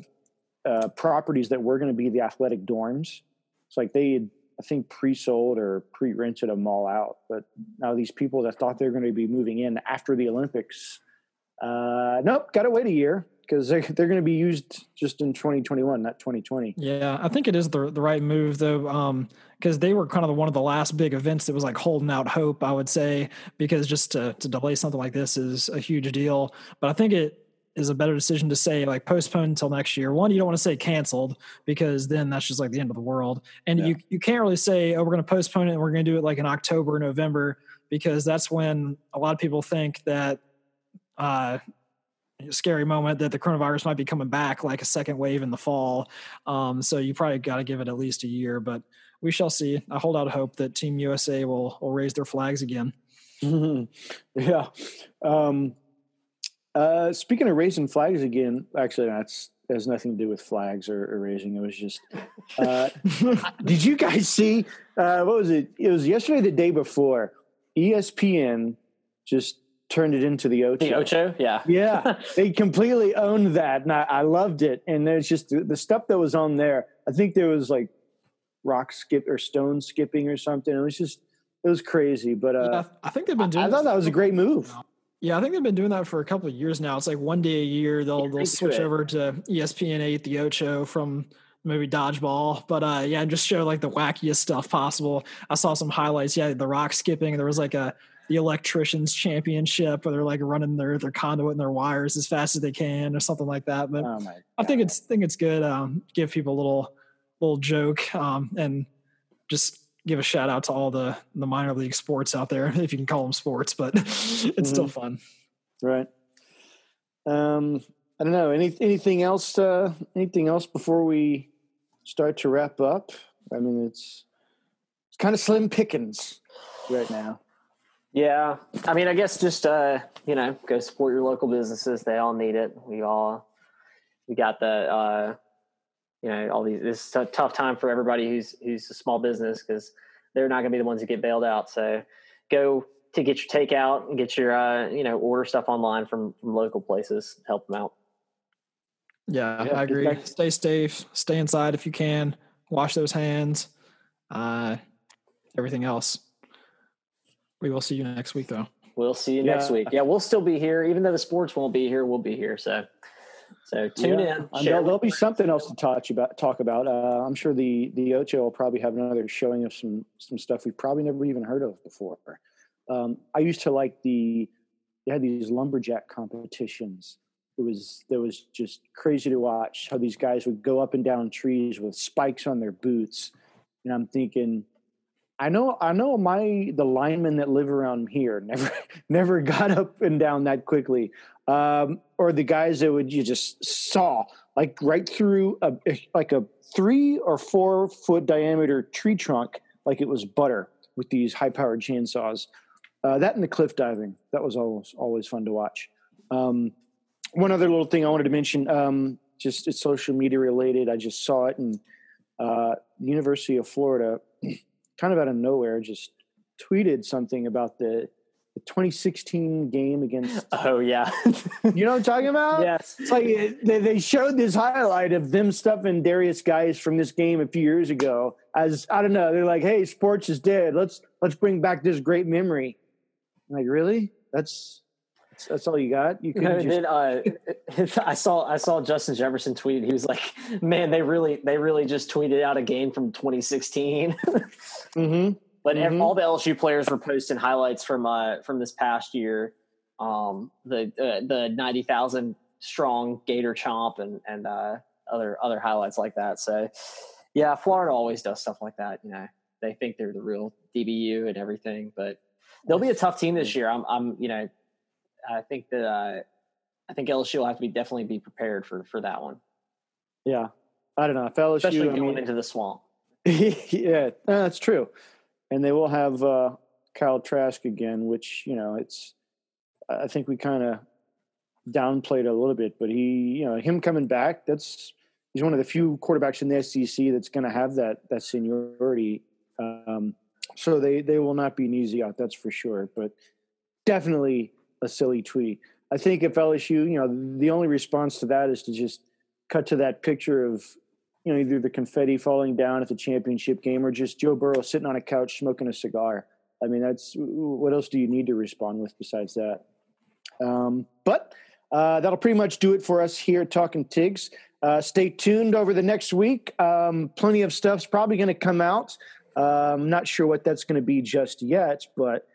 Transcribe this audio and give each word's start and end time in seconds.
uh, 0.65 0.87
properties 0.89 1.49
that 1.49 1.61
were 1.61 1.79
going 1.79 1.89
to 1.89 1.97
be 1.97 2.09
the 2.09 2.21
athletic 2.21 2.65
dorms. 2.65 3.21
It's 3.67 3.77
like 3.77 3.93
they 3.93 4.13
had 4.13 4.29
I 4.59 4.63
think 4.63 4.89
pre-sold 4.89 5.59
or 5.59 5.81
pre-rented 5.93 6.49
them 6.49 6.65
all 6.65 6.87
out. 6.87 7.17
But 7.29 7.43
now 7.77 7.93
these 7.93 8.11
people 8.11 8.41
that 8.43 8.57
thought 8.57 8.79
they're 8.79 8.91
going 8.91 9.03
to 9.03 9.11
be 9.11 9.27
moving 9.27 9.59
in 9.59 9.79
after 9.87 10.15
the 10.15 10.29
Olympics, 10.29 10.99
uh, 11.61 12.21
nope, 12.23 12.51
got 12.53 12.63
to 12.63 12.69
wait 12.69 12.87
a 12.87 12.91
year 12.91 13.27
because 13.41 13.67
they're, 13.67 13.81
they're 13.81 14.07
going 14.07 14.17
to 14.17 14.23
be 14.23 14.33
used 14.33 14.85
just 14.95 15.21
in 15.21 15.33
2021, 15.33 16.01
not 16.01 16.19
2020. 16.19 16.73
Yeah, 16.77 17.17
I 17.21 17.27
think 17.27 17.47
it 17.47 17.55
is 17.55 17.69
the 17.69 17.89
the 17.89 18.01
right 18.01 18.21
move 18.21 18.57
though, 18.57 18.87
um, 18.89 19.29
because 19.59 19.79
they 19.79 19.93
were 19.93 20.05
kind 20.05 20.23
of 20.23 20.27
the, 20.27 20.33
one 20.33 20.47
of 20.47 20.53
the 20.53 20.61
last 20.61 20.97
big 20.97 21.13
events 21.13 21.45
that 21.45 21.53
was 21.53 21.63
like 21.63 21.77
holding 21.77 22.09
out 22.09 22.27
hope. 22.27 22.63
I 22.63 22.71
would 22.71 22.89
say 22.89 23.29
because 23.57 23.87
just 23.87 24.11
to 24.13 24.33
to 24.33 24.47
delay 24.47 24.75
something 24.75 24.99
like 24.99 25.13
this 25.13 25.37
is 25.37 25.69
a 25.69 25.79
huge 25.79 26.11
deal. 26.11 26.53
But 26.79 26.89
I 26.89 26.93
think 26.93 27.13
it 27.13 27.46
is 27.77 27.89
a 27.89 27.95
better 27.95 28.15
decision 28.15 28.49
to 28.49 28.55
say 28.55 28.85
like 28.85 29.05
postpone 29.05 29.43
until 29.43 29.69
next 29.69 29.95
year. 29.95 30.11
One, 30.11 30.31
you 30.31 30.37
don't 30.37 30.47
want 30.47 30.57
to 30.57 30.61
say 30.61 30.75
canceled 30.75 31.37
because 31.65 32.07
then 32.07 32.29
that's 32.29 32.47
just 32.47 32.59
like 32.59 32.71
the 32.71 32.79
end 32.79 32.89
of 32.89 32.95
the 32.95 33.01
world. 33.01 33.41
And 33.67 33.79
yeah. 33.79 33.85
you 33.85 33.95
you 34.09 34.19
can't 34.19 34.41
really 34.41 34.55
say 34.55 34.95
oh 34.95 35.03
we're 35.03 35.11
going 35.11 35.17
to 35.17 35.23
postpone 35.23 35.69
it 35.69 35.71
and 35.71 35.79
we're 35.79 35.91
going 35.91 36.03
to 36.03 36.11
do 36.11 36.17
it 36.17 36.23
like 36.23 36.39
in 36.39 36.45
October, 36.45 36.97
November 36.99 37.59
because 37.89 38.25
that's 38.25 38.51
when 38.51 38.97
a 39.13 39.19
lot 39.19 39.31
of 39.31 39.39
people 39.39 39.61
think 39.61 40.03
that 40.03 40.39
uh 41.17 41.59
scary 42.49 42.85
moment 42.85 43.19
that 43.19 43.31
the 43.31 43.39
coronavirus 43.39 43.85
might 43.85 43.97
be 43.97 44.05
coming 44.05 44.27
back 44.27 44.63
like 44.63 44.81
a 44.81 44.85
second 44.85 45.17
wave 45.17 45.41
in 45.41 45.49
the 45.49 45.57
fall. 45.57 46.09
Um, 46.45 46.81
so 46.81 46.97
you 46.97 47.13
probably 47.13 47.39
got 47.39 47.57
to 47.57 47.63
give 47.63 47.81
it 47.81 47.87
at 47.87 47.97
least 47.97 48.23
a 48.23 48.27
year, 48.27 48.59
but 48.59 48.83
we 49.21 49.31
shall 49.31 49.49
see. 49.49 49.83
I 49.89 49.97
hold 49.97 50.15
out 50.15 50.29
hope 50.29 50.55
that 50.57 50.75
Team 50.75 50.99
USA 50.99 51.45
will 51.45 51.77
will 51.81 51.91
raise 51.91 52.13
their 52.13 52.25
flags 52.25 52.61
again. 52.61 52.93
yeah. 53.41 54.67
Um, 55.23 55.75
uh, 56.77 57.13
speaking 57.13 57.47
of 57.47 57.57
raising 57.57 57.87
flags 57.87 58.21
again, 58.21 58.65
actually, 58.77 59.07
that's 59.07 59.49
has 59.69 59.87
nothing 59.87 60.17
to 60.17 60.23
do 60.23 60.29
with 60.29 60.41
flags 60.41 60.87
or, 60.87 61.13
or 61.13 61.19
raising. 61.19 61.55
It 61.55 61.61
was 61.61 61.75
just. 61.75 61.99
Uh, 62.57 62.89
did 63.63 63.83
you 63.83 63.97
guys 63.97 64.29
see? 64.29 64.65
Uh, 64.95 65.23
what 65.23 65.37
was 65.37 65.49
it? 65.49 65.71
It 65.77 65.89
was 65.89 66.07
yesterday, 66.07 66.41
the 66.41 66.51
day 66.51 66.71
before. 66.71 67.33
ESPN 67.77 68.75
just 69.25 69.57
turned 69.89 70.13
it 70.13 70.23
into 70.23 70.49
the 70.49 70.65
Ocho. 70.65 70.85
The 70.85 70.93
Ocho, 70.95 71.35
yeah, 71.37 71.61
yeah. 71.67 72.19
they 72.35 72.51
completely 72.51 73.15
owned 73.15 73.55
that, 73.55 73.81
and 73.81 73.91
I, 73.91 74.03
I 74.03 74.21
loved 74.21 74.61
it. 74.61 74.83
And 74.87 75.05
there's 75.05 75.27
just 75.27 75.49
the, 75.49 75.63
the, 75.63 75.75
stuff 75.75 76.07
that 76.07 76.17
was 76.17 76.35
on 76.35 76.57
there. 76.57 76.87
I 77.07 77.11
think 77.11 77.33
there 77.33 77.49
was 77.49 77.69
like 77.69 77.89
rock 78.63 78.91
skip 78.91 79.25
or 79.27 79.37
stone 79.37 79.81
skipping 79.81 80.29
or 80.29 80.37
something. 80.37 80.73
It 80.75 80.79
was 80.79 80.97
just 80.97 81.19
it 81.63 81.69
was 81.69 81.81
crazy. 81.81 82.35
But 82.35 82.55
uh, 82.55 82.69
yeah, 82.71 82.83
I 83.03 83.09
think 83.09 83.27
they've 83.27 83.37
been 83.37 83.49
doing. 83.49 83.65
I, 83.65 83.67
I 83.67 83.71
thought 83.71 83.83
that 83.83 83.95
was 83.95 84.07
a 84.07 84.11
great 84.11 84.33
move. 84.33 84.73
Yeah, 85.19 85.37
I 85.37 85.41
think 85.41 85.53
they've 85.53 85.63
been 85.63 85.75
doing 85.75 85.89
that 85.89 86.07
for 86.07 86.19
a 86.19 86.25
couple 86.25 86.47
of 86.47 86.53
years 86.53 86.79
now. 86.79 86.95
It's 86.97 87.07
like 87.07 87.17
one 87.17 87.41
day 87.41 87.61
a 87.61 87.65
year 87.65 88.05
they'll 88.05 88.29
they'll 88.29 88.45
switch 88.45 88.79
over 88.79 89.03
to 89.05 89.33
ESPN 89.49 89.99
eight, 89.99 90.23
the 90.23 90.39
Ocho 90.39 90.85
from 90.85 91.25
maybe 91.63 91.87
dodgeball. 91.87 92.67
But 92.67 92.83
uh 92.83 93.03
yeah, 93.07 93.25
just 93.25 93.47
show 93.47 93.65
like 93.65 93.81
the 93.81 93.89
wackiest 93.89 94.37
stuff 94.37 94.69
possible. 94.69 95.25
I 95.49 95.55
saw 95.55 95.73
some 95.73 95.89
highlights. 95.89 96.37
Yeah, 96.37 96.53
the 96.53 96.67
rock 96.67 96.93
skipping. 96.93 97.35
There 97.35 97.47
was 97.47 97.57
like 97.57 97.73
a 97.73 97.95
the 98.29 98.35
electricians 98.35 99.13
championship 99.13 100.05
where 100.05 100.11
they're 100.11 100.23
like 100.23 100.41
running 100.43 100.77
their 100.77 100.99
their 100.99 101.11
conduit 101.11 101.51
and 101.51 101.59
their 101.59 101.71
wires 101.71 102.15
as 102.15 102.27
fast 102.27 102.55
as 102.55 102.61
they 102.61 102.71
can 102.71 103.15
or 103.15 103.19
something 103.19 103.47
like 103.47 103.65
that. 103.65 103.91
But 103.91 104.03
oh 104.03 104.19
I 104.57 104.63
think 104.63 104.81
it's 104.81 104.99
think 104.99 105.23
it's 105.23 105.35
good. 105.35 105.63
Um, 105.63 106.03
give 106.13 106.31
people 106.31 106.53
a 106.53 106.57
little 106.57 106.93
little 107.39 107.57
joke 107.57 108.13
um, 108.13 108.51
and 108.57 108.85
just 109.49 109.86
give 110.07 110.19
a 110.19 110.23
shout 110.23 110.49
out 110.49 110.63
to 110.65 110.71
all 110.71 110.89
the 110.89 111.17
the 111.35 111.45
minor 111.45 111.73
league 111.73 111.93
sports 111.93 112.35
out 112.35 112.49
there, 112.49 112.67
if 112.75 112.91
you 112.91 112.97
can 112.97 113.05
call 113.05 113.23
them 113.23 113.33
sports, 113.33 113.73
but 113.73 113.95
it's 113.95 114.45
mm-hmm. 114.45 114.63
still 114.63 114.87
fun. 114.87 115.19
Right. 115.81 116.07
Um, 117.25 117.83
I 118.19 118.23
don't 118.23 118.33
know. 118.33 118.51
Any 118.51 118.75
anything 118.81 119.21
else? 119.21 119.57
Uh, 119.59 119.93
anything 120.15 120.47
else 120.47 120.65
before 120.65 121.03
we 121.05 121.49
start 122.03 122.37
to 122.37 122.49
wrap 122.49 122.79
up? 122.79 123.11
I 123.53 123.59
mean, 123.59 123.85
it's 123.85 124.23
it's 125.09 125.17
kind 125.17 125.35
of 125.35 125.39
slim 125.39 125.69
pickings 125.69 126.39
right 126.89 127.09
now. 127.09 127.39
Yeah, 128.13 128.55
I 128.87 128.93
mean, 128.93 129.07
I 129.07 129.13
guess 129.13 129.39
just 129.39 129.65
uh, 129.65 129.99
you 130.25 130.33
know, 130.33 130.57
go 130.65 130.79
support 130.79 131.13
your 131.13 131.21
local 131.21 131.47
businesses. 131.47 132.01
They 132.01 132.17
all 132.17 132.33
need 132.33 132.55
it. 132.55 132.75
We 132.87 133.03
all 133.03 133.47
we 134.27 134.35
got 134.35 134.59
the 134.59 134.65
uh, 134.65 135.35
you 136.27 136.33
know 136.33 136.49
all 136.49 136.61
these 136.61 136.81
this 136.81 137.07
is 137.07 137.15
a 137.15 137.25
tough 137.25 137.53
time 137.53 137.77
for 137.77 137.89
everybody 137.89 138.27
who's 138.27 138.53
who's 138.61 138.89
a 138.89 138.93
small 138.93 139.17
business 139.17 139.63
because 139.63 139.93
they're 140.33 140.49
not 140.49 140.55
going 140.55 140.65
to 140.65 140.69
be 140.71 140.77
the 140.77 140.83
ones 140.83 140.99
who 140.99 141.07
get 141.07 141.21
bailed 141.21 141.45
out. 141.45 141.69
So 141.69 142.03
go 142.51 142.85
to 143.13 143.23
get 143.23 143.37
your 143.37 143.47
takeout 143.47 144.09
and 144.09 144.17
get 144.17 144.37
your 144.37 144.53
uh, 144.53 144.89
you 144.89 145.05
know 145.05 145.17
order 145.17 145.45
stuff 145.45 145.65
online 145.69 146.05
from 146.05 146.33
from 146.41 146.53
local 146.53 146.81
places 146.81 147.39
help 147.47 147.65
them 147.67 147.77
out. 147.77 147.93
Yeah, 149.29 149.63
yeah 149.63 149.79
i 149.79 149.83
agree. 149.83 150.07
stay 150.23 150.49
safe 150.49 151.03
stay 151.11 151.37
inside 151.37 151.73
if 151.73 151.85
you 151.85 151.91
can 151.91 152.33
wash 152.69 152.93
those 152.93 153.11
hands 153.11 153.67
uh 154.31 154.75
everything 155.57 155.85
else. 155.85 156.19
We 157.61 157.69
will 157.69 157.81
see 157.81 157.95
you 157.95 158.03
next 158.03 158.35
week 158.35 158.47
though. 158.47 158.67
We'll 158.95 159.13
see 159.13 159.35
you 159.35 159.43
yeah. 159.43 159.55
next 159.55 159.69
week. 159.69 159.89
Yeah 159.91 160.01
we'll 160.01 160.19
still 160.19 160.41
be 160.41 160.59
here. 160.59 160.83
Even 160.83 161.03
though 161.03 161.11
the 161.11 161.17
sports 161.17 161.55
won't 161.55 161.73
be 161.73 161.87
here 161.87 162.05
we'll 162.05 162.19
be 162.19 162.35
here 162.35 162.57
so 162.57 162.85
so 163.67 163.89
tune 163.89 164.19
yeah. 164.19 164.37
in. 164.37 164.49
There'll, 164.63 164.83
there'll, 164.83 164.97
be 164.97 165.09
something 165.09 165.49
else 165.49 165.67
to 165.67 165.75
talk 165.75 166.09
about. 166.09 166.37
Talk 166.37 166.61
about. 166.61 166.87
Uh, 166.87 167.25
I'm 167.25 167.35
sure 167.35 167.53
the 167.53 167.91
the 167.95 168.13
Ocho 168.15 168.43
will 168.43 168.51
probably 168.51 168.79
have 168.79 168.95
another 168.95 169.27
showing 169.27 169.65
of 169.65 169.73
some 169.73 170.05
some 170.19 170.37
stuff 170.37 170.63
we've 170.63 170.77
probably 170.77 171.03
never 171.03 171.25
even 171.25 171.43
heard 171.43 171.63
of 171.63 171.83
before. 171.83 172.17
Um, 172.89 173.17
I 173.35 173.39
used 173.39 173.61
to 173.63 173.71
like 173.71 174.01
the 174.03 174.49
they 175.05 175.11
had 175.11 175.21
these 175.21 175.51
lumberjack 175.51 176.07
competitions. 176.07 177.17
It 177.57 177.63
was 177.63 178.05
that 178.09 178.21
was 178.21 178.45
just 178.53 178.81
crazy 178.95 179.29
to 179.29 179.37
watch 179.37 179.89
how 179.91 179.97
these 179.97 180.15
guys 180.15 180.45
would 180.45 180.61
go 180.61 180.79
up 180.79 180.93
and 180.93 181.03
down 181.03 181.29
trees 181.29 181.79
with 181.79 181.95
spikes 181.95 182.47
on 182.47 182.61
their 182.61 182.71
boots, 182.71 183.31
and 183.83 183.93
I'm 183.93 184.07
thinking. 184.07 184.63
I 185.39 185.49
know, 185.49 185.77
I 185.79 185.93
know. 185.93 186.17
My 186.17 186.71
the 186.73 186.83
linemen 186.83 187.37
that 187.37 187.47
live 187.47 187.69
around 187.69 188.09
here 188.09 188.39
never, 188.45 188.71
never 189.07 189.41
got 189.41 189.69
up 189.69 190.01
and 190.01 190.19
down 190.19 190.45
that 190.45 190.65
quickly 190.65 191.11
um, 191.47 192.01
or 192.17 192.31
the 192.31 192.43
guys 192.43 192.79
that 192.81 192.91
would 192.91 193.11
you 193.11 193.23
just 193.23 193.63
saw 193.63 194.25
like 194.55 194.77
right 194.81 195.07
through 195.07 195.57
a 195.61 195.73
like 196.13 196.31
a 196.31 196.43
three 196.75 197.17
or 197.19 197.37
four 197.37 197.89
foot 197.89 198.25
diameter 198.25 198.83
tree 198.83 199.15
trunk 199.15 199.61
like 199.85 200.01
it 200.01 200.07
was 200.07 200.25
butter 200.25 200.69
with 200.95 201.09
these 201.09 201.33
high 201.33 201.49
powered 201.49 201.81
chainsaws. 201.81 202.47
Uh, 203.03 203.17
that 203.19 203.35
and 203.35 203.43
the 203.43 203.47
cliff 203.47 203.75
diving 203.75 204.15
that 204.31 204.43
was 204.43 204.55
always 204.55 204.93
always 204.97 205.27
fun 205.27 205.45
to 205.45 205.51
watch. 205.51 205.89
Um, 206.31 206.71
one 207.33 207.51
other 207.51 207.69
little 207.69 207.85
thing 207.85 208.05
I 208.05 208.09
wanted 208.09 208.23
to 208.25 208.29
mention, 208.29 208.69
um, 208.69 209.19
just 209.37 209.67
it's 209.67 209.79
social 209.79 210.15
media 210.15 210.39
related. 210.39 210.89
I 210.89 210.97
just 210.97 211.23
saw 211.23 211.45
it 211.45 211.57
in 211.57 211.79
uh, 212.39 212.75
University 212.99 213.57
of 213.57 213.67
Florida, 213.67 214.19
kind 214.99 215.13
of 215.13 215.19
out 215.19 215.27
of 215.27 215.35
nowhere, 215.35 215.79
just 215.79 216.11
tweeted 216.59 217.05
something 217.05 217.47
about 217.47 217.77
the 217.77 218.09
the 218.57 218.65
2016 218.65 219.69
game 219.69 220.03
against. 220.03 220.45
Oh 220.67 220.79
yeah, 220.79 221.09
you 221.63 221.85
know 221.85 221.91
what 221.91 221.97
I'm 221.97 222.03
talking 222.03 222.27
about? 222.27 222.61
Yes. 222.61 222.95
It's 222.99 223.11
like 223.11 223.25
they, 223.25 223.79
they 223.79 223.99
showed 223.99 224.37
this 224.37 224.55
highlight 224.55 225.13
of 225.13 225.31
them 225.31 225.51
stuffing 225.51 226.03
Derrius 226.03 226.43
Guice 226.43 226.79
from 226.79 226.97
this 226.97 227.11
game 227.11 227.41
a 227.41 227.47
few 227.47 227.61
years 227.61 227.89
ago. 227.89 228.35
As 228.55 228.87
I 228.89 229.01
don't 229.01 229.13
know, 229.13 229.31
they're 229.31 229.45
like, 229.45 229.61
"Hey, 229.61 229.85
sports 229.85 230.29
is 230.29 230.39
dead. 230.39 230.73
Let's 230.73 231.01
let's 231.21 231.35
bring 231.35 231.61
back 231.61 231.83
this 231.83 231.99
great 231.99 232.25
memory." 232.25 232.77
I'm 233.49 233.57
like, 233.57 233.65
really? 233.67 234.11
That's 234.33 234.81
that's 235.47 235.67
all 235.67 235.77
you 235.77 235.89
got? 235.89 236.23
You 236.23 236.33
could 236.33 236.43
just... 236.43 236.67
then, 236.67 236.85
uh, 236.85 237.21
I 238.05 238.13
saw 238.15 238.45
I 238.45 238.57
saw 238.57 238.81
Justin 238.81 239.15
Jefferson 239.15 239.53
tweet. 239.53 239.83
He 239.83 239.93
was 239.93 240.05
like, 240.05 240.21
"Man, 240.61 240.89
they 240.89 241.01
really 241.01 241.39
they 241.43 241.57
really 241.57 241.85
just 241.85 242.09
tweeted 242.09 242.41
out 242.41 242.57
a 242.57 242.63
game 242.63 242.91
from 242.91 243.11
2016." 243.11 244.15
mm-hmm. 244.95 245.37
But 245.67 245.75
mm-hmm. 245.75 246.01
all 246.01 246.15
the 246.15 246.21
LSU 246.21 246.57
players 246.57 246.87
were 246.89 246.97
posting 246.97 247.35
highlights 247.35 247.83
from 247.83 248.05
uh, 248.05 248.41
from 248.41 248.57
this 248.57 248.71
past 248.71 249.13
year. 249.13 249.51
Um, 249.99 250.49
the 250.63 250.93
uh, 250.97 251.27
the 251.27 251.49
ninety 251.53 251.83
thousand 251.83 252.37
strong 252.59 253.19
Gator 253.27 253.53
chomp 253.53 253.99
and 253.99 254.21
and 254.25 254.47
uh, 254.47 254.77
other 255.11 255.37
other 255.43 255.59
highlights 255.59 255.97
like 255.97 256.15
that. 256.15 256.39
So 256.39 256.69
yeah, 257.33 257.53
Florida 257.57 257.91
always 257.91 258.21
does 258.21 258.39
stuff 258.39 258.61
like 258.61 258.77
that. 258.77 259.01
You 259.03 259.11
know, 259.11 259.27
they 259.61 259.73
think 259.73 259.97
they're 259.97 260.13
the 260.13 260.21
real 260.21 260.53
DBU 260.73 261.27
and 261.27 261.35
everything, 261.35 261.91
but 261.97 262.21
they'll 262.65 262.79
be 262.79 262.89
a 262.89 262.95
tough 262.95 263.19
team 263.19 263.35
this 263.35 263.53
year. 263.53 263.69
I'm 263.69 263.83
I'm 263.89 264.15
you 264.19 264.29
know, 264.29 264.47
I 265.29 265.41
think 265.41 265.67
that 265.71 265.85
uh, 265.85 266.21
I 266.87 266.93
think 266.93 267.09
LSU 267.09 267.39
will 267.39 267.45
have 267.45 267.57
to 267.57 267.61
be 267.61 267.67
definitely 267.67 268.05
be 268.05 268.19
prepared 268.19 268.65
for 268.65 268.85
for 268.85 269.01
that 269.01 269.21
one. 269.21 269.41
Yeah, 270.23 270.47
I 270.95 271.07
don't 271.07 271.15
know. 271.17 271.25
If 271.25 271.35
LSU 271.35 271.55
especially 271.57 271.79
going 271.87 272.03
I 272.03 272.05
mean, 272.05 272.17
into 272.19 272.33
the 272.35 272.43
swamp. 272.43 272.83
yeah, 273.25 274.11
that's 274.25 274.59
true 274.59 274.87
and 275.51 275.63
they 275.63 275.71
will 275.71 275.87
have 275.87 276.23
uh, 276.23 276.51
Kyle 276.95 277.19
Trask 277.19 277.65
again, 277.65 278.05
which 278.05 278.43
you 278.45 278.55
know 278.55 278.75
it's. 278.75 279.13
I 279.89 280.07
think 280.07 280.27
we 280.27 280.35
kind 280.35 280.63
of 280.63 280.79
downplayed 281.71 282.27
a 282.27 282.33
little 282.33 282.55
bit, 282.55 282.75
but 282.77 282.89
he, 282.89 283.37
you 283.39 283.45
know, 283.45 283.55
him 283.55 283.79
coming 283.79 284.07
back. 284.07 284.45
That's 284.45 284.93
he's 285.33 285.43
one 285.43 285.53
of 285.53 285.59
the 285.59 285.65
few 285.65 285.97
quarterbacks 286.01 286.41
in 286.41 286.49
the 286.49 286.61
SEC 286.61 287.11
that's 287.11 287.29
going 287.29 287.43
to 287.43 287.49
have 287.49 287.75
that 287.75 288.01
that 288.09 288.23
seniority. 288.23 289.21
Um, 289.59 290.13
so 290.55 290.79
they 290.79 291.01
they 291.01 291.19
will 291.19 291.33
not 291.33 291.55
be 291.55 291.65
an 291.65 291.73
easy 291.73 292.03
out, 292.03 292.17
that's 292.17 292.35
for 292.35 292.51
sure. 292.51 292.89
But 292.95 293.11
definitely 293.85 294.51
a 294.81 294.87
silly 294.87 295.21
tweet. 295.21 295.59
I 295.91 295.97
think 295.97 296.23
if 296.23 296.33
LSU, 296.33 296.69
you 296.69 296.99
know, 296.99 297.37
the 297.39 297.49
only 297.49 297.67
response 297.67 298.19
to 298.19 298.25
that 298.27 298.49
is 298.49 298.63
to 298.63 298.73
just 298.73 299.01
cut 299.49 299.65
to 299.67 299.77
that 299.77 300.01
picture 300.01 300.45
of 300.45 300.65
you 301.23 301.33
know, 301.33 301.39
either 301.39 301.59
the 301.59 301.69
confetti 301.69 302.17
falling 302.17 302.55
down 302.55 302.81
at 302.81 302.87
the 302.87 302.95
championship 302.95 303.61
game 303.61 303.85
or 303.85 303.91
just 303.91 304.19
Joe 304.19 304.35
Burrow 304.35 304.61
sitting 304.61 304.87
on 304.87 304.95
a 304.95 305.01
couch 305.01 305.39
smoking 305.39 305.67
a 305.67 305.73
cigar. 305.73 306.25
I 306.63 306.67
mean, 306.67 306.81
that's 306.81 307.13
what 307.15 307.73
else 307.73 307.89
do 307.89 307.99
you 307.99 308.07
need 308.07 308.27
to 308.27 308.35
respond 308.35 308.79
with 308.79 308.97
besides 308.97 309.33
that? 309.35 309.61
Um, 310.43 310.85
but 311.03 311.33
uh, 311.71 311.99
that'll 311.99 312.17
pretty 312.17 312.37
much 312.37 312.59
do 312.59 312.73
it 312.73 312.81
for 312.81 313.01
us 313.01 313.17
here 313.17 313.45
Talking 313.45 313.85
Tigs. 313.85 314.31
Uh, 314.63 314.81
stay 314.81 315.09
tuned 315.09 315.53
over 315.53 315.73
the 315.73 315.83
next 315.83 316.13
week. 316.13 316.53
Um, 316.59 317.11
plenty 317.15 317.41
of 317.43 317.53
stuff's 317.53 317.85
probably 317.85 318.17
going 318.17 318.27
to 318.27 318.33
come 318.33 318.61
out. 318.61 318.97
I'm 319.35 319.89
not 319.89 320.07
sure 320.07 320.25
what 320.25 320.43
that's 320.43 320.63
going 320.63 320.77
to 320.77 320.85
be 320.85 321.01
just 321.01 321.43
yet, 321.43 321.85
but 321.95 322.27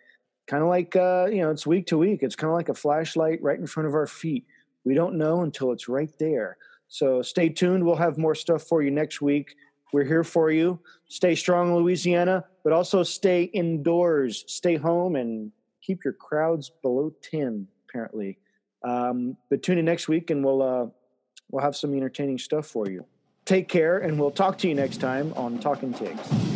kind 0.46 0.62
of 0.62 0.68
like 0.68 0.94
uh, 0.94 1.26
you 1.30 1.38
know, 1.38 1.50
it's 1.50 1.66
week 1.66 1.86
to 1.88 1.98
week. 1.98 2.22
It's 2.22 2.36
kind 2.36 2.50
of 2.50 2.54
like 2.54 2.68
a 2.68 2.74
flashlight 2.74 3.42
right 3.42 3.58
in 3.58 3.66
front 3.66 3.88
of 3.88 3.94
our 3.94 4.06
feet. 4.06 4.46
We 4.84 4.94
don't 4.94 5.16
know 5.16 5.42
until 5.42 5.72
it's 5.72 5.88
right 5.88 6.10
there. 6.18 6.58
So 6.92 7.22
stay 7.22 7.48
tuned. 7.48 7.86
We'll 7.86 7.96
have 7.96 8.18
more 8.18 8.34
stuff 8.34 8.64
for 8.64 8.82
you 8.82 8.90
next 8.90 9.22
week. 9.22 9.56
We're 9.94 10.04
here 10.04 10.22
for 10.22 10.50
you. 10.50 10.78
Stay 11.08 11.34
strong, 11.34 11.74
Louisiana, 11.74 12.44
but 12.62 12.74
also 12.74 13.02
stay 13.02 13.44
indoors, 13.44 14.44
stay 14.46 14.76
home, 14.76 15.16
and 15.16 15.52
keep 15.80 16.04
your 16.04 16.12
crowds 16.12 16.70
below 16.82 17.10
10, 17.22 17.66
apparently. 17.88 18.36
Um, 18.84 19.38
but 19.48 19.62
tune 19.62 19.78
in 19.78 19.86
next 19.86 20.06
week 20.06 20.28
and 20.28 20.44
we'll, 20.44 20.60
uh, 20.60 20.86
we'll 21.50 21.62
have 21.62 21.76
some 21.76 21.94
entertaining 21.94 22.36
stuff 22.36 22.66
for 22.66 22.86
you. 22.90 23.06
Take 23.46 23.68
care, 23.68 23.98
and 23.98 24.20
we'll 24.20 24.30
talk 24.30 24.58
to 24.58 24.68
you 24.68 24.74
next 24.74 24.98
time 24.98 25.32
on 25.34 25.58
Talking 25.60 25.94
Tigs. 25.94 26.51